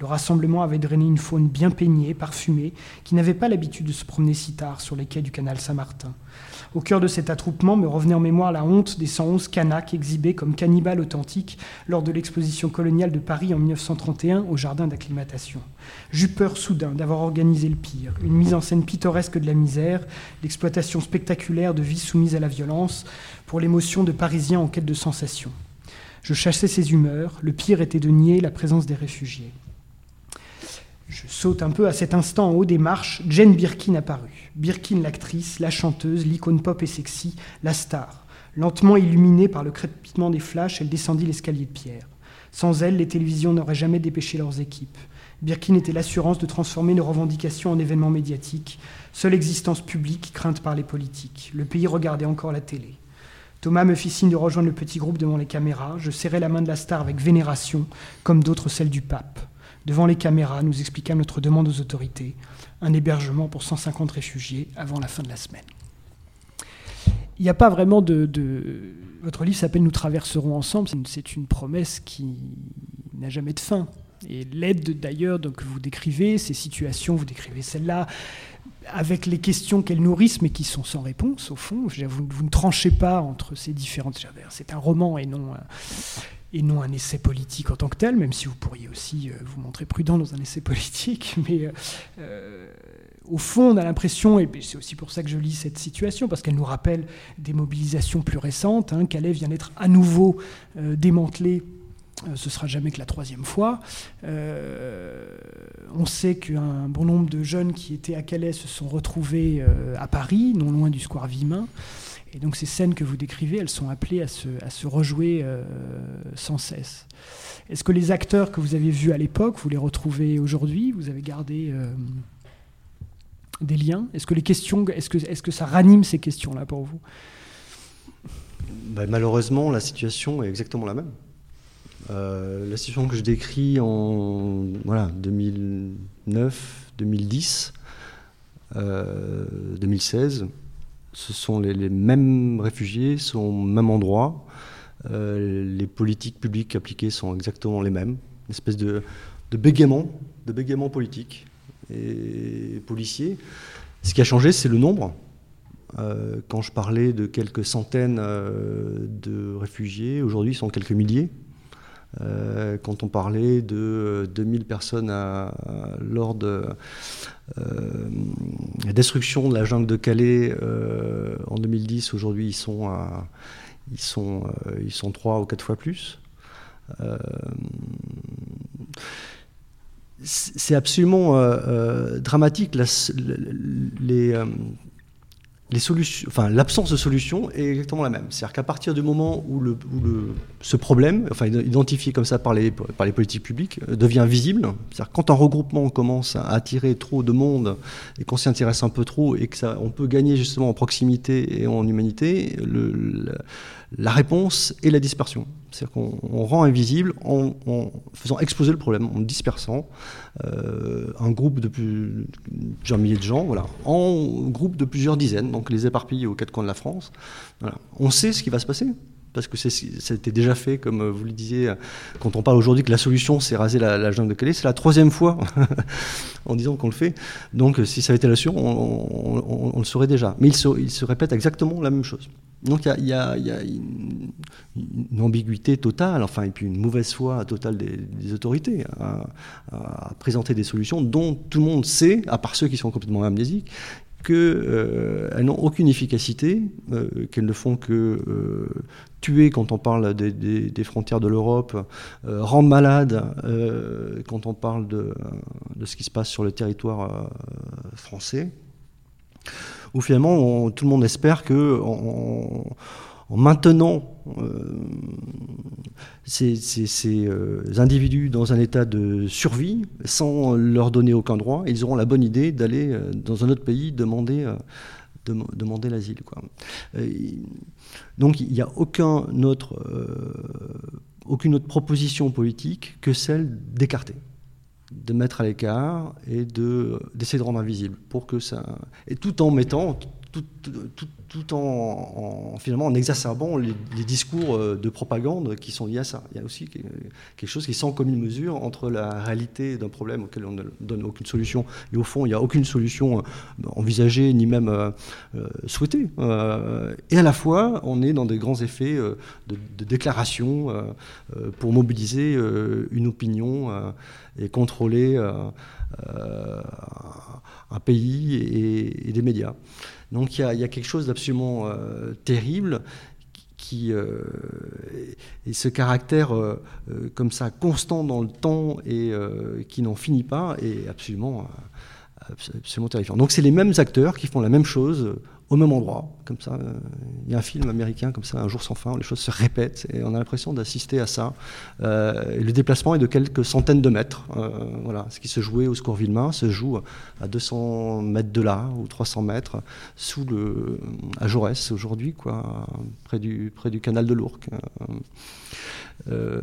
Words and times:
Le 0.04 0.08
rassemblement 0.10 0.62
avait 0.62 0.76
drainé 0.76 1.06
une 1.06 1.16
faune 1.16 1.48
bien 1.48 1.70
peignée, 1.70 2.12
parfumée, 2.12 2.74
qui 3.04 3.14
n'avait 3.14 3.32
pas 3.32 3.48
l'habitude 3.48 3.86
de 3.86 3.92
se 3.92 4.04
promener 4.04 4.34
si 4.34 4.52
tard 4.52 4.82
sur 4.82 4.96
les 4.96 5.06
quais 5.06 5.22
du 5.22 5.30
canal 5.30 5.58
Saint-Martin. 5.58 6.12
Au 6.74 6.82
cœur 6.82 7.00
de 7.00 7.06
cet 7.06 7.30
attroupement 7.30 7.74
me 7.74 7.88
revenait 7.88 8.12
en 8.12 8.20
mémoire 8.20 8.52
la 8.52 8.66
honte 8.66 8.98
des 8.98 9.06
111 9.06 9.48
Kanaks 9.48 9.94
exhibés 9.94 10.34
comme 10.34 10.56
cannibales 10.56 11.00
authentiques 11.00 11.56
lors 11.88 12.02
de 12.02 12.12
l'exposition 12.12 12.68
coloniale 12.68 13.12
de 13.12 13.18
Paris 13.18 13.54
en 13.54 13.58
1931 13.58 14.40
au 14.42 14.58
jardin 14.58 14.88
d'acclimatation. 14.88 15.60
J'eus 16.12 16.28
peur 16.28 16.58
soudain 16.58 16.90
d'avoir 16.90 17.20
organisé 17.20 17.70
le 17.70 17.74
pire, 17.74 18.12
une 18.22 18.34
mise 18.34 18.52
en 18.52 18.60
scène 18.60 18.84
pittoresque 18.84 19.38
de 19.38 19.46
la 19.46 19.54
misère, 19.54 20.06
l'exploitation 20.42 21.00
spectaculaire 21.00 21.72
de 21.72 21.82
vie 21.82 21.98
soumise 21.98 22.36
à 22.36 22.40
la 22.40 22.48
violence, 22.48 23.06
pour 23.46 23.58
l'émotion 23.58 24.04
de 24.04 24.12
Parisiens 24.12 24.60
en 24.60 24.68
quête 24.68 24.84
de 24.84 24.92
sensations. 24.92 25.52
Je 26.20 26.34
chassais 26.34 26.68
ces 26.68 26.92
humeurs, 26.92 27.38
le 27.40 27.54
pire 27.54 27.80
était 27.80 28.00
de 28.00 28.10
nier 28.10 28.42
la 28.42 28.50
présence 28.50 28.84
des 28.84 28.94
réfugiés. 28.94 29.50
Je 31.26 31.32
saute 31.32 31.62
un 31.62 31.70
peu 31.70 31.86
à 31.86 31.92
cet 31.92 32.12
instant 32.12 32.50
en 32.50 32.52
haut 32.52 32.64
des 32.64 32.78
marches, 32.78 33.22
Jane 33.28 33.54
Birkin 33.54 33.94
apparut. 33.94 34.50
Birkin 34.56 35.00
l'actrice, 35.00 35.58
la 35.58 35.70
chanteuse, 35.70 36.26
l'icône 36.26 36.60
pop 36.60 36.82
et 36.82 36.86
sexy, 36.86 37.34
la 37.62 37.72
star. 37.72 38.26
Lentement 38.56 38.96
illuminée 38.96 39.48
par 39.48 39.64
le 39.64 39.70
crépitement 39.70 40.30
des 40.30 40.38
flashs, 40.38 40.80
elle 40.80 40.88
descendit 40.88 41.24
l'escalier 41.24 41.64
de 41.64 41.70
pierre. 41.70 42.06
Sans 42.52 42.82
elle, 42.82 42.98
les 42.98 43.08
télévisions 43.08 43.54
n'auraient 43.54 43.74
jamais 43.74 43.98
dépêché 43.98 44.36
leurs 44.38 44.60
équipes. 44.60 44.98
Birkin 45.42 45.74
était 45.74 45.92
l'assurance 45.92 46.38
de 46.38 46.46
transformer 46.46 46.94
nos 46.94 47.04
revendications 47.04 47.72
en 47.72 47.78
événements 47.78 48.10
médiatiques, 48.10 48.78
seule 49.12 49.34
existence 49.34 49.80
publique 49.80 50.30
crainte 50.32 50.60
par 50.60 50.74
les 50.74 50.84
politiques. 50.84 51.50
Le 51.54 51.64
pays 51.64 51.86
regardait 51.86 52.26
encore 52.26 52.52
la 52.52 52.60
télé. 52.60 52.96
Thomas 53.60 53.84
me 53.84 53.94
fit 53.94 54.10
signe 54.10 54.30
de 54.30 54.36
rejoindre 54.36 54.68
le 54.68 54.74
petit 54.74 54.98
groupe 54.98 55.18
devant 55.18 55.38
les 55.38 55.46
caméras. 55.46 55.96
Je 55.98 56.10
serrai 56.10 56.38
la 56.38 56.50
main 56.50 56.60
de 56.60 56.68
la 56.68 56.76
star 56.76 57.00
avec 57.00 57.16
vénération, 57.16 57.86
comme 58.22 58.44
d'autres 58.44 58.68
celle 58.68 58.90
du 58.90 59.00
pape. 59.00 59.40
Devant 59.86 60.06
les 60.06 60.16
caméras, 60.16 60.62
nous 60.62 60.80
expliquâmes 60.80 61.18
notre 61.18 61.40
demande 61.40 61.68
aux 61.68 61.80
autorités, 61.80 62.36
un 62.80 62.92
hébergement 62.92 63.48
pour 63.48 63.62
150 63.62 64.10
réfugiés 64.12 64.68
avant 64.76 64.98
la 64.98 65.08
fin 65.08 65.22
de 65.22 65.28
la 65.28 65.36
semaine. 65.36 65.64
Il 67.38 67.42
n'y 67.42 67.48
a 67.48 67.54
pas 67.54 67.68
vraiment 67.68 68.00
de, 68.00 68.94
Votre 69.22 69.44
livre 69.44 69.56
s'appelle 69.56 69.82
Nous 69.82 69.90
traverserons 69.90 70.56
ensemble. 70.56 70.88
C'est 71.06 71.34
une 71.34 71.46
promesse 71.46 72.00
qui 72.00 72.36
n'a 73.14 73.28
jamais 73.28 73.52
de 73.52 73.60
fin. 73.60 73.88
Et 74.28 74.44
l'aide 74.44 74.98
d'ailleurs 74.98 75.40
que 75.40 75.64
vous 75.64 75.80
décrivez, 75.80 76.38
ces 76.38 76.54
situations, 76.54 77.14
vous 77.16 77.24
décrivez 77.24 77.60
celle-là, 77.60 78.06
avec 78.86 79.26
les 79.26 79.38
questions 79.38 79.82
qu'elles 79.82 80.00
nourrissent, 80.00 80.40
mais 80.40 80.50
qui 80.50 80.64
sont 80.64 80.84
sans 80.84 81.02
réponse, 81.02 81.50
au 81.50 81.56
fond. 81.56 81.86
Vous, 81.88 82.26
vous 82.28 82.44
ne 82.44 82.50
tranchez 82.50 82.90
pas 82.90 83.20
entre 83.20 83.54
ces 83.54 83.72
différentes... 83.72 84.24
C'est 84.48 84.72
un 84.72 84.78
roman 84.78 85.18
et 85.18 85.26
non 85.26 85.54
et 86.54 86.62
non 86.62 86.82
un 86.82 86.92
essai 86.92 87.18
politique 87.18 87.70
en 87.72 87.76
tant 87.76 87.88
que 87.88 87.96
tel, 87.96 88.16
même 88.16 88.32
si 88.32 88.46
vous 88.46 88.54
pourriez 88.54 88.88
aussi 88.88 89.28
euh, 89.28 89.32
vous 89.44 89.60
montrer 89.60 89.84
prudent 89.84 90.16
dans 90.16 90.34
un 90.34 90.38
essai 90.38 90.60
politique. 90.62 91.34
Mais 91.48 91.66
euh, 91.66 91.72
euh, 92.20 92.72
au 93.28 93.38
fond, 93.38 93.72
on 93.72 93.76
a 93.76 93.84
l'impression, 93.84 94.38
et 94.38 94.48
c'est 94.62 94.78
aussi 94.78 94.94
pour 94.94 95.10
ça 95.10 95.24
que 95.24 95.28
je 95.28 95.36
lis 95.36 95.52
cette 95.52 95.78
situation, 95.78 96.28
parce 96.28 96.42
qu'elle 96.42 96.54
nous 96.54 96.64
rappelle 96.64 97.06
des 97.38 97.52
mobilisations 97.52 98.22
plus 98.22 98.38
récentes. 98.38 98.92
Hein, 98.92 99.06
Calais 99.06 99.32
vient 99.32 99.48
d'être 99.48 99.72
à 99.76 99.88
nouveau 99.88 100.36
démantelé 100.76 101.62
ce 102.36 102.48
sera 102.48 102.66
jamais 102.66 102.90
que 102.90 102.98
la 102.98 103.06
troisième 103.06 103.44
fois. 103.44 103.80
on 104.22 106.06
sait 106.06 106.36
qu'un 106.36 106.88
bon 106.88 107.04
nombre 107.04 107.28
de 107.28 107.42
jeunes 107.42 107.74
qui 107.74 107.92
étaient 107.92 108.14
à 108.14 108.22
Calais 108.22 108.52
se 108.52 108.68
sont 108.68 108.88
retrouvés 108.88 109.62
à 109.98 110.06
Paris, 110.06 110.52
non 110.54 110.70
loin 110.70 110.90
du 110.90 111.00
square 111.00 111.26
Vimin. 111.26 111.66
Et 112.34 112.40
donc 112.40 112.56
ces 112.56 112.66
scènes 112.66 112.94
que 112.94 113.04
vous 113.04 113.16
décrivez, 113.16 113.58
elles 113.58 113.68
sont 113.68 113.88
appelées 113.88 114.20
à 114.20 114.26
se, 114.26 114.86
rejouer 114.86 115.42
euh, 115.44 115.62
sans 116.34 116.58
cesse. 116.58 117.06
Est-ce 117.70 117.84
que 117.84 117.92
les 117.92 118.10
acteurs 118.10 118.50
que 118.50 118.60
vous 118.60 118.74
avez 118.74 118.90
vus 118.90 119.12
à 119.12 119.18
l'époque, 119.18 119.56
vous 119.62 119.68
les 119.68 119.76
retrouvez 119.76 120.40
aujourd'hui? 120.40 120.90
Vous 120.90 121.08
avez 121.08 121.22
gardé 121.22 121.70
euh, 121.70 121.86
des 123.60 123.76
liens? 123.76 124.08
Est-ce 124.14 124.26
que 124.26 124.34
est-ce 124.34 125.42
que 125.42 125.50
ça 125.52 125.64
ranime 125.64 126.02
ces 126.02 126.18
questions-là 126.18 126.66
pour 126.66 126.82
vous? 126.84 126.98
Ben, 128.86 129.08
Malheureusement, 129.08 129.70
la 129.70 129.80
situation 129.80 130.42
est 130.42 130.48
exactement 130.48 130.86
la 130.86 130.94
même. 130.94 131.12
Euh, 132.10 132.68
la 132.68 132.76
situation 132.76 133.06
que 133.06 133.14
je 133.14 133.22
décris 133.22 133.78
en 133.78 134.64
voilà, 134.84 135.06
2009, 135.14 136.92
2010, 136.98 137.72
2016 138.74 140.46
ce 141.14 141.32
sont 141.32 141.60
les, 141.60 141.88
mêmes 141.88 142.60
réfugiés, 142.60 143.16
sont 143.18 143.38
au 143.38 143.52
même 143.52 143.88
endroit. 143.88 144.44
Euh, 145.10 145.64
les 145.64 145.86
politiques 145.86 146.40
publiques 146.40 146.76
appliquées 146.76 147.10
sont 147.10 147.34
exactement 147.34 147.80
les 147.82 147.90
mêmes. 147.90 148.16
Une 148.48 148.50
espèce 148.50 148.76
de, 148.76 149.02
bégaiement, 149.52 150.10
de 150.46 150.52
bégaiement 150.52 150.90
politique 150.90 151.46
et 151.90 152.82
policier. 152.86 153.38
Ce 154.02 154.12
qui 154.12 154.20
a 154.20 154.24
changé, 154.24 154.52
c'est 154.52 154.68
le 154.68 154.78
nombre. 154.78 155.14
Euh, 155.98 156.40
quand 156.48 156.60
je 156.60 156.72
parlais 156.72 157.12
de 157.12 157.26
quelques 157.26 157.64
centaines 157.64 158.18
euh, 158.18 159.06
de 159.22 159.54
réfugiés, 159.54 160.20
aujourd'hui, 160.22 160.52
ils 160.52 160.56
sont 160.56 160.68
quelques 160.68 160.92
milliers. 160.92 161.28
Euh, 162.20 162.76
quand 162.82 163.02
on 163.02 163.08
parlait 163.08 163.62
de 163.62 164.28
2000 164.34 164.60
euh, 164.60 164.64
personnes 164.64 165.12
lors 166.00 166.34
de 166.34 166.64
euh, 167.58 168.08
la 168.84 168.92
destruction 168.92 169.48
de 169.48 169.54
la 169.54 169.64
jungle 169.64 169.86
de 169.86 169.96
Calais 169.96 170.56
en 171.48 171.56
2010, 171.56 172.14
aujourd'hui 172.14 172.48
ils 172.48 172.52
sont, 172.52 172.90
ils, 173.92 174.00
sont, 174.00 174.44
ils 174.80 174.92
sont 174.92 175.12
trois 175.12 175.40
ou 175.40 175.46
quatre 175.46 175.64
fois 175.64 175.76
plus. 175.76 176.18
c'est 180.22 180.74
absolument 180.74 181.40
dramatique. 182.18 182.76
les, 184.00 184.34
enfin, 186.26 186.48
l'absence 186.48 186.90
de 186.90 186.96
solution 186.96 187.50
est 187.50 187.64
exactement 187.64 188.02
la 188.02 188.10
même. 188.10 188.26
C'est-à-dire 188.30 188.52
qu'à 188.52 188.62
partir 188.62 188.94
du 188.94 189.02
moment 189.02 189.44
où, 189.48 189.60
le, 189.60 189.76
ce 190.60 190.76
problème, 190.76 191.28
enfin, 191.30 191.46
identifié 191.46 192.12
comme 192.12 192.24
ça 192.24 192.38
par 192.38 192.54
les, 192.54 192.70
par 192.70 193.06
les 193.06 193.12
politiques 193.12 193.42
publiques, 193.42 193.80
euh, 193.88 193.96
devient 193.96 194.26
visible, 194.28 194.68
c'est-à-dire 194.90 195.12
quand 195.12 195.30
un 195.30 195.34
regroupement 195.34 195.88
commence 195.90 196.36
à 196.36 196.46
attirer 196.48 196.94
trop 196.94 197.22
de 197.22 197.32
monde 197.32 197.76
et 198.18 198.24
qu'on 198.24 198.36
s'y 198.36 198.48
intéresse 198.48 198.82
un 198.82 198.88
peu 198.88 199.04
trop 199.04 199.36
et 199.36 199.46
que 199.46 199.56
ça, 199.56 199.78
on 199.80 199.90
peut 199.90 200.06
gagner 200.06 200.36
justement 200.36 200.68
en 200.68 200.74
proximité 200.74 201.62
et 201.62 201.66
en 201.66 201.86
humanité, 201.86 202.56
la 203.96 204.10
réponse 204.10 204.74
est 204.82 204.90
la 204.90 205.00
dispersion. 205.00 205.46
C'est-à-dire 205.74 205.92
qu'on 205.92 206.44
rend 206.44 206.62
invisible 206.62 207.14
en, 207.24 207.52
faisant 208.12 208.38
exploser 208.38 208.70
le 208.70 208.78
problème, 208.78 209.06
en 209.06 209.20
dispersant 209.20 209.88
euh, 210.44 211.12
un 211.18 211.32
groupe 211.32 211.58
de 211.58 211.68
plusieurs 211.68 212.98
milliers 212.98 213.16
de 213.16 213.22
gens, 213.22 213.46
en 213.84 214.48
groupe 214.50 214.76
de 214.76 214.84
plusieurs 214.84 215.16
dizaines, 215.16 215.50
donc 215.50 215.70
les 215.70 215.86
éparpiller 215.86 216.26
aux 216.26 216.34
quatre 216.34 216.52
coins 216.52 216.62
de 216.62 216.68
la 216.68 216.74
France. 216.74 217.12
On 217.98 218.10
sait 218.10 218.32
ce 218.32 218.42
qui 218.42 218.50
va 218.50 218.58
se 218.58 218.66
passer 218.66 218.86
parce 219.34 219.48
que 219.48 219.56
c'était 219.56 220.32
déjà 220.32 220.54
fait, 220.54 220.78
comme 220.78 221.10
vous 221.10 221.24
le 221.24 221.32
disiez, 221.32 221.74
quand 222.20 222.36
on 222.36 222.42
parle 222.42 222.56
aujourd'hui 222.56 222.84
que 222.84 222.90
la 222.90 222.98
solution 222.98 223.40
c'est 223.40 223.56
raser 223.56 223.78
la, 223.78 224.10
jungle 224.12 224.30
de 224.30 224.34
Calais, 224.34 224.52
c'est 224.52 224.64
la 224.64 224.72
troisième 224.72 225.10
fois 225.10 225.38
en 226.46 226.56
disant 226.56 226.76
qu'on 226.76 226.88
le 226.88 226.94
fait. 226.94 227.14
Donc 227.52 227.80
si 227.84 228.00
ça 228.00 228.12
avait 228.12 228.16
été 228.16 228.28
la 228.28 228.36
solution, 228.36 228.54
on, 228.56 229.78
le 229.78 229.84
saurait 229.84 230.06
déjà. 230.06 230.36
Mais 230.38 230.48
il 230.48 230.56
se, 230.56 230.68
il 230.78 231.04
répète 231.04 231.32
exactement 231.32 231.82
la 231.82 231.90
même 231.90 232.04
chose. 232.04 232.28
Donc 232.64 232.86
il 232.86 233.04
y, 233.04 233.12
a, 233.12 233.36
une, 233.36 235.20
ambiguïté 235.20 235.76
totale, 235.76 236.22
enfin, 236.22 236.44
et 236.44 236.50
puis 236.50 236.64
une 236.64 236.78
mauvaise 236.78 237.12
foi 237.12 237.44
totale 237.44 237.76
des, 237.76 238.32
autorités 238.32 238.84
à, 238.98 240.14
présenter 240.18 240.54
des 240.54 240.64
solutions 240.64 241.02
dont 241.02 241.34
tout 241.34 241.58
le 241.58 241.64
monde 241.64 241.84
sait, 241.84 242.22
à 242.26 242.38
part 242.38 242.56
ceux 242.56 242.68
qui 242.68 242.78
sont 242.78 242.90
complètement 242.90 243.22
amnésiques, 243.22 243.70
qu'elles 244.24 244.34
euh, 244.36 245.42
n'ont 245.42 245.58
aucune 245.58 245.86
efficacité, 245.86 246.62
euh, 246.92 247.26
qu'elles 247.30 247.44
ne 247.44 247.52
font 247.52 247.76
que 247.76 247.92
euh, 247.92 248.68
tuer 249.20 249.50
quand 249.50 249.70
on 249.70 249.78
parle 249.78 250.14
des, 250.14 250.84
frontières 250.84 251.20
de 251.20 251.28
l'Europe, 251.28 251.76
rendre 252.26 252.68
malade 252.68 253.24
quand 254.28 254.46
on 254.46 254.52
parle 254.52 254.86
de, 254.86 255.14
ce 255.84 255.96
qui 255.96 256.04
se 256.04 256.10
passe 256.10 256.28
sur 256.28 256.44
le 256.44 256.52
territoire 256.52 257.30
français. 257.94 258.50
Où 259.94 260.00
finalement 260.00 260.70
tout 260.70 260.84
le 260.84 260.90
monde 260.90 261.04
espère 261.04 261.42
que 261.42 261.80
en, 261.82 262.66
maintenant 263.30 264.13
euh, 264.26 264.86
ces, 266.24 267.26
euh, 267.26 267.62
individus 267.76 268.30
dans 268.30 268.52
un 268.52 268.58
état 268.58 268.84
de 268.84 269.26
survie, 269.26 269.82
sans 270.04 270.54
leur 270.54 270.90
donner 270.90 271.14
aucun 271.14 271.36
droit, 271.36 271.64
ils 271.66 271.84
auront 271.84 271.96
la 271.96 272.04
bonne 272.04 272.22
idée 272.22 272.52
d'aller 272.52 272.90
euh, 272.90 273.10
dans 273.12 273.44
un 273.44 273.50
autre 273.50 273.64
pays 273.64 273.92
demander, 273.92 274.50
demander 275.26 275.90
l'asile. 275.90 276.16
donc 278.18 278.40
il 278.40 278.52
n'y 278.52 278.60
a 278.60 278.68
aucune 278.76 279.44
autre 279.44 279.76
proposition 281.66 282.30
politique 282.30 282.98
que 283.00 283.12
celle 283.12 283.58
d'écarter 283.72 284.14
de 284.92 285.12
mettre 285.12 285.40
à 285.40 285.44
l'écart 285.44 286.14
et 286.26 286.44
de 286.44 287.00
d'essayer 287.14 287.38
de 287.38 287.42
rendre 287.42 287.58
invisible 287.58 287.96
pour 288.08 288.26
que 288.26 288.38
ça 288.38 288.78
et 289.08 289.16
tout 289.16 289.42
en 289.42 289.50
mettant 289.50 289.98
tout, 290.30 291.08
en, 291.52 292.56
finalement 292.58 292.86
en 292.86 292.94
exacerbant 292.94 293.56
les, 293.56 293.74
discours 294.06 294.56
euh, 294.56 294.78
de 294.80 294.88
propagande 294.88 295.56
qui 295.56 295.72
sont 295.72 295.86
liés 295.86 295.98
à 295.98 296.04
ça. 296.04 296.22
Il 296.32 296.38
y 296.38 296.40
a 296.40 296.44
aussi 296.44 296.68
quelque 296.68 297.48
chose 297.48 297.64
qui 297.64 297.72
est 297.72 297.74
sans 297.74 297.92
commune 297.92 298.20
mesure 298.20 298.62
entre 298.62 298.90
la 298.90 299.22
réalité 299.22 299.76
d'un 299.76 299.88
problème 299.88 300.24
auquel 300.24 300.44
on 300.46 300.52
ne 300.52 300.62
donne 300.80 301.02
aucune 301.04 301.26
solution 301.26 301.64
et 301.92 301.96
au 301.96 302.04
fond 302.04 302.26
il 302.26 302.30
n'y 302.30 302.34
a 302.34 302.40
aucune 302.40 302.64
solution 302.64 303.18
euh, 303.18 303.22
envisagée 303.76 304.32
ni 304.32 304.46
même 304.46 304.68
euh, 304.68 304.90
souhaitée. 305.66 306.08
et 307.10 307.18
à 307.18 307.22
la 307.22 307.32
fois 307.32 307.80
on 307.84 308.02
est 308.02 308.12
dans 308.12 308.24
des 308.24 308.38
grands 308.38 308.60
effets 308.60 308.94
de, 308.94 309.16
de, 309.48 309.84
déclaration 309.84 310.68
pour 311.58 311.72
mobiliser 311.72 312.36
une 312.90 313.06
opinion 313.06 313.70
et 314.38 314.48
contrôler 314.48 315.16
un 317.74 317.80
pays 317.80 318.34
et, 319.06 319.12
des 319.12 319.22
médias. 319.22 319.54
Donc 320.14 320.38
il 320.38 320.42
y 320.42 320.64
a, 320.64 320.68
quelque 320.68 320.86
chose 320.86 321.08
d'absolument 321.08 321.66
euh, 321.66 322.14
terrible 322.24 322.82
qui 323.56 323.92
euh, 323.92 324.22
et 325.44 325.52
ce 325.52 325.68
caractère 325.68 326.34
euh, 326.34 326.62
comme 327.14 327.32
ça 327.32 327.50
constant 327.50 328.04
dans 328.04 328.22
le 328.22 328.28
temps 328.28 328.76
et 328.86 329.12
qui 329.68 329.82
n'en 329.82 329.96
finit 329.96 330.22
pas 330.22 330.56
est 330.62 330.88
absolument 330.88 331.48
absolument 332.30 332.88
terrifiant. 332.88 333.16
Donc 333.16 333.32
c'est 333.32 333.42
les 333.42 333.50
mêmes 333.50 333.72
acteurs 333.76 334.16
qui 334.16 334.28
font 334.28 334.40
la 334.40 334.48
même 334.48 334.64
chose 334.64 335.16
au 335.50 335.56
même 335.56 335.72
endroit, 335.72 336.08
comme 336.24 336.40
ça. 336.40 336.58
Il 337.26 337.32
y 337.32 337.34
a 337.34 337.38
un 337.38 337.42
film 337.42 337.68
américain 337.68 338.12
comme 338.12 338.24
ça, 338.24 338.40
Un 338.40 338.48
jour 338.48 338.62
sans 338.62 338.74
fin, 338.74 338.92
où 338.92 338.96
les 338.96 339.02
choses 339.02 339.20
se 339.20 339.30
répètent 339.30 339.86
et 339.92 340.02
on 340.02 340.14
a 340.14 340.18
l'impression 340.18 340.52
d'assister 340.52 341.00
à 341.00 341.06
ça. 341.06 341.34
Euh, 341.82 342.40
le 342.40 342.52
déplacement 342.52 342.94
est 342.94 342.98
de 342.98 343.06
quelques 343.06 343.44
centaines 343.44 343.82
de 343.82 343.90
mètres. 343.90 344.24
Euh, 344.36 344.50
voilà, 344.84 345.06
ce 345.10 345.20
qui 345.20 345.28
se 345.28 345.40
jouait 345.40 345.66
au 345.66 345.74
Score 345.74 345.96
Villemain 345.96 346.32
se 346.32 346.50
joue 346.50 346.78
à 347.20 347.28
200 347.28 348.02
mètres 348.02 348.32
de 348.32 348.40
là 348.40 348.68
ou 348.76 348.86
300 348.86 349.22
mètres 349.22 349.62
sous 349.96 350.24
le 350.24 350.80
à 351.20 351.28
Jaurès 351.28 351.72
aujourd'hui, 351.72 352.14
quoi, 352.14 352.66
près 353.04 353.18
du 353.18 353.52
près 353.54 353.70
du 353.70 353.80
canal 353.80 354.06
de 354.06 354.14
l'Ourcq. 354.14 354.48
Euh, 356.10 356.42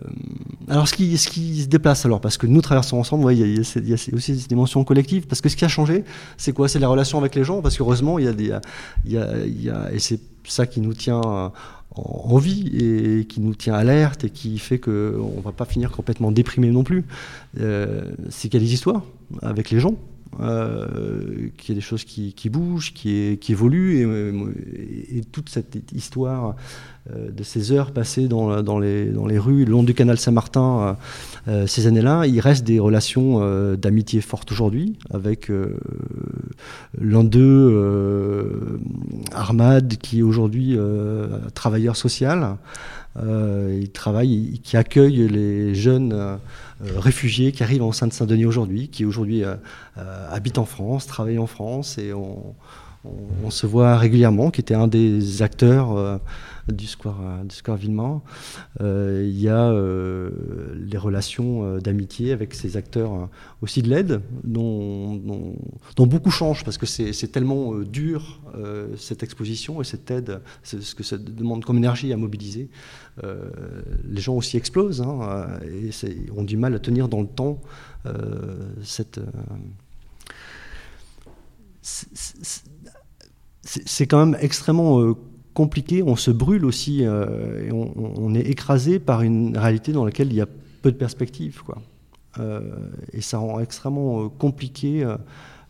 alors, 0.69 0.87
ce 0.87 0.93
qui, 0.93 1.17
ce 1.17 1.27
qui 1.27 1.63
se 1.63 1.67
déplace, 1.67 2.05
alors, 2.05 2.21
parce 2.21 2.37
que 2.37 2.47
nous 2.47 2.61
traversons 2.61 2.97
ensemble, 2.97 3.31
il 3.33 3.39
y, 3.39 3.57
a, 3.57 4.15
aussi 4.15 4.33
des 4.33 4.47
dimensions 4.47 4.83
collectives, 4.83 5.27
parce 5.27 5.41
que 5.41 5.49
ce 5.49 5.55
qui 5.55 5.65
a 5.65 5.67
changé, 5.67 6.03
c'est 6.37 6.53
quoi? 6.53 6.67
C'est 6.67 6.79
la 6.79 6.87
relation 6.87 7.17
avec 7.17 7.35
les 7.35 7.43
gens, 7.43 7.61
parce 7.61 7.77
qu'heureusement, 7.77 8.17
il 8.17 8.25
y 8.25 8.27
a 8.27 8.33
des, 8.33 8.57
et 9.05 9.99
c'est 9.99 10.19
ça 10.43 10.65
qui 10.65 10.81
nous 10.81 10.93
tient 10.93 11.51
en 11.95 12.37
vie 12.37 12.69
et 12.73 13.25
qui 13.25 13.41
nous 13.41 13.53
tient 13.53 13.73
alerte 13.73 14.23
et 14.23 14.29
qui 14.29 14.57
fait 14.59 14.79
qu'on 14.79 14.91
ne 14.91 15.41
va 15.43 15.51
pas 15.51 15.65
finir 15.65 15.91
complètement 15.91 16.31
déprimé 16.31 16.69
non 16.69 16.83
plus. 16.83 17.03
Euh, 17.59 18.11
c'est 18.29 18.49
qu'il 18.49 18.61
y 18.61 18.63
a 18.63 18.65
des 18.65 18.73
histoires 18.73 19.03
avec 19.41 19.69
les 19.71 19.79
gens, 19.79 19.95
euh, 20.39 21.49
qu'il 21.57 21.69
y 21.69 21.71
a 21.73 21.75
des 21.75 21.81
choses 21.81 22.05
qui, 22.05 22.49
bougent, 22.49 22.93
qui, 22.93 23.37
évoluent, 23.49 24.01
et, 25.13 25.21
toute 25.31 25.49
cette 25.49 25.77
histoire 25.91 26.55
euh, 27.11 27.31
de 27.31 27.43
ces 27.43 27.73
heures 27.73 27.91
passées 27.91 28.27
dans, 28.27 28.63
dans, 28.63 28.79
les, 28.79 29.07
dans, 29.07 29.25
les, 29.25 29.37
rues 29.37 29.65
le 29.65 29.71
long 29.71 29.83
du 29.83 29.93
canal 29.93 30.17
Saint-Martin 30.17 30.95
euh, 31.47 31.67
ces 31.67 31.85
années-là, 31.85 32.27
il 32.27 32.39
reste 32.39 32.63
des 32.63 32.79
relations 32.79 33.41
d'amitié 33.75 34.21
fortes 34.21 34.51
aujourd'hui, 34.51 34.97
avec 35.13 35.51
l'un 36.99 37.23
d'eux, 37.23 38.79
Armad, 39.33 39.97
qui 39.97 40.19
est 40.19 40.23
aujourd'hui 40.23 40.77
travailleur 41.53 41.95
social. 41.97 42.55
Il 43.17 43.89
travaille, 43.91 44.59
qui 44.63 44.77
accueille 44.77 45.27
les 45.27 45.75
jeunes 45.75 46.39
euh, 46.83 46.99
réfugiés 46.99 47.51
qui 47.51 47.61
arrivent 47.61 47.83
en 47.83 47.91
Seine-Saint-Denis 47.91 48.45
aujourd'hui, 48.45 48.87
qui 48.87 49.05
aujourd'hui 49.05 49.43
euh, 49.43 49.53
euh, 49.99 50.27
habitent 50.31 50.57
en 50.57 50.65
France, 50.65 51.05
travaillent 51.05 51.37
en 51.37 51.45
France, 51.45 51.99
et 51.99 52.11
on, 52.13 52.55
se 53.49 53.67
voit 53.67 53.97
régulièrement, 53.97 54.49
qui 54.49 54.61
était 54.61 54.73
un 54.73 54.87
des 54.87 55.41
acteurs 55.41 56.19
du 56.67 56.87
Square, 56.87 57.43
du 57.45 57.55
Square 57.55 57.77
Villemont. 57.77 58.21
il 58.79 59.39
y 59.39 59.49
a 59.49 59.71
les 59.71 60.97
relations 60.97 61.77
d'amitié 61.77 62.31
avec 62.31 62.53
ces 62.53 62.77
acteurs 62.77 63.29
aussi 63.61 63.81
de 63.81 63.89
l'aide, 63.89 64.21
dont, 64.43 65.15
dont, 65.95 66.07
beaucoup 66.07 66.31
changent, 66.31 66.63
parce 66.63 66.77
que 66.77 66.85
c'est 66.85 67.31
tellement 67.31 67.79
dur, 67.79 68.41
cette 68.97 69.23
exposition 69.23 69.81
et 69.81 69.83
cette 69.83 70.09
aide, 70.11 70.41
ce 70.63 70.95
que 70.95 71.03
ça 71.03 71.17
demande 71.17 71.65
comme 71.65 71.77
énergie 71.77 72.11
à 72.13 72.17
mobiliser. 72.17 72.69
Euh, 73.23 73.49
les 74.05 74.21
gens 74.21 74.35
aussi 74.35 74.57
explosent 74.57 75.01
hein, 75.01 75.59
et 75.63 75.91
ont 76.35 76.43
du 76.43 76.57
mal 76.57 76.73
à 76.73 76.79
tenir 76.79 77.09
dans 77.09 77.21
le 77.21 77.27
temps 77.27 77.59
euh, 78.05 78.71
cette. 78.83 79.17
Euh, 79.17 79.23
c'est 83.63 84.05
quand 84.07 84.25
même 84.25 84.37
extrêmement 84.41 85.15
compliqué, 85.53 86.03
on 86.03 86.15
se 86.15 86.31
brûle 86.31 86.65
aussi, 86.65 87.01
et 87.01 87.71
on, 87.71 88.33
est 88.33 88.47
écrasé 88.49 88.99
par 88.99 89.21
une 89.21 89.57
réalité 89.57 89.91
dans 89.91 90.05
laquelle 90.05 90.27
il 90.27 90.35
y 90.35 90.41
a 90.41 90.47
peu 90.81 90.91
de 90.91 90.97
perspectives. 90.97 91.61
Quoi. 91.63 91.81
et 93.13 93.21
ça 93.21 93.37
rend 93.37 93.59
extrêmement 93.59 94.29
compliqué 94.29 95.05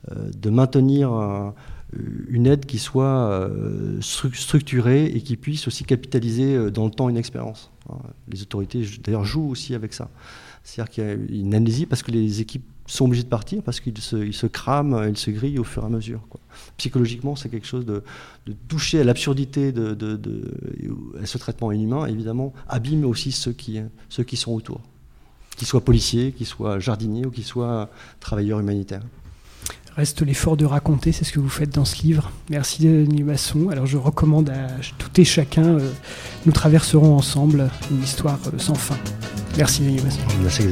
de 0.09 0.49
maintenir 0.49 1.11
euh, 1.11 2.25
une 2.29 2.47
aide 2.47 2.65
qui 2.65 2.79
soit 2.79 3.29
euh, 3.29 3.99
structurée 4.01 5.05
et 5.05 5.21
qui 5.21 5.35
puisse 5.35 5.67
aussi 5.67 5.83
capitaliser 5.83 6.55
euh, 6.55 6.71
dans 6.71 6.85
le 6.85 6.91
temps 6.91 7.09
une 7.09 7.17
expérience. 7.17 7.71
Hein, 7.89 7.97
les 8.29 8.41
autorités, 8.41 8.85
d'ailleurs, 9.03 9.25
jouent 9.25 9.49
aussi 9.49 9.75
avec 9.75 9.93
ça. 9.93 10.09
C'est-à-dire 10.63 10.91
qu'il 10.91 11.03
y 11.03 11.07
a 11.07 11.13
une 11.41 11.53
amnésie 11.53 11.85
parce 11.85 12.03
que 12.03 12.11
les 12.11 12.39
équipes 12.39 12.65
sont 12.85 13.05
obligées 13.05 13.23
de 13.23 13.29
partir, 13.29 13.61
parce 13.63 13.79
qu'ils 13.79 13.97
se, 13.97 14.15
ils 14.15 14.33
se 14.33 14.47
crament, 14.47 15.07
ils 15.09 15.17
se 15.17 15.31
grillent 15.31 15.59
au 15.59 15.63
fur 15.63 15.83
et 15.83 15.85
à 15.85 15.89
mesure. 15.89 16.21
Psychologiquement, 16.77 17.35
c'est 17.35 17.49
quelque 17.49 17.67
chose 17.67 17.85
de, 17.85 18.03
toucher 18.67 18.99
à 18.99 19.03
l'absurdité 19.03 19.71
de, 19.71 19.97
ce 21.23 21.37
traitement 21.37 21.71
inhumain, 21.71 22.05
évidemment, 22.05 22.53
abîme 22.67 23.05
aussi 23.05 23.31
ceux 23.31 23.53
qui, 23.53 23.79
ceux 24.09 24.23
qui 24.23 24.37
sont 24.37 24.51
autour, 24.51 24.81
qu'ils 25.55 25.67
soient 25.67 25.81
policiers, 25.81 26.31
qu'ils 26.31 26.47
soient 26.47 26.79
jardiniers 26.79 27.25
ou 27.25 27.31
qu'ils 27.31 27.45
soient 27.45 27.89
travailleurs 28.19 28.59
humanitaires. 28.59 29.03
Reste 29.95 30.21
l'effort 30.21 30.55
de 30.55 30.65
raconter, 30.65 31.11
c'est 31.11 31.25
ce 31.25 31.33
que 31.33 31.39
vous 31.39 31.49
faites 31.49 31.73
dans 31.75 31.83
ce 31.83 32.01
livre. 32.03 32.31
Merci 32.49 32.83
Denis 32.83 33.23
Masson. 33.23 33.67
Alors 33.69 33.85
je 33.85 33.97
recommande 33.97 34.49
à 34.49 34.67
tout 34.97 35.19
et 35.19 35.25
chacun, 35.25 35.79
euh, 35.79 35.91
nous 36.45 36.53
traverserons 36.53 37.15
ensemble 37.15 37.69
une 37.91 38.01
histoire 38.01 38.39
euh, 38.53 38.57
sans 38.57 38.75
fin. 38.75 38.97
Merci 39.57 39.81
Denis 39.81 40.01
Masson. 40.01 40.21
Merci 40.41 40.63